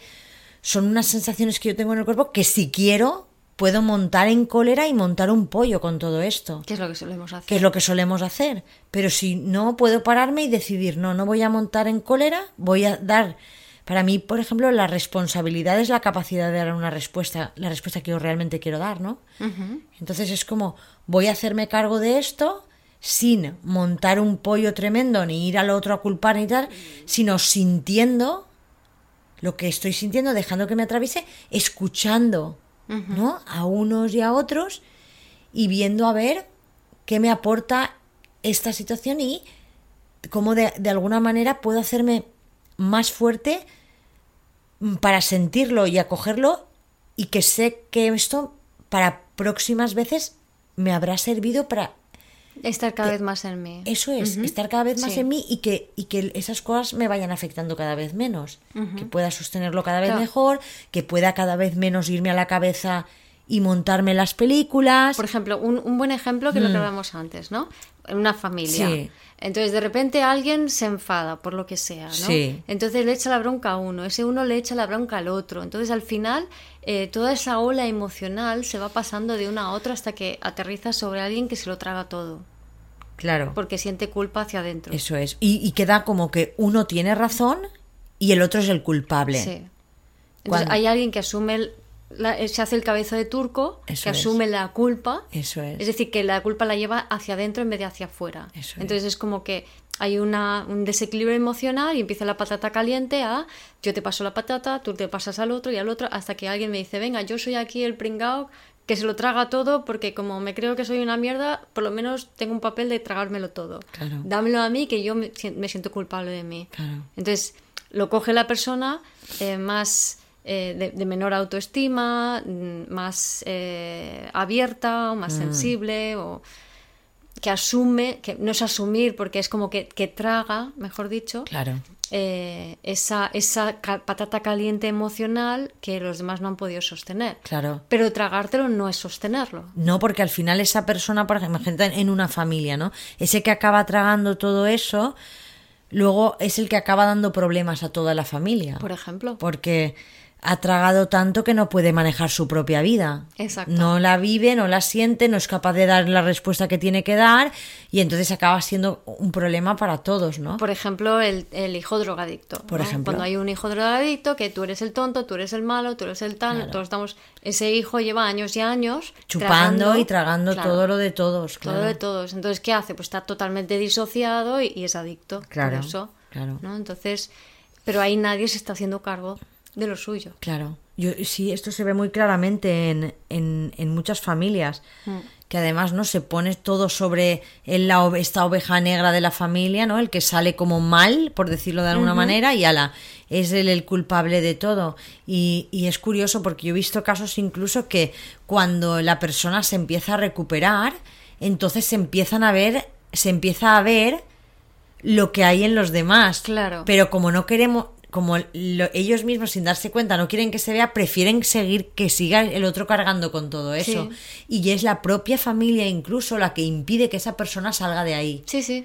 son 0.63 0.87
unas 0.87 1.07
sensaciones 1.07 1.61
que 1.61 1.69
yo 1.69 1.77
tengo 1.77 1.93
en 1.93 1.99
el 1.99 2.05
cuerpo 2.07 2.33
que 2.33 2.45
si 2.45 2.71
quiero 2.71 3.27
puedo 3.63 3.81
montar 3.81 4.27
en 4.27 4.45
cólera 4.45 4.89
y 4.89 4.93
montar 4.93 5.31
un 5.31 5.47
pollo 5.47 5.81
con 5.81 6.01
todo 6.01 6.21
esto, 6.21 6.63
¿Qué 6.67 6.75
es 6.75 6.81
lo 6.81 6.89
que 6.89 6.97
solemos 6.97 7.33
hacer? 7.33 7.47
que 7.47 7.55
es 7.55 7.63
lo 7.63 7.71
que 7.71 7.81
solemos 7.81 8.21
hacer. 8.21 8.65
Pero 8.91 9.09
si 9.09 9.37
no 9.37 9.77
puedo 9.77 10.03
pararme 10.03 10.43
y 10.43 10.49
decidir, 10.49 10.97
no, 10.97 11.15
no 11.15 11.27
voy 11.27 11.43
a 11.43 11.49
montar 11.49 11.87
en 11.87 12.01
cólera, 12.01 12.43
voy 12.57 12.87
a 12.87 12.97
dar... 12.97 13.37
Para 13.85 14.03
mí, 14.03 14.19
por 14.19 14.41
ejemplo, 14.41 14.69
la 14.73 14.89
responsabilidad 14.89 15.79
es 15.79 15.91
la 15.91 16.01
capacidad 16.01 16.51
de 16.51 16.59
dar 16.59 16.75
una 16.75 16.91
respuesta, 16.91 17.53
la 17.55 17.69
respuesta 17.69 18.01
que 18.01 18.11
yo 18.11 18.19
realmente 18.19 18.59
quiero 18.59 18.81
dar, 18.81 19.01
¿no? 19.01 19.19
Entonces 20.01 20.33
es 20.33 20.45
como, 20.45 20.75
voy 21.07 21.29
a 21.29 21.33
hacerme 21.33 21.69
cargo 21.69 22.01
de 22.01 22.19
esto 22.19 22.67
sin 22.99 23.55
montar 23.63 24.19
un 24.19 24.39
pollo 24.39 24.75
tremendo, 24.75 25.25
ni 25.25 25.47
ir 25.47 25.57
al 25.57 25.71
otro 25.71 25.95
a 25.95 26.01
culpar 26.03 26.35
ni 26.35 26.49
tal, 26.49 26.69
sino 27.05 27.39
sintiendo 27.39 28.49
lo 29.41 29.57
que 29.57 29.69
estoy 29.69 29.93
sintiendo, 29.93 30.35
dejando 30.35 30.67
que 30.67 30.75
me 30.75 30.83
atraviese, 30.83 31.25
escuchando, 31.53 32.59
¿no? 32.89 33.41
A 33.47 33.65
unos 33.65 34.15
y 34.15 34.21
a 34.21 34.33
otros 34.33 34.83
y 35.53 35.69
viendo 35.69 36.07
a 36.07 36.13
ver 36.13 36.47
qué 37.07 37.21
me 37.21 37.31
aporta 37.31 37.95
esta 38.43 38.73
situación 38.73 39.21
y 39.21 39.43
cómo 40.31 40.55
de, 40.55 40.73
de 40.79 40.91
alguna 40.91 41.21
manera 41.21 41.61
puedo 41.61 41.81
hacerme 41.81 42.25
más 42.77 43.13
fuerte 43.13 43.67
mm, 44.81 44.97
para 44.97 45.21
sentirlo 45.21 45.87
y 45.87 45.99
acogerlo 45.99 46.67
y 47.17 47.27
que 47.27 47.43
sé 47.43 47.85
que 47.91 48.09
esto 48.09 48.55
para 48.89 49.23
próximas 49.37 49.95
veces 49.95 50.37
me 50.77 50.93
habrá 50.93 51.19
servido 51.19 51.69
para 51.69 51.95
Estar 52.63 52.93
cada 52.95 53.11
vez 53.11 53.21
más 53.21 53.45
en 53.45 53.63
mí. 53.63 53.83
eso 53.87 54.13
es, 54.13 54.37
estar 54.37 54.69
cada 54.69 54.85
vez 54.85 55.01
más 55.01 55.13
Sí. 55.13 55.21
en 55.21 55.29
mí 55.29 55.45
y 55.49 55.57
que, 55.59 55.91
y 55.97 56.05
que 56.05 56.31
esas 56.35 56.61
cosas 56.63 56.95
me 56.95 57.09
vayan 57.09 57.31
afectando 57.31 57.77
cada 57.77 57.95
vez 57.95 58.15
menos. 58.15 58.59
Que 58.97 59.05
pueda 59.05 59.31
sostenerlo 59.31 59.83
cada 59.83 60.01
vez 60.01 60.09
Claro. 60.11 60.21
mejor, 60.21 60.61
que 60.91 61.03
pueda 61.03 61.33
cada 61.35 61.57
vez 61.57 61.77
menos 61.77 62.09
irme 62.11 62.31
a 62.31 62.35
la 62.35 62.47
cabeza 62.47 63.07
y 63.49 63.61
montarme 63.61 64.15
las 64.15 64.35
películas. 64.35 65.17
Por 65.17 65.25
ejemplo, 65.25 65.59
un, 65.59 65.81
un 65.85 65.99
buen 65.99 66.11
ejemplo 66.13 66.53
que 66.53 66.61
lo 66.61 66.69
que 66.69 66.77
hablábamos 66.77 67.15
antes, 67.15 67.51
¿no? 67.51 67.69
En 68.07 68.17
una 68.17 68.35
familia. 68.35 68.89
Mm. 68.89 68.93
Sí. 68.93 69.11
Entonces, 69.39 69.73
de 69.73 69.81
repente 69.81 70.23
alguien 70.23 70.71
se 70.71 70.87
enfada 70.87 71.37
por 71.37 71.53
lo 71.53 71.67
que 71.67 71.77
sea, 71.77 72.07
¿no? 72.07 72.13
Sí. 72.15 72.63
Entonces 72.69 73.05
le 73.05 73.13
echa 73.13 73.29
la 73.31 73.39
bronca 73.41 73.73
a 73.73 73.77
uno, 73.77 74.05
ese 74.05 74.25
uno 74.25 74.45
le 74.45 74.57
echa 74.57 74.75
la 74.77 74.87
bronca 74.87 75.19
al 75.19 75.27
otro. 75.29 75.63
Entonces, 75.65 75.91
al 75.91 76.03
final, 76.03 76.47
eh, 76.83 77.09
toda 77.09 77.33
esa 77.33 77.59
ola 77.59 77.87
emocional 77.87 78.65
se 78.65 78.79
va 78.79 78.89
pasando 78.89 79.37
de 79.37 79.49
una 79.49 79.63
a 79.63 79.73
otra 79.73 79.93
hasta 79.95 80.13
que 80.13 80.39
aterriza 80.43 80.93
sobre 80.93 81.21
alguien 81.21 81.49
que 81.49 81.57
se 81.57 81.69
lo 81.69 81.77
traga 81.79 82.09
todo, 82.09 82.41
Claro, 83.17 83.53
porque 83.55 83.79
siente 83.79 84.09
culpa 84.09 84.43
hacia 84.43 84.61
adentro. 84.61 84.93
eso 84.95 85.17
es. 85.17 85.37
Y, 85.41 85.57
y 85.67 85.73
queda 85.73 86.05
como 86.05 86.31
que 86.31 86.55
uno 86.57 86.87
tiene 86.87 87.15
razón 87.15 87.59
y 88.21 88.33
el 88.33 88.43
otro 88.43 88.61
es 88.61 88.69
el 88.69 88.83
culpable. 88.83 89.43
Sí. 89.43 89.67
Entonces, 90.45 90.69
hay 90.71 90.87
alguien 90.87 91.11
que 91.11 91.19
asume, 91.21 91.55
el- 91.57 91.73
la- 92.17 92.49
se 92.49 92.63
hace 92.63 92.77
el 92.77 92.85
cabeza 92.85 93.17
de 93.17 93.25
turco, 93.25 93.81
Eso 93.87 94.05
que 94.05 94.11
es. 94.11 94.19
asume 94.19 94.47
la 94.47 94.69
culpa. 94.69 95.25
Eso 95.33 95.63
es. 95.63 95.81
Es 95.81 95.87
decir, 95.87 96.11
que 96.11 96.25
la 96.25 96.43
culpa 96.43 96.65
la 96.65 96.77
lleva 96.77 96.99
hacia 96.99 97.35
adentro 97.35 97.63
en 97.63 97.71
vez 97.71 97.79
de 97.79 97.85
hacia 97.87 98.07
afuera. 98.07 98.49
Eso 98.55 98.81
Entonces 98.81 99.05
es 99.05 99.17
como 99.17 99.43
que 99.45 99.67
hay 99.99 100.19
una, 100.19 100.65
un 100.69 100.85
desequilibrio 100.85 101.37
emocional 101.37 101.97
y 101.97 102.01
empieza 102.01 102.25
la 102.25 102.37
patata 102.37 102.71
caliente 102.71 103.23
a 103.23 103.47
yo 103.83 103.93
te 103.95 104.01
paso 104.03 104.25
la 104.25 104.33
patata, 104.35 104.81
tú 104.83 104.95
te 104.95 105.07
pasas 105.09 105.39
al 105.39 105.51
otro 105.51 105.71
y 105.71 105.77
al 105.77 105.89
otro, 105.89 106.09
hasta 106.11 106.35
que 106.35 106.49
alguien 106.49 106.71
me 106.71 106.79
dice, 106.79 106.99
venga, 106.99 107.23
yo 107.23 107.39
soy 107.39 107.55
aquí 107.57 107.85
el 107.85 107.97
pringao 107.97 108.49
que 108.87 108.97
se 108.97 109.05
lo 109.05 109.15
traga 109.15 109.49
todo 109.49 109.85
porque 109.85 110.13
como 110.13 110.41
me 110.41 110.55
creo 110.55 110.75
que 110.77 110.85
soy 110.85 110.99
una 110.99 111.17
mierda, 111.17 111.63
por 111.73 111.85
lo 111.85 111.91
menos 111.93 112.31
tengo 112.37 112.53
un 112.53 112.61
papel 112.61 112.89
de 112.89 112.99
tragármelo 113.01 113.51
todo. 113.51 113.79
Claro. 113.93 114.17
Dámelo 114.25 114.61
a 114.61 114.69
mí 114.71 114.87
que 114.89 115.03
yo 115.05 115.15
me 115.15 115.31
siento 115.69 115.93
culpable 115.93 116.31
de 116.33 116.43
mí. 116.43 116.69
Claro. 116.73 117.03
Entonces 117.17 117.55
lo 117.91 118.09
coge 118.09 118.33
la 118.33 118.47
persona 118.47 119.01
eh, 119.41 119.57
más 119.59 120.19
eh, 120.45 120.75
de, 120.79 120.91
de 120.91 121.07
menor 121.07 121.33
autoestima, 121.35 122.43
mm, 122.45 122.93
más 122.93 123.43
eh, 123.47 124.29
abierta 124.33 125.13
o 125.13 125.17
Mm. 125.17 125.19
más 125.19 125.33
sensible 125.33 126.17
o 126.17 126.43
que 127.41 127.51
asume, 127.51 128.19
que 128.23 128.37
no 128.37 128.51
es 128.53 128.63
asumir 128.63 129.17
porque 129.17 129.39
es 129.41 129.49
como 129.49 129.69
que, 129.71 129.89
que 129.89 130.07
traga, 130.07 130.71
mejor 130.77 131.09
dicho, 131.09 131.43
Claro. 131.45 131.81
eh, 132.13 132.77
esa, 132.85 133.31
esa 133.33 133.79
patata 134.05 134.41
caliente 134.41 134.87
emocional 134.87 135.73
que 135.81 135.99
los 135.99 136.19
demás 136.19 136.41
no 136.41 136.47
han 136.49 136.57
podido 136.57 136.81
sostener. 136.83 137.39
Claro. 137.43 137.81
Pero 137.89 138.13
tragártelo 138.13 138.69
no 138.69 138.89
es 138.89 138.97
sostenerlo. 138.97 139.65
No, 139.75 139.99
porque 139.99 140.23
al 140.23 140.29
final 140.29 140.61
esa 140.61 140.87
persona, 140.87 141.27
por 141.27 141.39
ejemplo, 141.39 141.61
en 141.85 142.11
una 142.11 142.29
familia, 142.29 142.77
¿no? 142.77 142.93
Ese 143.19 143.43
que 143.43 143.51
acaba 143.51 143.85
tragando 143.87 144.37
todo 144.39 144.67
eso, 144.67 145.17
luego 145.91 146.37
es 146.39 146.59
el 146.61 146.69
que 146.69 146.77
acaba 146.77 147.07
dando 147.07 147.33
problemas 147.33 147.83
a 147.83 147.89
toda 147.89 148.15
la 148.15 148.25
familia. 148.25 148.79
Por 148.79 148.93
ejemplo. 148.93 149.37
Porque 149.39 149.95
ha 150.45 150.57
tragado 150.57 151.07
tanto 151.07 151.45
que 151.45 151.55
no 151.55 151.69
puede 151.69 151.93
manejar 151.93 152.29
su 152.29 152.49
propia 152.49 152.83
vida. 152.83 153.27
Exacto. 153.37 153.71
No 153.73 154.01
la 154.01 154.17
vive, 154.17 154.57
no 154.57 154.67
la 154.67 154.81
siente, 154.81 155.29
no 155.29 155.37
es 155.37 155.47
capaz 155.47 155.73
de 155.73 155.87
dar 155.87 156.09
la 156.09 156.21
respuesta 156.21 156.67
que 156.67 156.79
tiene 156.79 157.05
que 157.05 157.15
dar 157.15 157.53
y 157.93 158.01
entonces 158.01 158.33
acaba 158.33 158.61
siendo 158.61 159.05
un 159.07 159.31
problema 159.31 159.77
para 159.77 159.99
todos, 159.99 160.41
¿no? 160.41 160.57
Por 160.57 160.71
ejemplo, 160.71 161.21
el, 161.21 161.47
el 161.53 161.77
hijo 161.77 162.01
drogadicto. 162.01 162.59
Por 162.67 162.81
¿no? 162.81 162.87
ejemplo. 162.87 163.13
Cuando 163.13 163.23
hay 163.23 163.37
un 163.37 163.49
hijo 163.49 163.69
drogadicto, 163.69 164.35
que 164.35 164.51
tú 164.51 164.65
eres 164.65 164.83
el 164.83 164.93
tonto, 164.93 165.27
tú 165.27 165.37
eres 165.37 165.53
el 165.53 165.63
malo, 165.63 165.97
tú 165.97 166.05
eres 166.07 166.23
el 166.23 166.35
tal, 166.35 166.71
todos 166.73 166.85
estamos... 166.85 167.17
Ese 167.43 167.71
hijo 167.71 168.01
lleva 168.01 168.27
años 168.27 168.57
y 168.57 168.61
años... 168.63 169.15
Chupando 169.29 169.85
tragando- 169.93 169.99
y 169.99 170.05
tragando 170.05 170.53
Claro, 170.55 170.71
todo 170.71 170.87
lo 170.89 170.97
de 170.97 171.13
todos, 171.13 171.59
claro. 171.59 171.79
Todo 171.79 171.87
de 171.87 171.95
todos. 171.95 172.33
Entonces, 172.33 172.59
¿qué 172.59 172.73
hace? 172.73 172.97
Pues 172.97 173.07
está 173.07 173.21
totalmente 173.21 173.79
disociado 173.79 174.61
y, 174.61 174.73
y 174.75 174.83
es 174.83 174.97
adicto. 174.97 175.41
Claro, 175.49 175.77
Por 175.77 175.87
eso, 175.87 176.09
claro. 176.31 176.59
¿no? 176.63 176.75
Entonces, 176.75 177.31
pero 177.85 178.01
ahí 178.01 178.17
nadie 178.17 178.49
se 178.49 178.57
está 178.57 178.73
haciendo 178.73 179.03
cargo 179.03 179.39
de 179.75 179.87
lo 179.87 179.97
suyo. 179.97 180.33
Claro. 180.41 180.77
Yo, 180.97 181.11
sí, 181.25 181.53
esto 181.53 181.73
se 181.73 181.85
ve 181.85 181.95
muy 181.95 182.11
claramente 182.11 182.91
en, 182.91 183.15
en, 183.31 183.73
en 183.79 183.89
muchas 183.95 184.21
familias. 184.21 184.83
Que 185.49 185.59
además 185.59 185.93
no 185.93 186.05
se 186.05 186.21
pone 186.23 186.55
todo 186.55 186.89
sobre 186.89 187.43
el- 187.65 187.89
la 187.89 188.11
esta 188.17 188.45
oveja 188.45 188.81
negra 188.81 189.13
de 189.13 189.21
la 189.21 189.31
familia, 189.31 189.85
¿no? 189.87 189.99
El 189.99 190.09
que 190.11 190.21
sale 190.23 190.55
como 190.57 190.81
mal, 190.81 191.31
por 191.35 191.51
decirlo 191.51 191.83
de 191.83 191.91
alguna 191.91 192.15
manera, 192.15 192.55
y 192.55 192.65
ala, 192.65 192.93
es 193.29 193.53
él 193.53 193.69
el 193.69 193.85
culpable 193.85 194.41
de 194.41 194.55
todo. 194.55 194.97
Y, 195.27 195.69
y 195.71 195.87
es 195.89 195.99
curioso 195.99 196.43
porque 196.43 196.67
yo 196.69 196.71
he 196.71 196.75
visto 196.75 197.03
casos 197.05 197.37
incluso 197.39 197.87
que 197.89 198.13
cuando 198.47 199.01
la 199.03 199.19
persona 199.19 199.63
se 199.63 199.77
empieza 199.77 200.15
a 200.15 200.19
recuperar, 200.19 200.95
entonces 201.41 201.85
se 201.85 201.97
empiezan 201.97 202.45
a 202.45 202.53
ver, 202.53 202.89
se 203.13 203.29
empieza 203.31 203.77
a 203.77 203.83
ver 203.83 204.23
lo 205.03 205.33
que 205.33 205.45
hay 205.45 205.65
en 205.65 205.75
los 205.75 205.91
demás. 205.91 206.41
Claro. 206.43 206.85
Pero 206.87 207.11
como 207.11 207.31
no 207.33 207.45
queremos, 207.45 207.87
como 208.13 208.37
lo- 208.39 208.91
ellos 208.95 209.25
mismos 209.25 209.51
sin 209.51 209.65
darse 209.65 209.91
cuenta 209.91 210.17
no 210.17 210.29
quieren 210.29 210.51
que 210.53 210.61
se 210.61 210.73
vea, 210.73 210.93
prefieren 210.93 211.43
seguir 211.43 211.89
que 211.97 212.09
siga 212.11 212.43
el 212.45 212.65
otro 212.65 212.87
cargando 212.87 213.33
con 213.33 213.51
todo 213.51 213.75
eso. 213.75 214.11
Y 214.49 214.71
es 214.71 214.85
la 214.85 215.03
propia 215.03 215.39
familia 215.39 215.89
incluso 215.89 216.39
la 216.39 216.55
que 216.55 216.63
impide 216.63 217.09
que 217.09 217.17
esa 217.17 217.37
persona 217.37 217.73
salga 217.73 218.05
de 218.05 218.15
ahí. 218.15 218.45
Sí, 218.47 218.63
sí. 218.63 218.85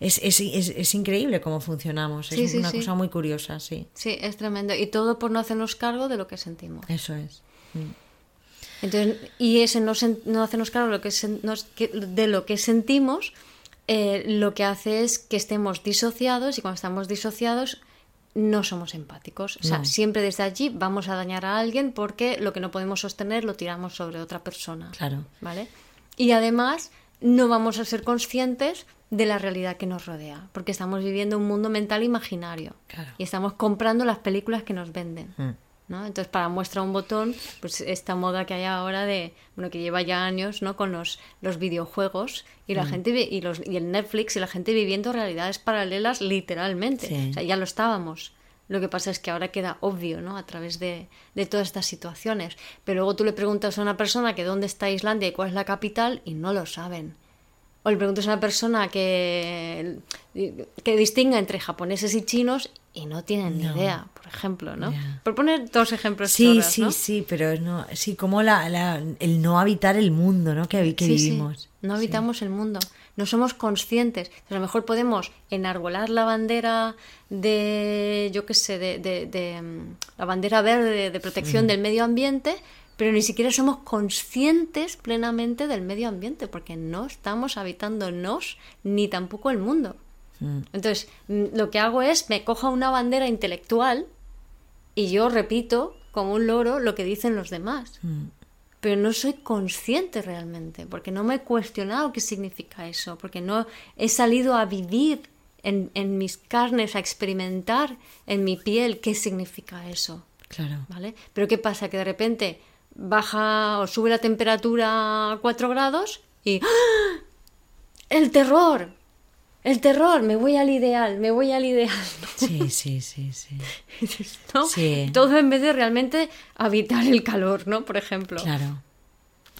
Es, 0.00 0.18
es, 0.22 0.40
es, 0.40 0.70
es 0.70 0.94
increíble 0.94 1.40
cómo 1.40 1.60
funcionamos. 1.60 2.32
Es 2.32 2.50
sí, 2.50 2.56
una 2.58 2.72
cosa 2.72 2.94
muy 2.94 3.08
curiosa, 3.08 3.60
sí. 3.60 3.86
Sí, 3.94 4.16
es 4.20 4.36
tremendo. 4.36 4.74
Y 4.74 4.86
todo 4.88 5.18
por 5.18 5.30
no 5.30 5.38
hacernos 5.38 5.76
cargo 5.76 6.08
de 6.08 6.16
lo 6.16 6.26
que 6.26 6.36
sentimos. 6.36 6.84
Eso 6.88 7.14
es. 7.14 7.42
Entonces, 8.82 9.16
y 9.38 9.60
ese 9.60 9.80
no, 9.80 9.92
no 10.26 10.42
hacernos 10.42 10.70
cargo 10.70 10.88
de 10.88 10.96
lo 10.96 11.00
que, 11.00 11.08
sen- 11.08 11.40
nos- 11.42 11.64
que- 11.64 11.88
de 11.88 12.26
lo 12.26 12.44
que 12.44 12.58
sentimos, 12.58 13.32
eh, 13.88 14.24
lo 14.26 14.52
que 14.54 14.64
hace 14.64 15.02
es 15.02 15.18
que 15.18 15.36
estemos 15.36 15.82
disociados 15.82 16.58
y 16.58 16.60
cuando 16.60 16.74
estamos 16.76 17.08
disociados 17.08 17.80
no 18.36 18.62
somos 18.62 18.94
empáticos. 18.94 19.56
O 19.56 19.62
sea, 19.62 19.78
No. 19.78 19.84
siempre 19.86 20.20
desde 20.20 20.42
allí 20.42 20.68
vamos 20.68 21.08
a 21.08 21.14
dañar 21.16 21.44
a 21.46 21.58
alguien 21.58 21.90
porque 21.92 22.38
lo 22.38 22.52
que 22.52 22.60
no 22.60 22.70
podemos 22.70 23.00
sostener 23.00 23.44
lo 23.44 23.54
tiramos 23.54 23.96
sobre 23.96 24.20
otra 24.20 24.44
persona. 24.44 24.90
Claro. 24.96 25.24
¿Vale? 25.40 25.68
Y 26.18 26.32
además 26.32 26.90
no 27.20 27.48
vamos 27.48 27.78
a 27.78 27.84
ser 27.86 28.02
conscientes 28.04 28.86
de 29.10 29.24
la 29.24 29.38
realidad 29.38 29.76
que 29.78 29.86
nos 29.86 30.04
rodea, 30.04 30.48
porque 30.52 30.72
estamos 30.72 31.02
viviendo 31.02 31.38
un 31.38 31.46
mundo 31.46 31.70
mental 31.70 32.02
imaginario 32.02 32.74
Claro. 32.88 33.10
y 33.18 33.22
estamos 33.22 33.54
comprando 33.54 34.04
las 34.04 34.18
películas 34.18 34.64
que 34.64 34.74
nos 34.74 34.92
venden. 34.92 35.32
Mm. 35.38 35.50
¿No? 35.88 36.04
Entonces, 36.04 36.28
para 36.30 36.48
muestra 36.48 36.82
un 36.82 36.92
botón, 36.92 37.34
pues 37.60 37.80
esta 37.80 38.14
moda 38.14 38.44
que 38.46 38.54
hay 38.54 38.64
ahora 38.64 39.04
de, 39.06 39.32
bueno, 39.54 39.70
que 39.70 39.78
lleva 39.80 40.02
ya 40.02 40.24
años, 40.24 40.62
¿no? 40.62 40.76
Con 40.76 40.90
los, 40.92 41.18
los 41.40 41.58
videojuegos 41.58 42.44
y 42.66 42.72
Mm. 42.74 42.76
la 42.76 42.86
gente 42.86 43.12
vi- 43.12 43.28
y, 43.30 43.40
los, 43.40 43.60
y 43.64 43.76
el 43.76 43.90
Netflix 43.92 44.36
y 44.36 44.40
la 44.40 44.46
gente 44.48 44.72
viviendo 44.72 45.12
realidades 45.12 45.58
paralelas 45.58 46.20
literalmente. 46.20 47.06
Sí. 47.08 47.28
O 47.30 47.32
sea, 47.34 47.42
ya 47.42 47.56
lo 47.56 47.64
estábamos. 47.64 48.32
Lo 48.68 48.80
que 48.80 48.88
pasa 48.88 49.12
es 49.12 49.20
que 49.20 49.30
ahora 49.30 49.48
queda 49.52 49.76
obvio, 49.80 50.20
¿no? 50.20 50.36
A 50.36 50.44
través 50.44 50.80
de, 50.80 51.06
de 51.36 51.46
todas 51.46 51.68
estas 51.68 51.86
situaciones. 51.86 52.56
Pero 52.82 52.96
luego 53.02 53.14
tú 53.14 53.22
le 53.24 53.32
preguntas 53.32 53.78
a 53.78 53.82
una 53.82 53.96
persona 53.96 54.34
que 54.34 54.42
dónde 54.42 54.66
está 54.66 54.90
Islandia 54.90 55.28
y 55.28 55.32
cuál 55.32 55.48
es 55.50 55.54
la 55.54 55.64
capital 55.64 56.20
y 56.24 56.34
no 56.34 56.52
lo 56.52 56.66
saben. 56.66 57.14
O 57.84 57.90
le 57.92 57.96
preguntas 57.96 58.26
a 58.26 58.32
una 58.32 58.40
persona 58.40 58.88
que, 58.88 59.98
que 60.82 60.96
distinga 60.96 61.38
entre 61.38 61.60
japoneses 61.60 62.12
y 62.16 62.22
chinos 62.24 62.70
y 62.96 63.06
no 63.06 63.22
tienen 63.22 63.58
ni 63.58 63.64
idea, 63.66 64.06
por 64.14 64.26
ejemplo, 64.26 64.74
¿no? 64.76 64.92
Por 65.22 65.34
poner 65.34 65.70
dos 65.70 65.92
ejemplos 65.92 66.32
Sí, 66.32 66.54
chorras, 66.54 66.72
sí, 66.72 66.80
¿no? 66.80 66.90
sí, 66.90 67.24
pero 67.28 67.60
no, 67.60 67.86
sí, 67.92 68.16
como 68.16 68.42
la, 68.42 68.68
la- 68.70 69.02
el 69.20 69.42
no 69.42 69.60
habitar 69.60 69.96
el 69.96 70.10
mundo, 70.10 70.54
¿no? 70.54 70.66
Que, 70.66 70.94
que 70.94 71.04
Sí, 71.04 71.18
sí. 71.18 71.24
vivimos. 71.30 71.68
No 71.82 71.94
habitamos 71.94 72.40
el 72.42 72.48
mundo, 72.50 72.80
no 73.16 73.26
somos 73.26 73.54
conscientes. 73.54 74.28
Entonces, 74.28 74.50
a 74.52 74.54
lo 74.54 74.60
mejor 74.62 74.84
podemos 74.86 75.30
enarbolar 75.50 76.08
la 76.10 76.24
bandera 76.24 76.96
de, 77.28 78.30
yo 78.32 78.46
qué 78.46 78.54
sé, 78.54 78.78
de, 78.78 78.98
de- 78.98 79.26
de, 79.26 79.60
mm, 79.62 79.96
la 80.18 80.24
bandera 80.24 80.62
verde 80.62 81.10
de 81.10 81.20
protección 81.20 81.66
del 81.66 81.80
medio 81.80 82.02
ambiente, 82.02 82.56
pero 82.96 83.12
ni 83.12 83.20
siquiera 83.22 83.50
somos 83.52 83.76
conscientes 83.78 84.96
plenamente 84.96 85.66
del 85.68 85.82
medio 85.82 86.08
ambiente, 86.08 86.48
porque 86.48 86.76
no 86.76 87.04
estamos 87.06 87.58
habitándonos 87.58 88.56
ni 88.84 89.06
tampoco 89.08 89.50
el 89.50 89.58
mundo. 89.58 89.96
Mm. 90.40 90.58
Entonces, 90.72 91.08
mm, 91.28 91.44
lo 91.56 91.70
que 91.70 91.78
hago 91.78 92.02
es, 92.02 92.28
me 92.30 92.44
cojo 92.44 92.70
una 92.70 92.90
bandera 92.90 93.26
intelectual 93.28 94.06
y 94.94 95.10
yo 95.10 95.28
repito 95.28 95.96
como 96.12 96.32
un 96.34 96.46
loro 96.46 96.78
lo 96.80 96.94
que 96.94 97.04
dicen 97.04 97.36
los 97.36 97.50
demás 97.50 97.98
Mm. 98.02 98.24
pero 98.80 98.96
no 99.00 99.12
soy 99.12 99.32
consciente 99.34 100.22
realmente, 100.22 100.86
porque 100.86 101.10
no 101.10 101.24
me 101.24 101.34
he 101.36 101.40
cuestionado 101.40 102.12
qué 102.12 102.20
significa 102.20 102.86
eso, 102.88 103.18
porque 103.18 103.40
no 103.40 103.66
he 103.96 104.08
salido 104.08 104.54
a 104.54 104.64
vivir 104.66 105.22
en, 105.62 105.90
en 105.94 106.16
mis 106.18 106.36
carnes, 106.36 106.94
a 106.94 107.00
experimentar 107.00 107.96
en 108.26 108.44
mi 108.44 108.56
piel 108.56 109.00
qué 109.00 109.14
significa 109.14 109.88
eso, 109.88 110.22
Claro. 110.48 110.86
¿vale? 110.88 111.14
Pero 111.32 111.48
¿qué 111.48 111.58
pasa? 111.58 111.88
Que 111.88 111.96
de 111.96 112.04
repente 112.04 112.60
baja 112.94 113.80
o 113.80 113.86
sube 113.88 114.08
la 114.10 114.18
temperatura 114.18 115.32
a 115.32 115.38
4 115.42 115.68
grados 115.68 116.20
y 116.44 116.60
¡ah! 116.62 117.20
¡El 118.08 118.30
terror! 118.30 118.90
El 119.66 119.80
terror, 119.80 120.22
me 120.22 120.36
voy 120.36 120.56
al 120.56 120.70
ideal, 120.70 121.18
me 121.18 121.30
voy 121.32 121.50
al 121.50 121.64
ideal. 121.64 121.90
Sí, 122.36 122.70
sí, 122.70 123.00
sí, 123.00 123.32
sí. 123.32 123.58
¿no? 124.54 124.66
Sí. 124.68 125.10
Todo 125.12 125.36
en 125.36 125.50
vez 125.50 125.60
de 125.60 125.72
realmente 125.72 126.28
habitar 126.54 127.04
el 127.04 127.22
calor, 127.24 127.66
¿no? 127.66 127.84
Por 127.84 127.96
ejemplo. 127.96 128.40
Claro. 128.40 128.80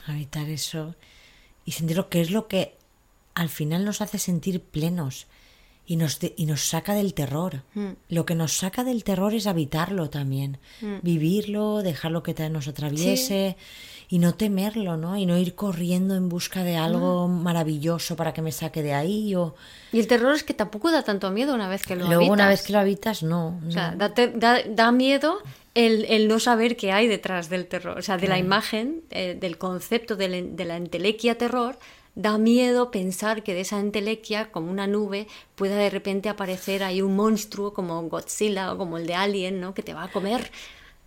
Habitar 0.07 0.49
eso 0.49 0.95
y 1.65 1.73
sentir 1.73 1.97
lo 1.97 2.09
que 2.09 2.21
es 2.21 2.31
lo 2.31 2.47
que 2.47 2.77
al 3.35 3.49
final 3.49 3.85
nos 3.85 4.01
hace 4.01 4.19
sentir 4.19 4.61
plenos 4.63 5.27
y 5.85 5.97
nos, 5.97 6.21
de- 6.21 6.35
y 6.37 6.47
nos 6.47 6.63
saca 6.69 6.95
del 6.95 7.13
terror. 7.13 7.63
Mm. 7.75 7.89
Lo 8.11 8.25
que 8.27 8.35
nos 8.37 8.53
saca 8.57 8.85
del 8.85 9.03
terror 9.03 9.35
es 9.35 9.47
habitarlo 9.49 10.09
también. 10.11 10.59
Vivirlo, 11.03 11.83
dejarlo 11.83 12.23
que 12.23 12.35
te- 12.35 12.49
nos 12.51 12.69
atraviese 12.69 13.57
y 14.09 14.19
no 14.19 14.35
temerlo, 14.35 14.97
¿no? 14.97 15.17
Y 15.17 15.27
no 15.27 15.37
ir 15.37 15.55
corriendo 15.55 16.15
en 16.15 16.29
busca 16.29 16.63
de 16.63 16.77
algo 16.77 17.27
maravilloso 17.29 18.15
para 18.17 18.33
que 18.33 18.43
me 18.43 18.53
saque 18.53 18.83
de 18.83 18.95
ahí 18.95 19.35
o 19.35 19.55
Y 19.93 19.99
el 19.99 20.07
terror 20.07 20.35
es 20.35 20.45
que 20.45 20.55
tampoco 20.55 20.91
da 20.91 21.03
tanto 21.03 21.31
miedo 21.31 21.55
una 21.55 21.69
vez 21.69 21.83
que 21.85 21.97
lo 21.97 22.07
luego 22.07 22.33
una 22.33 22.49
vez 22.49 22.63
que 22.63 22.73
lo 22.73 22.79
habitas 22.79 23.23
no, 23.23 23.61
O 23.67 23.71
sea, 23.71 23.95
da, 23.97 24.09
da- 24.11 24.63
da 24.69 24.93
miedo 24.93 25.39
el, 25.75 26.05
el 26.07 26.29
no 26.29 26.39
saber 26.39 26.77
qué 26.77 26.93
hay 26.93 27.07
detrás 27.09 27.49
del 27.51 27.67
terror. 27.67 27.99
O 27.99 28.03
sea, 28.03 28.17
de 28.17 28.29
la 28.29 28.39
imagen, 28.39 29.03
eh, 29.11 29.37
del 29.39 29.59
concepto 29.59 30.17
de 30.17 30.29
la, 30.29 30.41
de 30.41 30.65
la 30.65 30.77
entelequia 30.77 31.37
terror, 31.37 31.79
da 32.15 32.39
miedo 32.39 32.91
pensar 32.91 33.43
que 33.43 33.53
de 33.53 33.61
esa 33.61 33.79
entelequia, 33.79 34.51
como 34.51 34.71
una 34.71 34.87
nube, 34.87 35.27
pueda 35.55 35.77
de 35.77 35.91
repente 35.91 36.31
aparecer 36.31 36.83
ahí 36.83 37.03
un 37.03 37.15
monstruo 37.15 37.75
como 37.75 38.01
Godzilla 38.05 38.73
o 38.73 38.79
como 38.79 38.97
el 38.97 39.07
de 39.07 39.15
Alien, 39.17 39.61
¿no? 39.61 39.75
Que 39.75 39.83
te 39.83 39.93
va 39.93 40.05
a 40.05 40.11
comer. 40.13 40.51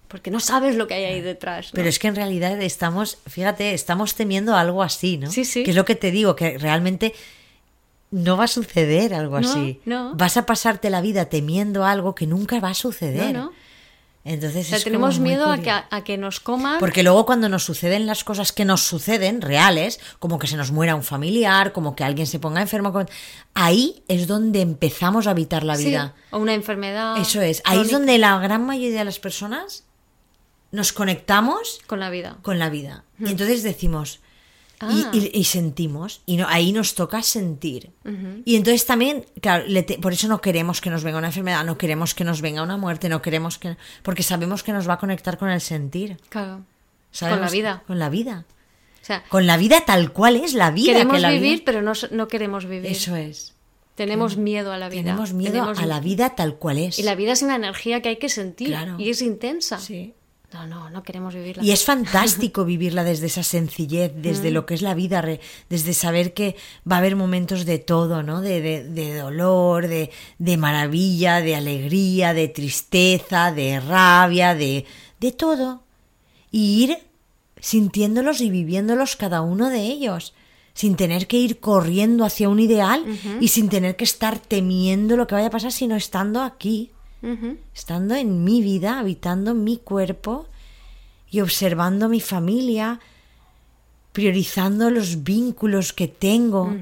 Porque 0.10 0.32
no 0.32 0.40
sabes 0.42 0.76
lo 0.76 0.88
que 0.88 0.96
hay 0.96 1.06
ahí 1.06 1.22
detrás. 1.22 1.68
¿no? 1.68 1.72
Pero 1.76 1.88
es 1.88 1.98
que 2.00 2.08
en 2.10 2.16
realidad 2.16 2.62
estamos, 2.62 3.20
fíjate, 3.28 3.74
estamos 3.74 4.16
temiendo 4.16 4.56
algo 4.58 4.84
así, 4.84 5.18
¿no? 5.18 5.32
Sí, 5.32 5.46
sí. 5.46 5.64
Que 5.64 5.70
es 5.70 5.78
lo 5.78 5.86
que 5.86 5.96
te 5.96 6.12
digo, 6.12 6.36
que 6.36 6.58
realmente 6.58 7.14
no 8.12 8.36
va 8.36 8.46
a 8.46 8.48
suceder 8.48 9.14
algo 9.14 9.40
No, 9.40 9.48
así. 9.50 9.80
no. 9.86 10.16
Vas 10.16 10.36
a 10.36 10.46
pasarte 10.48 10.90
la 10.90 11.00
vida 11.02 11.26
temiendo 11.26 11.86
algo 11.86 12.16
que 12.16 12.26
nunca 12.28 12.60
va 12.60 12.70
a 12.72 12.74
suceder. 12.74 13.34
No. 13.34 13.52
Entonces 14.26 14.66
O 14.66 14.70
sea, 14.70 14.78
es 14.80 14.84
tenemos 14.84 15.20
miedo 15.20 15.46
a 15.50 15.56
que, 15.58 15.64
curioso. 15.64 15.84
a 15.92 16.04
que 16.04 16.18
nos 16.18 16.40
coman. 16.40 16.80
Porque 16.80 17.04
luego 17.04 17.26
cuando 17.26 17.48
nos 17.48 17.64
suceden 17.64 18.06
las 18.06 18.24
cosas 18.24 18.52
que 18.52 18.66
nos 18.66 18.82
suceden, 18.82 19.42
reales, 19.42 20.00
como 20.20 20.40
que 20.40 20.48
se 20.48 20.58
nos 20.58 20.72
muera 20.72 20.94
un 20.96 21.04
familiar, 21.04 21.72
como 21.72 21.96
que 21.96 22.04
alguien 22.04 22.28
se 22.28 22.38
ponga 22.38 22.62
enfermo, 22.62 22.92
ahí 23.54 24.04
es 24.08 24.28
donde 24.28 24.62
empezamos 24.62 25.26
a 25.28 25.32
habitar 25.32 25.64
la 25.64 25.76
Sí, 25.78 25.86
vida. 25.86 26.16
o 26.32 26.40
una 26.40 26.54
enfermedad. 26.54 27.18
Eso 27.18 27.42
es. 27.42 27.62
Ahí 27.64 27.80
es 27.80 27.92
donde 27.92 28.18
la 28.18 28.38
gran 28.40 28.66
mayoría 28.66 29.00
de 29.00 29.06
las 29.06 29.20
personas 29.20 29.84
nos 30.72 30.94
conectamos 30.94 31.80
Con 31.88 32.00
la 32.00 32.10
vida. 32.10 32.38
con 32.42 32.60
la 32.60 32.70
vida. 32.70 33.04
Y 33.20 33.30
entonces 33.32 33.64
decimos, 33.64 34.20
y- 34.82 35.04
Ah. 35.04 35.12
y, 35.12 35.38
y 35.40 35.44
sentimos, 35.44 36.22
y 36.26 36.38
no, 36.38 36.48
ahí 36.48 36.72
nos 36.72 36.96
toca 36.96 37.22
sentir. 37.22 37.92
Y 38.46 38.56
entonces 38.56 38.86
también, 38.86 39.26
claro, 39.42 39.66
le 39.68 39.84
te- 39.84 39.98
por 40.00 40.14
eso 40.14 40.28
no 40.28 40.40
queremos 40.42 40.80
que 40.80 40.90
nos 40.90 41.04
venga 41.04 41.18
una 41.18 41.28
enfermedad, 41.28 41.66
no 41.66 41.78
queremos 41.78 42.14
que 42.16 42.24
nos 42.24 42.42
venga 42.42 42.64
una 42.64 42.78
muerte, 42.78 43.10
no 43.10 43.22
queremos 43.22 43.58
que... 43.58 43.76
Porque 44.04 44.24
sabemos 44.24 44.64
que 44.64 44.72
nos 44.72 44.88
va 44.88 44.94
a 44.94 44.98
conectar 45.00 45.38
con 45.38 45.50
el 45.50 45.60
sentir. 45.60 46.18
Claro. 46.30 46.64
Sabemos- 47.12 47.40
Con 47.40 47.46
la 47.46 47.52
vida. 47.52 47.84
Con 47.88 48.00
la 48.00 48.10
vida. 48.10 48.46
O 49.02 49.06
sea, 49.06 49.24
Con 49.30 49.48
la 49.48 49.58
vida 49.58 49.84
tal 49.86 50.12
cual 50.14 50.36
es 50.38 50.54
la 50.54 50.72
vida. 50.72 50.94
queremos 50.94 51.16
que 51.16 51.22
la 51.22 51.32
vivir, 51.32 51.52
vida- 51.56 51.64
pero 51.66 51.82
no, 51.82 51.94
no 52.12 52.28
queremos 52.28 52.66
vivir. 52.66 52.92
Eso 52.92 53.16
es. 53.16 53.56
tenemos 53.96 54.38
miedo 54.38 54.72
a 54.72 54.78
la 54.78 54.88
vida. 54.88 55.02
Tenemos 55.02 55.34
miedo 55.34 55.62
a 55.76 55.86
la 55.86 56.00
vida 56.00 56.30
tal 56.36 56.56
cual 56.56 56.78
es. 56.78 57.00
Y 57.00 57.04
la 57.04 57.16
vida 57.16 57.34
es 57.34 57.42
una 57.42 57.56
energía 57.58 58.02
que 58.02 58.08
hay 58.10 58.16
que 58.18 58.30
sentir 58.30 58.70
Claro. 58.70 58.96
y 58.98 59.10
es 59.10 59.22
intensa. 59.22 59.78
Sí. 59.78 60.14
No, 60.52 60.66
no, 60.66 60.90
no 60.90 61.04
queremos 61.04 61.36
vivirla. 61.36 61.64
Y 61.64 61.72
es 61.72 61.86
fantástico 61.86 62.66
vivirla 62.66 63.04
desde 63.04 63.28
esa 63.28 63.44
sencillez, 63.44 64.12
desde 64.16 64.50
lo 64.50 64.66
que 64.66 64.74
es 64.74 64.82
la 64.82 64.96
vida, 64.96 65.24
desde 65.70 65.94
saber 65.94 66.34
que 66.34 66.56
va 66.90 66.96
a 66.96 67.00
haber 67.00 67.16
momentos 67.16 67.66
de 67.66 67.78
todo, 67.78 68.24
¿no? 68.24 68.42
De, 68.42 68.60
de- 68.60 68.84
de 68.84 69.16
dolor, 69.16 69.88
de, 69.88 70.10
de 70.40 70.58
maravilla, 70.58 71.42
de 71.42 71.56
alegría, 71.56 72.34
de 72.34 72.48
tristeza, 72.48 73.52
de 73.52 73.80
rabia, 73.80 74.56
de, 74.56 74.86
de 75.20 75.32
todo. 75.32 75.84
Y 76.50 76.84
ir 76.84 76.98
sintiéndolos 77.60 78.42
y 78.42 78.50
viviéndolos 78.50 79.16
cada 79.16 79.42
uno 79.42 79.70
de 79.70 79.82
ellos, 79.82 80.34
sin 80.74 80.96
tener 80.96 81.28
que 81.28 81.38
ir 81.38 81.60
corriendo 81.60 82.26
hacia 82.26 82.50
un 82.50 82.60
ideal 82.60 83.04
y 83.42 83.50
sin 83.50 83.70
tener 83.70 83.96
que 83.98 84.04
estar 84.06 84.40
temiendo 84.40 85.16
lo 85.18 85.28
que 85.28 85.36
vaya 85.36 85.48
a 85.48 85.52
pasar, 85.52 85.72
sino 85.72 85.96
estando 85.96 86.42
aquí 86.42 86.92
Estando 87.76 88.16
en 88.16 88.44
mi 88.44 88.62
vida, 88.62 89.00
habitando 89.00 89.54
mi 89.54 89.78
cuerpo 89.78 90.48
y 91.30 91.42
observando 91.42 92.10
mi 92.10 92.22
familia, 92.22 93.00
priorizando 94.14 94.90
los 94.90 95.24
vínculos 95.24 95.94
que 95.94 96.08
tengo 96.08 96.74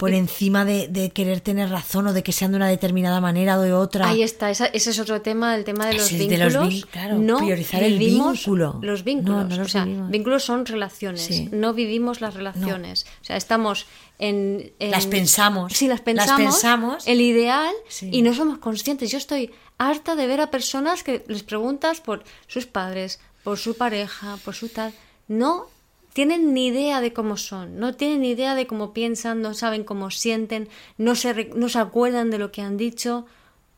por 0.00 0.12
encima 0.12 0.64
de, 0.64 0.88
de 0.88 1.10
querer 1.10 1.40
tener 1.40 1.68
razón 1.70 2.06
o 2.08 2.12
de 2.12 2.22
que 2.22 2.32
sean 2.32 2.50
de 2.50 2.56
una 2.56 2.68
determinada 2.68 3.20
manera 3.20 3.58
o 3.58 3.60
de 3.62 3.72
otra. 3.72 4.08
Ahí 4.08 4.22
está, 4.22 4.50
esa- 4.50 4.66
ese 4.66 4.90
es 4.90 4.98
otro 4.98 5.20
tema, 5.22 5.54
el 5.54 5.64
tema 5.64 5.86
de 5.86 5.94
los 5.94 6.10
de 6.10 6.18
vínculos. 6.18 6.54
los 6.54 6.86
claro, 6.86 7.18
no 7.18 7.38
priorizar 7.38 7.82
el 7.82 7.98
vínculo. 7.98 8.78
Los 8.82 9.04
vínculos, 9.04 9.48
no 9.48 9.56
los 9.56 9.66
o 9.66 9.70
sea, 9.70 9.84
vivimos. 9.84 10.10
vínculos 10.10 10.42
son 10.42 10.66
relaciones, 10.66 11.22
Sí. 11.22 11.48
no 11.52 11.72
vivimos 11.74 12.20
las 12.20 12.34
relaciones. 12.34 13.06
O 13.22 13.24
sea, 13.24 13.36
estamos 13.36 13.86
en, 14.18 14.72
en- 14.78 14.90
Las 14.90 15.06
pensamos. 15.06 15.72
Sí, 15.74 15.86
las 15.86 15.98
Las 15.98 16.04
pensamos. 16.04 16.36
pensamos. 16.54 17.06
El 17.06 17.20
ideal 17.20 17.72
Sí. 17.88 18.08
y 18.12 18.22
no 18.22 18.34
somos 18.34 18.58
conscientes. 18.58 19.10
Yo 19.10 19.18
estoy 19.18 19.50
harta 19.78 20.16
de 20.16 20.26
ver 20.26 20.40
a 20.40 20.50
personas 20.50 21.02
que 21.04 21.24
les 21.28 21.42
preguntas 21.42 22.00
por 22.00 22.24
sus 22.46 22.66
padres, 22.66 23.20
por 23.44 23.58
su 23.58 23.76
pareja, 23.76 24.36
por 24.44 24.54
su 24.54 24.68
tal. 24.68 24.92
No 25.28 25.66
tienen 26.20 26.52
ni 26.52 26.66
idea 26.66 27.00
de 27.00 27.12
cómo 27.14 27.36
son, 27.38 27.78
no 27.78 27.94
tienen 27.94 28.20
ni 28.20 28.30
idea 28.30 28.54
de 28.54 28.66
cómo 28.66 28.92
piensan, 28.92 29.40
no 29.40 29.54
saben 29.54 29.84
cómo 29.84 30.10
sienten, 30.10 30.68
no 30.98 31.14
se, 31.14 31.50
no 31.54 31.68
se 31.70 31.78
acuerdan 31.78 32.30
de 32.30 32.36
lo 32.38 32.52
que 32.52 32.60
han 32.60 32.76
dicho. 32.76 33.24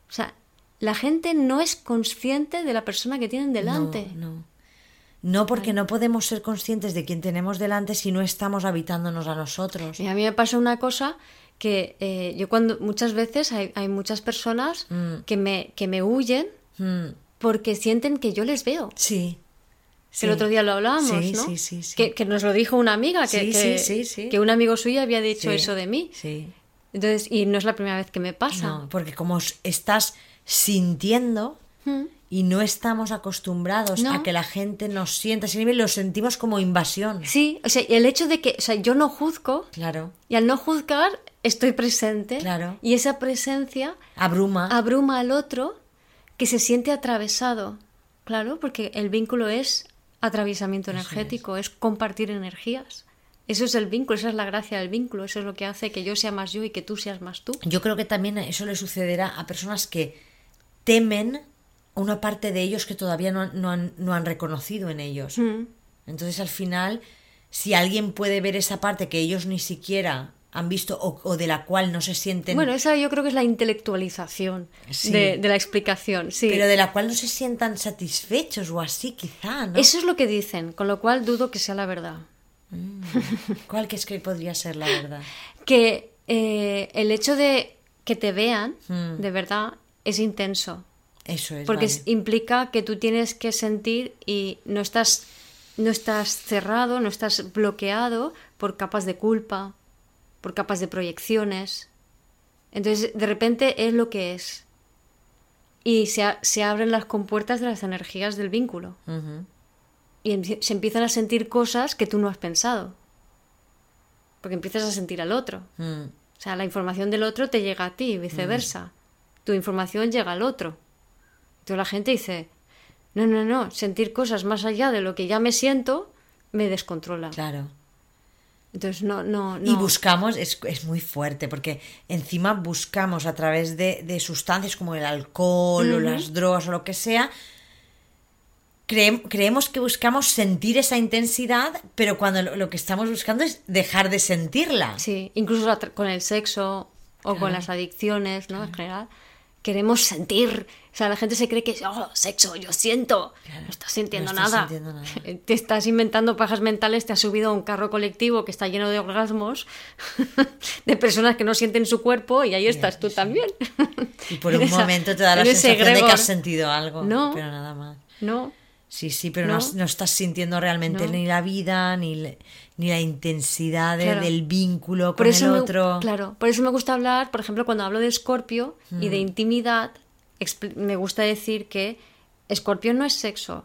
O 0.09 0.13
sea, 0.13 0.35
la 0.81 0.95
gente 0.95 1.35
no 1.35 1.61
es 1.61 1.77
consciente 1.77 2.65
de 2.65 2.73
la 2.73 2.85
persona 2.85 3.19
que 3.21 3.29
tienen 3.29 3.53
delante. 3.53 4.09
No, 4.17 4.31
no. 4.31 4.45
No, 5.23 5.47
porque 5.47 5.73
no 5.73 5.87
podemos 5.87 6.27
ser 6.27 6.43
conscientes 6.43 6.95
de 6.95 7.05
quién 7.05 7.21
tenemos 7.21 7.61
delante 7.61 7.95
si 7.95 8.11
no 8.11 8.21
estamos 8.23 8.65
habitándonos 8.65 9.29
a 9.29 9.37
nosotros. 9.37 10.01
Y 10.01 10.09
a 10.09 10.15
mí 10.15 10.25
me 10.25 10.33
pasa 10.33 10.59
una 10.59 10.79
cosa 10.81 11.17
que 11.59 11.95
eh, 12.01 12.35
yo 12.37 12.49
cuando 12.49 12.77
muchas 12.81 13.13
veces 13.13 13.53
hay, 13.53 13.71
hay 13.77 13.87
muchas 13.89 14.21
personas 14.21 14.87
Mm. 14.91 15.23
que, 15.27 15.37
me, 15.37 15.73
que 15.77 15.87
me 15.87 16.03
huyen 16.03 16.47
Mm, 16.79 17.11
porque 17.39 17.77
sienten 17.77 18.17
que 18.17 18.33
yo 18.33 18.45
les 18.45 18.65
veo. 18.65 18.91
sí. 18.97 19.39
Sí. 20.13 20.27
El 20.27 20.33
otro 20.33 20.47
día 20.47 20.63
lo 20.63 20.73
hablábamos, 20.75 21.11
Sí, 21.11 21.33
¿no? 21.33 21.45
sí, 21.47 21.59
sí, 21.59 21.83
sí. 21.83 21.97
Que, 21.97 22.13
que 22.15 22.25
nos 22.25 22.45
lo 22.45 22.53
dijo 22.53 22.77
una 22.77 22.93
amiga, 22.93 23.23
que, 23.27 23.41
Sí, 23.41 23.51
que, 23.51 23.79
sí, 23.79 24.05
sí, 24.05 24.05
sí. 24.05 24.29
que 24.29 24.39
un 24.39 24.49
amigo 24.51 24.77
suyo 24.77 25.03
había 25.03 25.21
dicho 25.21 25.51
eso 25.51 25.75
de 25.75 25.89
mí. 25.89 26.11
Sí. 26.15 26.47
Entonces, 26.93 27.27
y 27.31 27.47
no 27.47 27.59
es 27.59 27.65
la 27.65 27.75
primera 27.75 27.97
vez 27.97 28.11
que 28.13 28.21
me 28.21 28.33
pasa. 28.35 28.69
No, 28.69 28.89
porque 28.89 29.15
como 29.15 29.39
estás 29.65 30.15
sintiendo 30.45 31.59
Mm. 31.85 32.05
y 32.31 32.45
no 32.45 32.61
estamos 32.63 33.11
acostumbrados 33.11 34.01
No. 34.03 34.13
a 34.13 34.23
que 34.23 34.33
la 34.33 34.45
gente 34.45 34.89
nos 34.89 35.17
sienta 35.19 35.47
ese 35.47 35.59
nivel, 35.59 35.79
lo 35.79 35.89
sentimos 35.89 36.37
como 36.37 36.61
invasión. 36.61 37.23
Sí, 37.27 37.61
o 37.65 37.69
sea, 37.69 37.83
el 37.89 38.07
hecho 38.07 38.29
de 38.29 38.41
que, 38.41 38.55
o 38.57 38.61
sea, 38.61 38.77
yo 38.77 38.95
no 38.95 39.09
juzgo 39.09 39.67
Claro, 39.73 40.13
y 40.29 40.37
al 40.37 40.47
no 40.47 40.57
juzgar 40.57 41.11
estoy 41.43 41.73
presente. 41.73 42.39
Claro. 42.39 42.79
Y 42.83 42.95
esa 42.95 43.19
presencia 43.19 43.97
abruma. 44.15 44.69
abruma 44.69 45.19
al 45.19 45.33
otro 45.33 45.75
que 46.37 46.47
se 46.47 46.61
siente 46.61 46.93
atravesado. 46.93 47.79
Claro, 48.25 48.61
porque 48.61 48.93
el 48.95 49.09
vínculo 49.09 49.49
es 49.49 49.87
atravesamiento 50.23 50.91
energético, 50.91 51.57
es. 51.59 51.69
compartir 51.69 52.31
energías. 52.31 53.05
Eso 53.49 53.65
es 53.65 53.75
el 53.75 53.87
vínculo, 53.87 54.19
esa 54.19 54.29
es 54.29 54.35
la 54.35 54.45
gracia 54.47 54.79
del 54.79 54.89
vínculo, 54.89 55.25
eso 55.25 55.41
es 55.41 55.45
lo 55.45 55.53
que 55.55 55.67
hace 55.67 55.91
que 55.93 56.05
yo 56.05 56.17
sea 56.17 56.31
más 56.33 56.53
yo 56.53 56.63
y 56.65 56.71
que 56.71 56.81
tú 56.81 56.97
seas 56.97 57.21
más 57.21 57.43
tú. 57.43 57.53
Yo 57.65 57.83
creo 57.83 57.97
que 57.97 58.05
también 58.05 58.39
eso 58.39 58.65
le 58.65 58.77
sucederá 58.77 59.29
a 59.29 59.47
personas 59.47 59.87
que 59.87 60.19
temen 60.85 61.43
una 61.95 62.21
parte 62.21 62.53
de 62.53 62.63
ellos 62.63 62.87
que 62.87 62.95
todavía 62.95 63.33
no, 63.33 63.41
han- 63.43 63.61
no 63.61 63.71
han, 63.71 63.93
no 63.99 64.15
han 64.15 64.25
reconocido 64.25 64.89
en 64.91 65.01
ellos. 65.01 65.39
Mm. 65.39 65.65
Entonces, 66.07 66.41
al 66.41 66.49
final, 66.49 67.01
si 67.51 67.75
alguien 67.75 68.13
puede 68.13 68.41
ver 68.41 68.57
esa 68.57 68.81
parte 68.81 69.09
que 69.09 69.19
ellos 69.19 69.45
ni 69.47 69.59
siquiera 69.59 70.33
han 70.55 70.69
visto 70.69 70.99
o, 71.01 71.19
o 71.25 71.37
de 71.39 71.47
la 71.47 71.65
cual 71.65 71.93
no 71.93 72.01
se 72.03 72.15
sienten, 72.15 72.55
Bueno, 72.57 72.73
esa 72.75 72.95
yo 72.97 73.09
creo 73.09 73.23
que 73.23 73.31
es 73.31 73.35
la 73.35 73.43
intelectualización 73.43 74.69
Sí. 74.91 75.11
de, 75.11 75.39
de 75.39 75.49
la 75.49 75.55
explicación, 75.55 76.31
sí. 76.31 76.49
pero 76.51 76.67
de 76.67 76.77
la 76.77 76.93
cual 76.93 77.09
no 77.09 77.15
se 77.15 77.27
sientan 77.27 77.79
satisfechos 77.79 78.71
o 78.71 78.81
así, 78.81 79.13
quizá, 79.13 79.67
¿no? 79.67 79.79
Eso 79.79 79.97
es 79.99 80.05
lo 80.05 80.15
que 80.15 80.27
dicen, 80.27 80.73
con 80.73 80.89
lo 80.89 81.01
cual 81.01 81.25
dudo 81.25 81.51
que 81.51 81.59
sea 81.59 81.75
la 81.75 81.87
verdad. 81.87 82.17
¿Cuál 83.67 83.89
que 83.89 83.97
es 83.97 84.07
que 84.07 84.19
podría 84.21 84.55
ser 84.55 84.77
la 84.77 84.87
verdad? 84.87 85.23
Que 85.65 86.11
eh, 86.27 86.89
el 86.95 87.11
hecho 87.13 87.37
de 87.37 87.77
que 88.05 88.17
te 88.17 88.33
vean, 88.33 88.75
Mm. 88.89 89.21
de 89.21 89.31
verdad, 89.31 89.75
es 90.05 90.19
intenso. 90.19 90.83
Eso 91.25 91.57
es. 91.57 91.67
Porque 91.67 91.87
vale. 91.87 92.03
implica 92.07 92.71
que 92.73 92.83
tú 92.83 92.97
tienes 92.99 93.35
que 93.35 93.53
sentir 93.53 94.13
y 94.27 94.59
no 94.65 94.81
estás, 94.81 95.25
no 95.77 95.89
estás 95.91 96.31
cerrado, 96.31 96.99
no 96.99 97.09
estás 97.09 97.53
bloqueado 97.53 98.33
por 98.59 98.77
capas 98.77 99.07
de 99.07 99.15
culpa, 99.17 99.75
por 100.43 100.53
capas 100.53 100.79
de 100.81 100.89
proyecciones. 100.89 101.89
Entonces, 102.73 103.13
de 103.15 103.27
repente 103.27 103.87
es 103.87 103.95
lo 103.95 104.11
que 104.11 104.35
es. 104.35 104.67
Y 105.85 106.07
se, 106.07 106.23
a- 106.23 106.39
se 106.43 106.63
abren 106.63 106.91
las 106.91 107.07
compuertas 107.07 107.61
de 107.61 107.67
las 107.67 107.83
energías 107.83 108.37
del 108.37 108.51
vínculo. 108.51 108.97
Y 110.23 110.45
se 110.61 110.73
empiezan 110.75 111.03
a 111.03 111.09
sentir 111.09 111.49
cosas 111.49 111.95
que 111.95 112.07
tú 112.07 112.19
no 112.19 112.29
has 112.29 112.39
pensado. 112.39 112.95
Porque 114.41 114.55
empiezas 114.55 114.83
a 114.85 114.93
sentir 114.93 115.21
al 115.23 115.33
otro. 115.33 115.63
Mm. 115.79 116.03
O 116.05 116.41
sea, 116.43 116.57
la 116.57 116.65
información 116.65 117.11
del 117.11 117.23
otro 117.23 117.49
te 117.49 117.63
llega 117.63 117.85
a 117.85 117.97
ti 117.97 118.13
y 118.13 118.19
viceversa. 118.19 118.93
Tu 119.45 119.53
información 119.53 120.11
llega 120.13 120.33
al 120.33 120.43
otro. 120.43 120.77
Entonces 121.61 121.77
la 121.77 121.85
gente 121.85 122.11
dice, 122.13 122.49
no, 123.15 123.27
no, 123.27 123.45
no, 123.45 123.71
sentir 123.71 124.13
cosas 124.13 124.43
más 124.45 124.65
allá 124.65 124.91
de 124.91 125.01
lo 125.01 125.15
que 125.15 125.27
ya 125.29 125.39
me 125.41 125.53
siento 125.53 126.13
me 126.51 126.69
descontrola. 126.69 127.31
Claro. 127.31 127.69
Entonces 128.73 129.03
no, 129.03 129.23
no, 129.23 129.59
no. 129.59 129.71
Y 129.71 129.75
buscamos, 129.75 130.37
es, 130.39 130.59
es 130.67 130.85
muy 130.85 131.01
fuerte, 131.01 131.47
porque 131.47 131.81
encima 132.09 132.55
buscamos 132.55 133.27
a 133.27 133.35
través 133.35 133.77
de, 133.77 134.03
de 134.05 134.19
sustancias 134.19 134.77
como 134.77 134.95
el 134.95 135.05
alcohol 135.05 135.93
o 135.93 136.01
las 136.01 136.33
drogas 136.33 136.67
o 136.69 136.71
lo 136.73 136.83
que 136.83 136.95
sea, 136.95 137.31
creem- 138.89 139.23
creemos 139.29 139.69
que 139.69 139.81
buscamos 139.81 140.29
sentir 140.29 140.79
esa 140.79 140.97
intensidad, 140.97 141.81
pero 141.95 142.17
cuando 142.19 142.43
lo, 142.43 142.57
lo 142.57 142.71
que 142.71 142.77
estamos 142.77 143.09
buscando 143.11 143.45
es 143.45 143.61
dejar 143.67 144.09
de 144.11 144.19
sentirla. 144.19 144.99
Sí, 144.99 145.31
incluso 145.35 145.79
con 145.95 146.07
el 146.09 146.21
sexo 146.23 146.89
o 147.25 147.37
con 147.37 147.53
las 147.53 147.69
adicciones, 147.69 148.49
¿no? 148.51 148.65
En 148.65 148.73
general. 148.75 149.09
Queremos 149.63 150.03
sentir. 150.03 150.67
O 150.93 150.97
sea, 150.97 151.09
la 151.09 151.17
gente 151.17 151.37
se 151.37 151.49
cree 151.49 151.63
que, 151.63 151.77
oh, 151.87 152.11
sexo, 152.13 152.57
yo 152.57 152.73
siento. 152.73 153.33
No 153.65 153.71
estás 153.71 153.93
sintiendo 153.93 154.33
No 154.33 154.41
nada. 154.43 154.61
sintiendo 154.69 154.93
nada. 154.93 155.07
Te 155.47 155.55
estás 155.55 155.87
inventando 155.87 156.37
pajas 156.37 156.61
mentales, 156.61 157.07
te 157.07 157.13
has 157.13 157.21
subido 157.21 157.51
a 157.51 157.53
un 157.53 157.63
carro 157.63 157.89
colectivo 157.89 158.45
que 158.45 158.51
está 158.51 158.67
lleno 158.69 158.91
de 158.91 158.99
orgasmos, 158.99 159.67
de 160.85 160.97
personas 160.97 161.37
que 161.37 161.45
no 161.45 161.55
sienten 161.55 161.87
su 161.87 162.03
cuerpo 162.03 162.45
y 162.45 162.55
ahí 162.55 162.67
estás 162.67 162.99
tú 163.01 163.09
también. 163.11 163.47
Y 164.31 164.37
por 164.37 164.55
un 164.55 164.63
esa- 164.63 164.79
momento 164.79 165.17
te 165.17 165.23
da 165.23 165.35
la 165.37 165.45
sensación 165.45 165.95
de 165.95 166.01
que 166.03 166.13
has 166.13 166.21
sentido 166.21 166.71
algo, 166.71 167.03
No. 167.05 167.33
pero 167.35 167.47
nada 167.51 167.75
más. 167.75 167.97
No, 168.21 168.53
Sí, 168.89 169.09
sí, 169.09 169.31
pero 169.31 169.47
no, 169.47 169.59
No. 169.59 169.65
no 169.75 169.85
estás 169.85 170.11
sintiendo 170.11 170.61
realmente 170.61 171.09
ni 171.09 171.25
la 171.25 171.41
vida, 171.41 171.97
ni, 171.97 172.37
ni 172.77 172.89
la 172.89 173.01
intensidad 173.01 173.99
de- 173.99 174.05
Claro. 174.05 174.21
del 174.23 174.43
vínculo 174.43 175.15
con 175.15 175.27
el 175.27 175.33
me, 175.43 175.49
otro. 175.61 175.99
claro, 176.01 176.37
por 176.39 176.49
eso 176.49 176.63
me 176.63 176.71
gusta 176.71 176.95
hablar, 176.95 177.31
por 177.31 177.41
ejemplo, 177.41 177.65
cuando 177.65 177.85
hablo 177.85 178.01
de 178.01 178.07
Escorpio 178.09 178.77
y 178.91 178.95
Mm. 179.07 179.11
de 179.11 179.17
intimidad, 179.19 179.91
expl- 180.41 180.75
me 180.77 180.97
gusta 180.97 181.23
decir 181.23 181.69
que 181.69 181.99
Escorpio 182.49 182.95
no 182.95 183.05
es 183.05 183.13
sexo, 183.15 183.65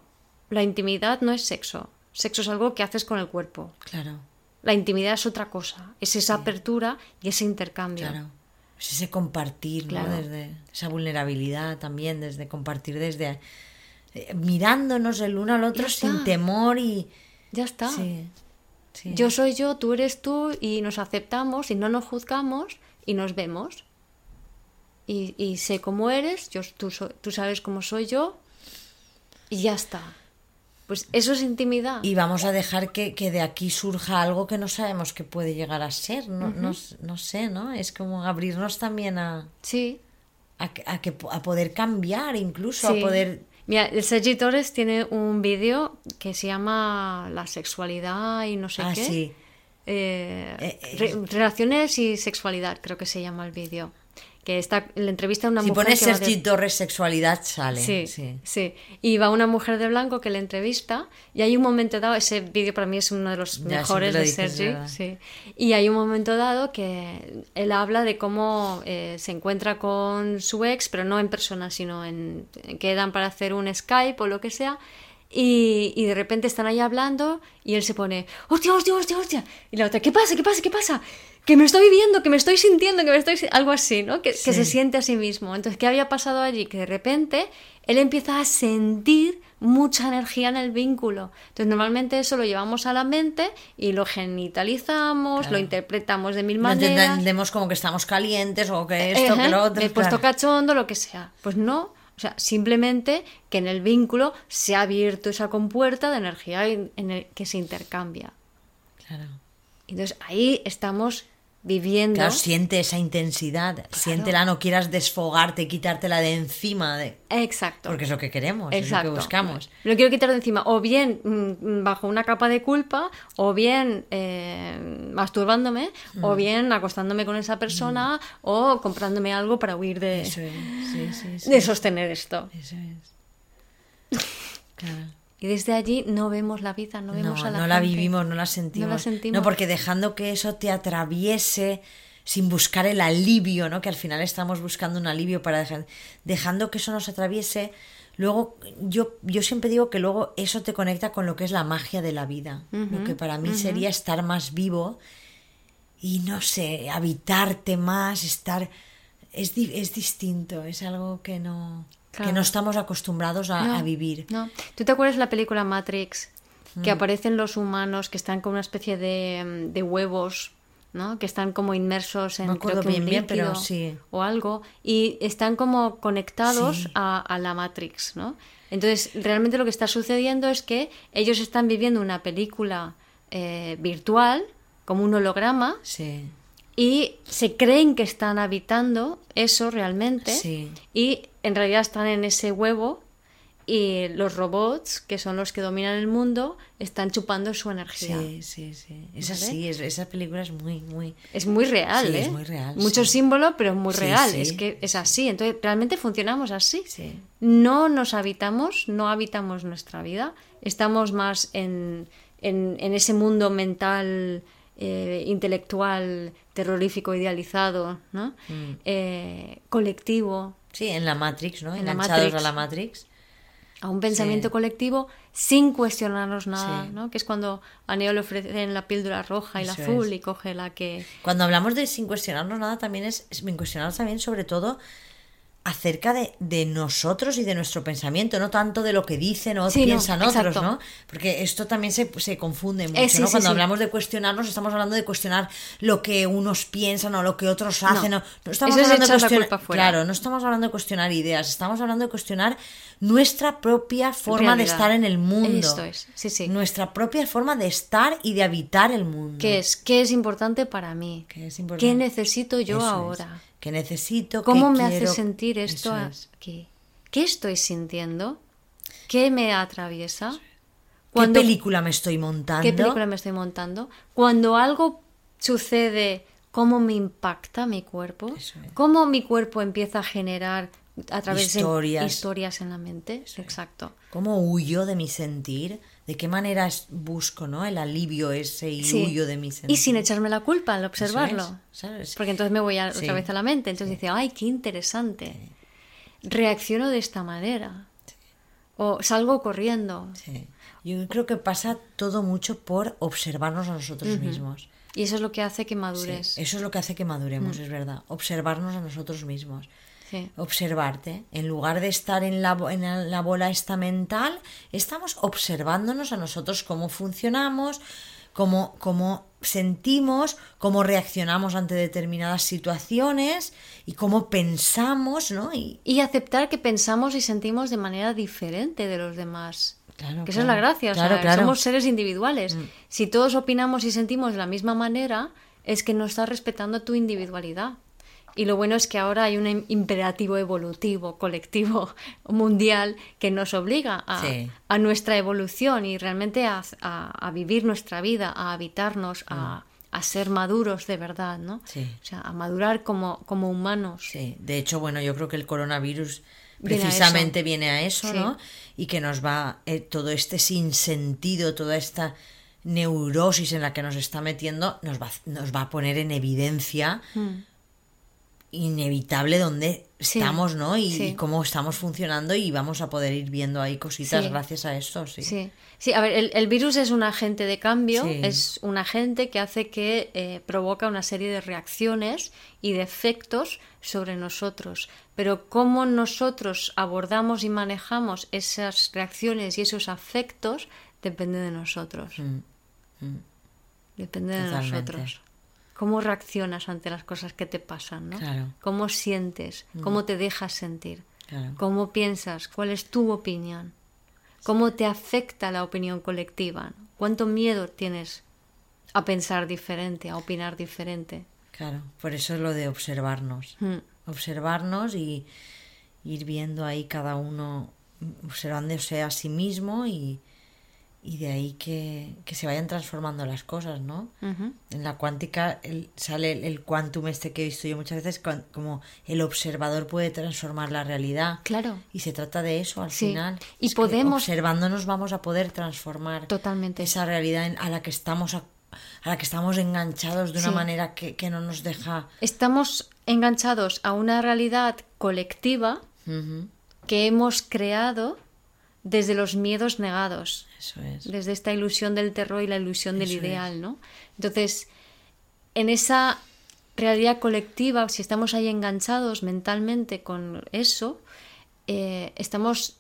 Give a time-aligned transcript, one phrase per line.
[0.49, 3.71] la intimidad no es sexo, sexo es algo que haces con el cuerpo.
[3.79, 4.19] Claro,
[4.63, 8.07] La intimidad es otra cosa, es esa apertura y ese intercambio.
[8.09, 8.27] claro.
[8.79, 9.89] Es ese compartir, ¿no?
[9.89, 10.11] Claro.
[10.17, 13.39] Desde esa vulnerabilidad también, desde compartir desde
[14.13, 17.07] eh, mirándonos el uno al otro sin temor y
[17.51, 17.89] Ya está.
[17.89, 18.27] sí,
[19.01, 19.11] sí.
[19.13, 23.35] Yo soy yo, tú eres tú y nos aceptamos y no nos juzgamos y nos
[23.35, 23.83] vemos.
[25.05, 28.37] Y, y sé cómo eres, yo, tú, so- tú sabes cómo soy yo
[29.49, 30.01] y ya está.
[30.87, 32.01] Pues eso es intimidad.
[32.03, 35.53] Y vamos a dejar que, que de aquí surja algo que no sabemos que puede
[35.53, 36.29] llegar a ser.
[36.29, 36.71] No, no,
[37.01, 37.73] no sé, ¿no?
[37.73, 39.99] Es como abrirnos también a, Sí.
[40.57, 42.99] a, que- a, que, a poder cambiar, incluso Sí.
[42.99, 43.43] a poder...
[43.67, 48.81] Mira, el Sergi Torres tiene un vídeo que se llama La sexualidad y no sé
[48.81, 49.03] ah, qué.
[49.05, 49.31] sí.
[49.85, 53.91] Eh, Eh, eh, re- relaciones y sexualidad, creo que se llama el vídeo.
[54.47, 57.41] Que está la entrevista a una Si mujer pones que va de- Sergi Torres sexualidad,
[57.43, 57.81] sale.
[57.81, 58.39] Sí, sí.
[58.43, 62.15] sí, Y va una mujer de blanco que le entrevista y hay un momento dado,
[62.15, 65.17] ese vídeo para mí es uno de los Ya, mejores de Sergi, sí.
[65.57, 70.63] Y hay un momento dado que él habla de cómo eh, se encuentra con su
[70.63, 72.47] ex, pero no en persona, sino en
[72.79, 74.79] quedan para hacer un Skype o lo que sea.
[75.29, 79.43] Y, y de repente están ahí hablando y él se pone, hostia, hostia, hostia, hostia.
[79.71, 80.35] Y la otra, ¿qué pasa?
[80.35, 80.61] ¿Qué pasa?
[80.61, 81.01] ¿Qué pasa?
[81.43, 83.37] Que me estoy viendo, que me estoy sintiendo, que me estoy...
[83.37, 83.47] si-".
[83.51, 84.21] Algo así, ¿no?
[84.21, 85.55] Que, que se siente a sí mismo.
[85.55, 86.65] Entonces, ¿qué había pasado allí?
[86.65, 87.47] Que de repente
[87.83, 91.31] él empieza a sentir mucha energía en el vínculo.
[91.49, 96.57] Entonces, normalmente eso lo llevamos a la mente y lo genitalizamos, lo interpretamos de mil
[96.57, 97.09] No maneras.
[97.09, 99.81] entendemos como que estamos calientes o que esto, que lo otro.
[99.81, 100.35] me he puesto claro.
[100.35, 101.31] cachondo, lo que sea.
[101.41, 101.93] Pues no.
[102.17, 106.91] O sea, simplemente que en el vínculo se ha abierto esa compuerta de energía en
[107.11, 108.33] el que se intercambia.
[109.05, 109.25] Claro.
[109.87, 111.25] Entonces ahí estamos
[111.67, 112.15] viviendo.
[112.15, 117.17] Claro, siente esa intensidad, siéntela, no quieras desfogarte, quitártela de encima, de...
[117.29, 117.89] Exacto.
[117.89, 118.95] porque es lo que queremos, Exacto.
[118.97, 119.69] es lo que buscamos.
[119.83, 124.05] Lo quiero quitar de encima, o bien mm, bajo una capa de culpa, o bien
[124.11, 124.79] eh,
[125.13, 125.91] masturbándome,
[126.21, 126.37] o Mm.
[126.37, 130.51] bien acostándome con esa persona, o comprándome algo para huir de, Eso es,
[130.91, 131.49] sí, sí, sí.
[131.49, 132.49] de sostener esto.
[132.57, 134.21] Eso es.
[134.77, 135.16] Claro.
[135.39, 138.25] Y desde allí no vemos la vida, no No, vemos a la no la vivimos,
[138.25, 138.87] no la sentimos.
[138.87, 139.37] No la sentimos.
[139.37, 141.81] No, porque dejando que eso te atraviese
[142.23, 143.79] sin buscar el alivio, ¿no?
[143.81, 145.85] Que al final estamos buscando un alivio para dejar,
[146.23, 147.71] dejando que eso nos atraviese.
[148.17, 151.63] Luego, yo, yo siempre digo que luego eso te conecta con lo que es la
[151.63, 152.63] magia de la vida.
[152.71, 154.97] lo que para mí sería estar más vivo
[156.01, 158.69] y no sé, habitarte más, estar.
[159.33, 161.85] Es, di- es distinto, es algo que no,
[162.17, 162.29] Claro.
[162.31, 164.25] que no estamos acostumbrados a, No, a vivir.
[164.31, 164.49] No.
[164.75, 166.29] ¿Tú te acuerdas de la película Matrix?
[166.75, 166.81] Mm.
[166.81, 170.51] Que aparecen los humanos que están con una especie de, de huevos,
[170.93, 171.19] ¿no?
[171.19, 173.97] Que están como inmersos en No creo que un bien, bien, pero líquido sí.
[174.09, 176.91] o algo y están como conectados Sí.
[176.95, 178.35] a, a la Matrix, ¿no?
[178.71, 182.95] Entonces, realmente lo que está sucediendo es que ellos están viviendo una película
[183.31, 184.43] eh, virtual,
[184.85, 186.25] como un holograma, Sí.
[186.77, 190.71] Y se creen que están habitando eso realmente Sí.
[190.93, 193.01] y en realidad están en ese huevo
[193.69, 198.17] y los robots, que son los que dominan el mundo, están chupando su energía.
[198.17, 199.09] Sí, sí, sí.
[199.13, 199.41] Es ¿Vale?
[199.43, 201.15] así, es- esa película es muy, muy...
[201.33, 202.21] Es muy real, Sí, ¿eh?
[202.21, 203.11] es muy real, Mucho sí.
[203.11, 204.33] símbolo, pero muy Sí, real.
[204.35, 205.27] Es que es así.
[205.27, 206.83] Entonces, realmente funcionamos así.
[206.87, 207.19] Sí.
[207.41, 210.33] No nos habitamos, no habitamos nuestra vida.
[210.61, 212.07] Estamos más en,
[212.41, 214.43] en, en ese mundo mental,
[214.77, 218.35] eh, intelectual, terrorífico, idealizado, ¿no?
[218.47, 218.71] Mm.
[218.85, 221.73] Eh, colectivo, Sí, en la Matrix, ¿no?
[221.75, 222.35] En la Enganchados Matrix.
[222.35, 223.07] a la Matrix.
[223.81, 224.51] a un pensamiento Sí.
[224.51, 226.91] colectivo sin cuestionarnos nada, Sí.
[226.93, 227.11] ¿no?
[227.11, 230.13] Que es cuando a Neo le ofrecen la píldora roja y la Eso azul es.
[230.13, 231.05] y coge la que...
[231.21, 234.79] Cuando hablamos de sin cuestionarnos nada, también es sin cuestionarnos también sobre todo
[235.67, 239.69] acerca de, de nosotros y de nuestro pensamiento, no tanto de lo que dicen o
[239.69, 240.55] Sí, no, piensan otros.
[240.55, 240.79] ¿no?
[241.07, 243.27] Porque esto también se, se confunde mucho, Eh, sí, ¿no?
[243.27, 245.49] sí, Cuando hablamos de cuestionarnos, estamos hablando de cuestionar
[245.81, 248.11] lo que unos piensan o lo que otros hacen.
[248.11, 249.83] No, no estamos Eso es hablando de echar la cuestionar, culpa fuera.
[249.89, 252.57] claro, no estamos hablando de cuestionar ideas, estamos hablando de cuestionar
[253.01, 255.67] nuestra propia forma de estar en el mundo.
[255.67, 256.47] Esto es, sí, sí.
[256.47, 259.37] Nuestra propia forma de estar y de habitar el mundo.
[259.39, 259.75] ¿Qué es?
[259.75, 261.25] ¿Qué es importante para mí?
[261.27, 261.85] ¿Qué es importante?
[261.85, 263.19] ¿Qué necesito yo Eso es.
[263.59, 264.43] Que necesito.
[264.43, 266.29] ¿Cómo me quiero- hace sentir esto es.
[266.35, 266.67] aquí?
[267.11, 268.39] ¿Qué estoy sintiendo?
[269.07, 270.37] ¿Qué me atraviesa?
[271.13, 272.61] ¿Qué película me estoy montando?
[272.63, 273.89] ¿Qué película me estoy montando?
[274.13, 275.01] Cuando algo
[275.39, 278.33] sucede, ¿cómo me impacta mi cuerpo?
[278.37, 278.53] Es.
[278.73, 280.69] ¿Cómo mi cuerpo empieza a generar
[281.11, 282.03] a través Historias.
[282.03, 283.23] de historias en la mente?
[283.37, 283.93] Exacto.
[284.11, 285.79] ¿Cómo huyo de mi sentir?
[286.07, 287.65] ¿De qué manera busco ¿no?
[287.65, 289.03] el alivio ese y Sí.
[289.05, 289.71] huyo de mi sentir?
[289.71, 291.43] Y sin echarme la culpa al observarlo.
[291.43, 292.15] Es, ¿sabes?
[292.15, 292.99] Porque entonces me voy a- Sí.
[293.03, 293.69] otra vez a la mente.
[293.69, 295.35] Entonces dice, ay, qué interesante.
[296.23, 297.87] Reacciono de esta manera.
[298.77, 300.09] O salgo corriendo.
[300.13, 300.47] Sí.
[300.83, 304.69] Yo creo que pasa todo mucho por observarnos a nosotros mismos.
[304.95, 306.37] Y eso es lo que hace que Sí, madures.
[306.37, 308.03] Eso es lo que hace que maduremos, es verdad.
[308.07, 309.67] Observarnos a nosotros mismos.
[310.09, 310.31] Sí.
[310.37, 311.23] Observarte.
[311.31, 314.39] En lugar de estar en la, en la- la bola esta mental,
[314.71, 317.81] estamos observándonos a nosotros cómo funcionamos,
[318.33, 323.53] cómo, cómo sentimos, cómo reaccionamos ante determinadas situaciones
[323.85, 325.51] y cómo pensamos, ¿no?
[325.53, 329.77] Y Y aceptar que pensamos y sentimos de manera diferente de los demás.
[329.97, 330.93] que esa es la gracia,
[331.41, 332.53] somos seres individuales.
[332.55, 332.63] Mm.
[332.87, 335.31] Si todos opinamos y sentimos de la misma manera,
[335.63, 337.73] es que no estás respetando tu individualidad.
[338.37, 341.93] Y lo bueno es que ahora hay un imperativo evolutivo, colectivo,
[342.29, 349.25] mundial, que nos obliga a, nuestra evolución y realmente a, vivir nuestra vida, a habitarnos,
[349.27, 350.01] a, mm.
[350.01, 351.55] ser maduros de verdad, ¿no?
[351.55, 354.07] O sea, a madurar como, como humanos.
[354.11, 356.21] Sí, de hecho, bueno, yo creo que el coronavirus
[356.63, 358.37] precisamente viene a eso, ¿no?
[358.77, 362.13] Y que nos va eh, todo este sinsentido, toda esta
[362.63, 367.01] neurosis en la que nos está metiendo, nos va, nos va a poner en evidencia
[367.15, 367.56] mm
[368.51, 370.77] inevitable dónde estamos, ¿no?
[370.77, 375.05] Y, cómo estamos funcionando y vamos a poder ir viendo ahí cositas gracias a esto,
[375.07, 375.21] sí.
[375.21, 379.39] Sí, sí a ver, el, virus es un agente de cambio, es un agente que
[379.39, 382.31] hace que eh, provoca una serie de reacciones
[382.61, 384.89] y de efectos sobre nosotros.
[385.15, 390.69] Pero cómo nosotros abordamos y manejamos esas reacciones y esos afectos
[391.01, 392.19] depende de nosotros.
[392.19, 393.19] Mm, mm.
[393.97, 395.21] Depende de nosotros
[395.77, 398.17] cómo reaccionas ante las cosas que te pasan, ¿no?
[398.61, 399.81] Cómo sientes, mm.
[399.81, 401.03] cómo te dejas sentir,
[401.55, 403.73] cómo piensas, cuál es tu opinión,
[404.43, 408.23] cómo te afecta la opinión colectiva, cuánto miedo tienes
[408.93, 411.25] a pensar diferente, a opinar diferente.
[411.51, 413.77] Claro, por eso es lo de observarnos, mm.
[414.07, 415.27] observarnos y
[416.03, 417.71] ir viendo ahí cada uno,
[418.25, 420.21] observándose a sí mismo y,
[421.03, 424.09] y de ahí que, se vayan transformando las cosas, ¿no?
[424.21, 425.61] En la cuántica
[425.95, 428.21] sale el, quantum este que he visto yo muchas veces,
[428.51, 431.39] como el observador puede transformar la realidad.
[431.43, 431.79] Claro.
[431.93, 433.39] Y se trata de eso al final.
[433.59, 434.23] Y podemos...
[434.23, 436.83] observándonos vamos a poder transformar Totalmente.
[436.83, 438.43] esa realidad a la que estamos a,
[439.05, 442.09] la que estamos enganchados de una manera que, no nos deja...
[442.19, 445.81] Estamos enganchados a una realidad colectiva
[446.85, 448.17] que hemos creado
[448.83, 450.47] desde los miedos negados.
[450.59, 451.05] Eso es.
[451.05, 453.77] Desde esta ilusión del terror y la ilusión del ideal, ¿no?
[454.17, 454.67] Entonces,
[455.55, 456.19] en esa
[456.75, 461.01] realidad colectiva, si estamos ahí enganchados mentalmente con eso,
[461.67, 462.77] eh, estamos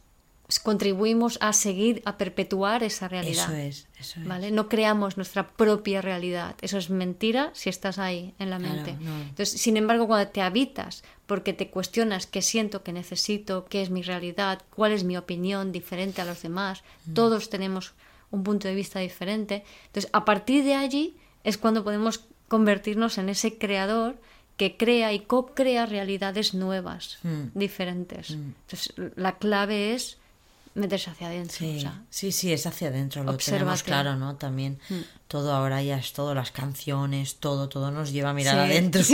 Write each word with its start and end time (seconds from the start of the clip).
contribuimos 0.63 1.37
a 1.41 1.51
seguir, 1.51 2.01
a 2.05 2.17
perpetuar 2.17 2.81
esa 2.81 3.09
realidad. 3.09 3.53
Eso 3.53 3.55
es, 3.55 3.87
eso 3.99 4.19
es. 4.21 4.27
¿vale? 4.27 4.51
No 4.51 4.69
creamos 4.69 5.17
nuestra 5.17 5.47
propia 5.47 6.01
realidad. 6.01 6.55
Eso 6.61 6.77
es 6.77 6.89
mentira 6.89 7.51
si 7.53 7.69
estás 7.69 7.99
ahí 7.99 8.33
en 8.39 8.49
la 8.49 8.57
mente. 8.57 8.91
Entonces, 8.91 9.59
sin 9.59 9.75
embargo, 9.75 10.07
cuando 10.07 10.29
te 10.31 10.41
habitas 10.41 11.03
porque 11.25 11.51
te 11.51 11.69
cuestionas 11.69 12.25
qué 12.27 12.41
siento, 12.41 12.83
qué 12.83 12.93
necesito, 12.93 13.65
qué 13.65 13.81
es 13.81 13.89
mi 13.89 14.01
realidad, 14.01 14.61
cuál 14.73 14.93
es 14.93 15.03
mi 15.03 15.17
opinión 15.17 15.73
diferente 15.73 16.21
a 16.21 16.25
los 16.25 16.41
demás, 16.41 16.83
mm. 17.05 17.13
todos 17.13 17.49
tenemos 17.49 17.93
un 18.31 18.43
punto 18.43 18.69
de 18.69 18.75
vista 18.75 18.99
diferente. 18.99 19.65
Entonces, 19.87 20.09
a 20.13 20.23
partir 20.23 20.63
de 20.63 20.75
allí 20.75 21.17
es 21.43 21.57
cuando 21.57 21.83
podemos 21.83 22.23
convertirnos 22.47 23.17
en 23.17 23.27
ese 23.27 23.57
creador 23.57 24.15
que 24.55 24.77
crea 24.77 25.11
y 25.11 25.19
co-crea 25.19 25.85
realidades 25.85 26.53
nuevas, 26.53 27.19
mm. 27.23 27.43
diferentes. 27.53 28.31
Mm. 28.31 28.53
Entonces, 28.61 28.93
la 29.15 29.37
clave 29.37 29.93
es 29.93 30.17
meterse 30.77 31.09
hacia 31.09 31.27
adentro. 31.27 31.65
Sí, 32.09 32.31
sí, 32.31 32.53
es 32.53 32.65
hacia 32.65 32.87
adentro, 32.89 33.23
lo 33.23 33.35
tenemos 33.37 33.83
claro, 33.83 34.15
¿no? 34.15 34.35
También 34.35 34.79
mm. 34.89 34.95
todo 35.27 35.53
ahora 35.53 35.81
ya 35.81 35.97
es 35.97 36.13
todo, 36.13 36.33
las 36.33 36.51
canciones, 36.51 37.35
todo, 37.35 37.67
todo 37.67 37.91
nos 37.91 38.11
lleva 38.11 38.29
a 38.29 38.33
mirar 38.33 38.59
adentro. 38.59 39.01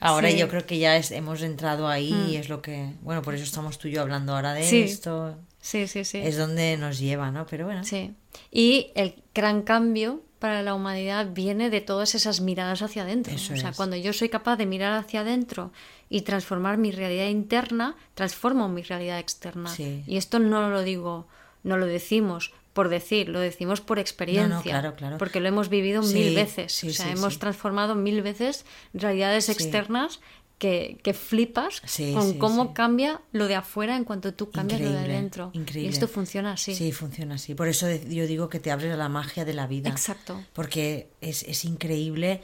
Ahora 0.00 0.30
yo 0.30 0.48
creo 0.48 0.66
que 0.66 0.76
ya 0.78 0.98
es, 0.98 1.12
hemos 1.12 1.40
entrado 1.40 1.88
ahí 1.88 2.10
y 2.10 2.36
mm. 2.36 2.40
es 2.40 2.48
lo 2.50 2.60
que, 2.60 2.92
bueno, 3.00 3.22
por 3.22 3.34
eso 3.34 3.44
estamos 3.44 3.78
tú 3.78 3.88
y 3.88 3.92
yo 3.92 4.02
hablando 4.02 4.34
ahora 4.34 4.52
de 4.52 4.84
esto. 4.84 5.38
Sí, 5.62 5.88
sí, 5.88 6.04
sí. 6.04 6.18
Es 6.18 6.36
donde 6.36 6.76
nos 6.76 6.98
lleva, 6.98 7.30
¿no? 7.30 7.46
Pero 7.46 7.64
bueno. 7.64 7.84
Sí. 7.84 8.12
Y 8.50 8.90
el 8.96 9.14
gran 9.34 9.62
cambio 9.62 10.20
para 10.44 10.62
la 10.62 10.74
humanidad 10.74 11.28
viene 11.32 11.70
de 11.70 11.80
todas 11.80 12.14
esas 12.14 12.42
miradas 12.42 12.82
hacia 12.82 13.04
adentro. 13.04 13.34
o 13.34 13.38
sea, 13.38 13.72
cuando 13.72 13.96
yo 13.96 14.12
soy 14.12 14.28
capaz 14.28 14.58
de 14.58 14.66
mirar 14.66 14.92
hacia 14.92 15.22
adentro 15.22 15.72
y 16.10 16.20
transformar 16.20 16.76
mi 16.76 16.90
realidad 16.90 17.28
interna, 17.28 17.96
transformo 18.12 18.68
mi 18.68 18.82
realidad 18.82 19.18
externa. 19.18 19.74
Y 19.78 20.18
esto 20.18 20.40
no 20.40 20.68
lo 20.68 20.82
digo, 20.82 21.26
no 21.62 21.78
lo 21.78 21.86
decimos 21.86 22.52
por 22.74 22.90
decir, 22.90 23.30
lo 23.30 23.40
decimos 23.40 23.80
por 23.80 23.98
experiencia, 23.98 24.94
porque 25.18 25.40
lo 25.40 25.48
hemos 25.48 25.70
vivido 25.70 26.02
mil 26.02 26.34
veces. 26.34 26.84
o 26.84 26.90
sea, 26.90 27.10
hemos 27.10 27.38
transformado 27.38 27.94
mil 27.94 28.20
veces 28.20 28.66
realidades 28.92 29.48
externas 29.48 30.20
que, 30.64 30.98
que 31.02 31.12
flipas 31.12 31.82
con 32.14 32.38
cómo 32.38 32.72
cambia 32.72 33.20
lo 33.32 33.48
de 33.48 33.54
afuera 33.54 33.98
en 33.98 34.04
cuanto 34.04 34.32
tú 34.32 34.50
cambias 34.50 34.80
lo 34.80 34.92
de 34.92 34.98
adentro. 34.98 35.52
Y 35.74 35.84
esto 35.84 36.08
funciona 36.08 36.52
así. 36.52 36.74
Sí, 36.74 36.90
funciona 36.90 37.34
así. 37.34 37.54
Por 37.54 37.68
eso 37.68 37.86
yo 37.90 38.26
digo 38.26 38.48
que 38.48 38.60
te 38.60 38.70
abres 38.70 38.94
a 38.94 38.96
la 38.96 39.10
magia 39.10 39.44
de 39.44 39.52
la 39.52 39.66
vida. 39.66 39.90
Exacto. 39.90 40.42
Porque 40.54 41.10
es, 41.20 41.42
es 41.42 41.66
increíble 41.66 42.40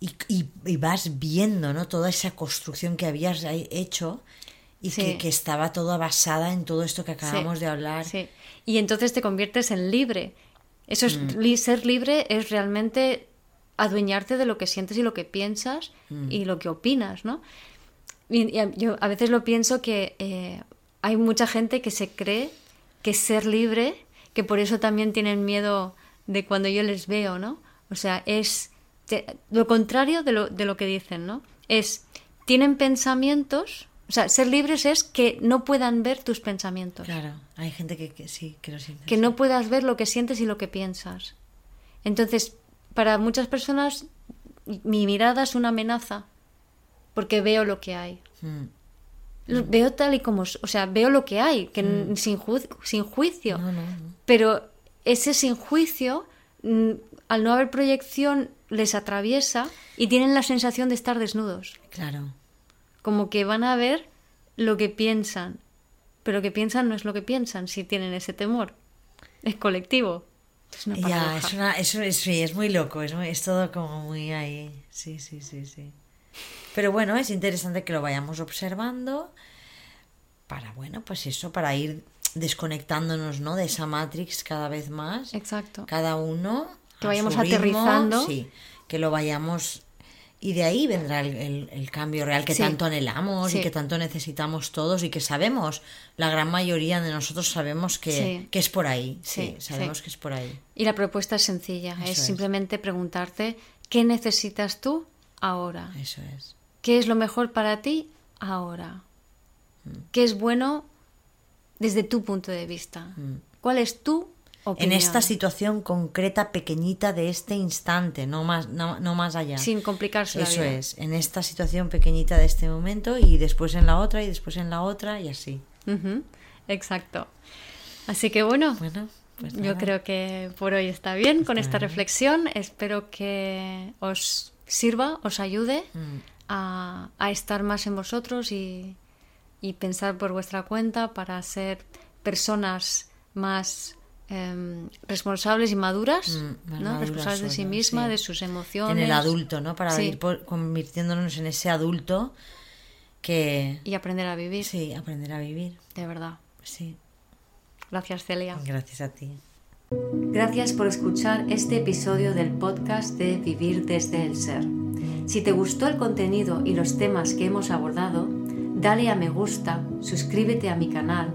y, 0.00 0.10
y, 0.26 0.76
vas 0.78 1.20
viendo 1.20 1.72
¿no? 1.72 1.86
toda 1.86 2.08
esa 2.08 2.32
construcción 2.32 2.96
que 2.96 3.06
habías 3.06 3.44
hecho 3.44 4.20
y 4.82 4.90
que, 4.90 5.16
que, 5.16 5.28
estaba 5.28 5.72
toda 5.72 5.96
basada 5.96 6.52
en 6.52 6.64
todo 6.64 6.82
esto 6.82 7.04
que 7.04 7.12
acabamos 7.12 7.60
de 7.60 7.66
hablar. 7.66 8.04
Sí. 8.04 8.28
Y 8.66 8.78
entonces 8.78 9.12
te 9.12 9.22
conviertes 9.22 9.70
en 9.70 9.92
libre. 9.92 10.34
Eso 10.88 11.06
es 11.06 11.18
mm. 11.18 11.56
ser 11.56 11.86
libre 11.86 12.26
es 12.30 12.50
realmente 12.50 13.28
adueñarte 13.80 14.36
de 14.36 14.46
lo 14.46 14.58
que 14.58 14.66
sientes 14.66 14.96
y 14.98 15.02
lo 15.02 15.14
que 15.14 15.24
piensas 15.24 15.92
mm. 16.08 16.30
y 16.30 16.44
lo 16.44 16.58
que 16.58 16.68
opinas, 16.68 17.24
¿no? 17.24 17.40
Y, 18.28 18.52
yo 18.76 18.96
a 19.00 19.08
veces 19.08 19.30
lo 19.30 19.42
pienso 19.44 19.82
que 19.82 20.14
eh, 20.18 20.62
hay 21.02 21.16
mucha 21.16 21.46
gente 21.46 21.80
que 21.80 21.90
se 21.90 22.08
cree 22.08 22.50
que 23.02 23.14
ser 23.14 23.46
libre, 23.46 23.94
que 24.34 24.44
por 24.44 24.58
eso 24.58 24.78
también 24.78 25.12
tienen 25.12 25.44
miedo 25.44 25.94
de 26.26 26.44
cuando 26.44 26.68
yo 26.68 26.82
les 26.82 27.06
veo, 27.06 27.38
¿no? 27.38 27.58
O 27.90 27.96
sea, 27.96 28.22
es 28.26 28.70
lo 29.50 29.66
contrario 29.66 30.22
de 30.22 30.32
lo, 30.32 30.48
de 30.48 30.64
lo 30.64 30.76
que 30.76 30.86
dicen, 30.86 31.26
¿no? 31.26 31.42
Es, 31.66 32.04
tienen 32.44 32.76
pensamientos, 32.76 33.88
o 34.08 34.12
sea, 34.12 34.28
ser 34.28 34.46
libres 34.46 34.86
es 34.86 35.02
que 35.02 35.38
no 35.40 35.64
puedan 35.64 36.02
ver 36.02 36.22
tus 36.22 36.40
pensamientos. 36.40 37.06
Claro, 37.06 37.34
hay 37.56 37.70
gente 37.70 37.96
que, 37.96 38.28
sí, 38.28 38.56
que 38.60 38.72
lo 38.72 38.78
siente. 38.78 39.04
Que 39.06 39.16
no 39.16 39.34
puedas 39.36 39.68
ver 39.68 39.82
lo 39.82 39.96
que 39.96 40.06
sientes 40.06 40.40
y 40.40 40.46
lo 40.46 40.58
que 40.58 40.68
piensas. 40.68 41.34
Entonces, 42.04 42.54
para 42.94 43.18
muchas 43.18 43.46
personas, 43.46 44.06
mi 44.66 45.06
mirada 45.06 45.42
es 45.42 45.54
una 45.54 45.68
amenaza 45.68 46.24
porque 47.14 47.40
veo 47.40 47.64
lo 47.64 47.80
que 47.80 47.94
hay. 47.94 48.20
Hmm. 48.42 48.66
Veo 49.46 49.92
tal 49.92 50.14
y 50.14 50.20
como, 50.20 50.42
o 50.42 50.66
sea, 50.66 50.86
veo 50.86 51.10
lo 51.10 51.24
que 51.24 51.40
hay, 51.40 51.66
que 51.68 51.82
hmm. 51.82 52.16
sin, 52.16 52.40
sin 52.82 53.04
juicio. 53.04 53.58
Pero 54.24 54.70
ese 55.04 55.34
sin 55.34 55.56
juicio, 55.56 56.26
al 56.62 57.44
no 57.44 57.52
haber 57.52 57.70
proyección, 57.70 58.50
les 58.68 58.94
atraviesa 58.94 59.68
y 59.96 60.06
tienen 60.06 60.34
la 60.34 60.42
sensación 60.42 60.88
de 60.88 60.94
estar 60.94 61.18
desnudos. 61.18 61.80
Claro. 61.90 62.32
Como 63.02 63.28
que 63.28 63.44
van 63.44 63.64
a 63.64 63.76
ver 63.76 64.08
lo 64.56 64.76
que 64.76 64.88
piensan, 64.88 65.58
pero 66.22 66.38
lo 66.38 66.42
que 66.42 66.52
piensan 66.52 66.88
no 66.88 66.94
es 66.94 67.04
lo 67.04 67.12
que 67.12 67.22
piensan 67.22 67.66
si 67.66 67.82
tienen 67.82 68.14
ese 68.14 68.32
temor. 68.32 68.74
Es 69.42 69.56
colectivo. 69.56 70.24
Es 70.72 70.86
una 70.86 70.96
ya, 70.96 71.36
es, 71.36 71.52
una, 71.52 71.72
es, 71.72 72.26
es, 72.26 72.54
muy 72.54 72.68
loco, 72.68 73.02
es, 73.02 73.12
es 73.12 73.42
todo 73.42 73.70
como 73.72 74.00
muy 74.00 74.32
ahí. 74.32 74.84
Sí, 74.90 75.18
sí, 75.18 75.40
sí, 75.40 75.66
sí. 75.66 75.92
Pero 76.74 76.92
bueno, 76.92 77.16
es 77.16 77.30
interesante 77.30 77.84
que 77.84 77.92
lo 77.92 78.00
vayamos 78.00 78.40
observando 78.40 79.32
para, 80.46 80.72
bueno, 80.72 81.02
pues 81.04 81.26
eso, 81.26 81.52
para 81.52 81.74
ir 81.74 82.04
desconectándonos 82.34 83.40
¿no? 83.40 83.56
de 83.56 83.64
esa 83.64 83.86
matrix 83.86 84.44
cada 84.44 84.68
vez 84.68 84.90
más. 84.90 85.34
Exacto. 85.34 85.84
Cada 85.86 86.16
uno. 86.16 86.68
Que 87.00 87.06
vayamos 87.06 87.36
ritmo, 87.36 87.56
aterrizando. 87.56 88.26
sí, 88.26 88.50
que 88.86 88.98
lo 88.98 89.10
vayamos. 89.10 89.82
Y 90.42 90.54
de 90.54 90.64
ahí 90.64 90.86
vendrá 90.86 91.20
el, 91.20 91.36
el- 91.36 91.68
el 91.70 91.90
cambio 91.90 92.24
real 92.24 92.46
que 92.46 92.54
Sí. 92.54 92.62
tanto 92.62 92.86
anhelamos 92.86 93.52
Sí. 93.52 93.58
y 93.58 93.60
que 93.60 93.70
tanto 93.70 93.98
necesitamos 93.98 94.72
todos 94.72 95.02
y 95.02 95.10
que 95.10 95.20
sabemos, 95.20 95.82
la 96.16 96.30
gran 96.30 96.50
mayoría 96.50 97.00
de 97.02 97.10
nosotros 97.12 97.48
sabemos 97.50 97.98
que, 97.98 98.12
Sí. 98.12 98.48
que 98.50 98.58
es 98.58 98.70
por 98.70 98.86
ahí. 98.86 99.18
Sí, 99.22 99.56
sabemos 99.58 100.00
que 100.00 100.08
es 100.08 100.16
por 100.16 100.32
ahí. 100.32 100.58
Y 100.74 100.84
la 100.86 100.94
propuesta 100.94 101.36
es 101.36 101.42
sencilla, 101.42 101.96
es 102.04 102.18
es. 102.18 102.24
simplemente 102.24 102.78
preguntarte 102.78 103.58
qué 103.90 104.02
necesitas 104.04 104.80
tú 104.80 105.04
ahora. 105.42 105.92
Eso 106.00 106.22
es. 106.36 106.56
¿Qué 106.80 106.98
es 106.98 107.06
lo 107.06 107.14
mejor 107.16 107.52
para 107.52 107.82
ti 107.82 108.08
ahora? 108.38 109.02
¿Qué 110.12 110.24
es 110.24 110.38
bueno 110.38 110.86
desde 111.78 112.02
tu 112.02 112.24
punto 112.24 112.50
de 112.50 112.64
vista? 112.66 113.14
¿Cuál 113.60 113.76
es 113.76 114.02
tu 114.02 114.28
En 114.76 114.92
esta 114.92 115.22
situación 115.22 115.80
concreta, 115.80 116.52
pequeñita 116.52 117.12
de 117.14 117.30
este 117.30 117.54
instante, 117.54 118.26
no 118.26 118.44
más, 118.44 118.68
no, 118.68 119.00
no 119.00 119.14
más 119.14 119.34
allá. 119.34 119.56
Sin 119.58 119.80
complicarse 119.80 120.38
la 120.38 120.44
Eso 120.44 120.60
vida. 120.60 120.72
es, 120.72 120.98
en 120.98 121.14
esta 121.14 121.42
situación 121.42 121.88
pequeñita 121.88 122.36
de 122.36 122.44
este 122.44 122.68
momento 122.68 123.16
y 123.16 123.38
después 123.38 123.74
en 123.74 123.86
la 123.86 123.98
otra 123.98 124.22
y 124.22 124.26
después 124.26 124.56
en 124.58 124.68
la 124.68 124.82
otra 124.82 125.18
y 125.20 125.28
así. 125.28 125.60
Exacto. 126.68 127.26
Así 128.06 128.30
que 128.30 128.42
bueno, 128.42 128.74
Bueno, 128.78 129.08
pues 129.38 129.54
yo 129.54 129.76
creo 129.78 130.02
que 130.02 130.50
por 130.58 130.74
hoy 130.74 130.86
está 130.86 131.14
bien 131.14 131.44
con 131.44 131.56
esta 131.58 131.78
reflexión. 131.78 132.48
Espero 132.54 133.10
que 133.10 133.92
os 134.00 134.52
sirva, 134.66 135.18
os 135.22 135.40
ayude 135.40 135.84
Mm. 135.94 136.18
a, 136.48 137.08
a 137.18 137.30
estar 137.30 137.62
más 137.62 137.86
en 137.86 137.96
vosotros 137.96 138.52
y, 138.52 138.96
y 139.60 139.72
pensar 139.74 140.18
por 140.18 140.32
vuestra 140.32 140.64
cuenta 140.64 141.14
para 141.14 141.40
ser 141.42 141.78
personas 142.22 143.08
más 143.34 143.96
em, 144.30 144.88
responsables 145.08 145.70
y 145.72 145.76
maduras, 145.76 146.28
Mm, 146.30 146.70
¿no? 146.72 146.80
maduras 146.80 147.00
responsables 147.00 147.40
de 147.42 147.50
sí 147.50 147.64
misma, 147.66 148.04
sí. 148.04 148.10
de 148.10 148.18
sus 148.18 148.42
emociones. 148.42 148.96
En 148.96 149.02
el 149.02 149.12
adulto, 149.12 149.60
¿no? 149.60 149.76
Para 149.76 149.90
Sí. 149.90 150.02
ir 150.04 150.18
por- 150.18 150.44
convirtiéndonos 150.44 151.36
en 151.36 151.46
ese 151.46 151.68
adulto 151.68 152.32
que... 153.22 153.80
Y 153.84 153.94
aprender 153.94 154.26
a 154.26 154.36
vivir, 154.36 154.64
Sí, 154.64 154.94
aprender 154.94 155.32
a 155.32 155.38
vivir. 155.40 155.76
de 155.94 156.06
verdad. 156.06 156.38
Sí, 156.62 156.96
Gracias, 157.90 158.24
Celia. 158.24 158.56
gracias 158.64 159.00
a 159.00 159.08
ti. 159.08 159.30
Gracias 159.90 160.72
por 160.72 160.86
escuchar 160.86 161.46
este 161.50 161.78
episodio 161.78 162.32
del 162.32 162.50
podcast 162.50 163.14
de 163.18 163.36
Vivir 163.38 163.84
desde 163.86 164.24
el 164.24 164.36
Ser. 164.36 164.64
Si 165.26 165.40
te 165.42 165.50
gustó 165.52 165.88
el 165.88 165.96
contenido 165.96 166.62
y 166.64 166.74
los 166.74 166.96
temas 166.98 167.34
que 167.34 167.46
hemos 167.46 167.70
abordado, 167.72 168.28
dale 168.76 169.10
a 169.10 169.16
me 169.16 169.28
gusta, 169.28 169.82
suscríbete 170.00 170.70
a 170.70 170.76
mi 170.76 170.88
canal, 170.88 171.34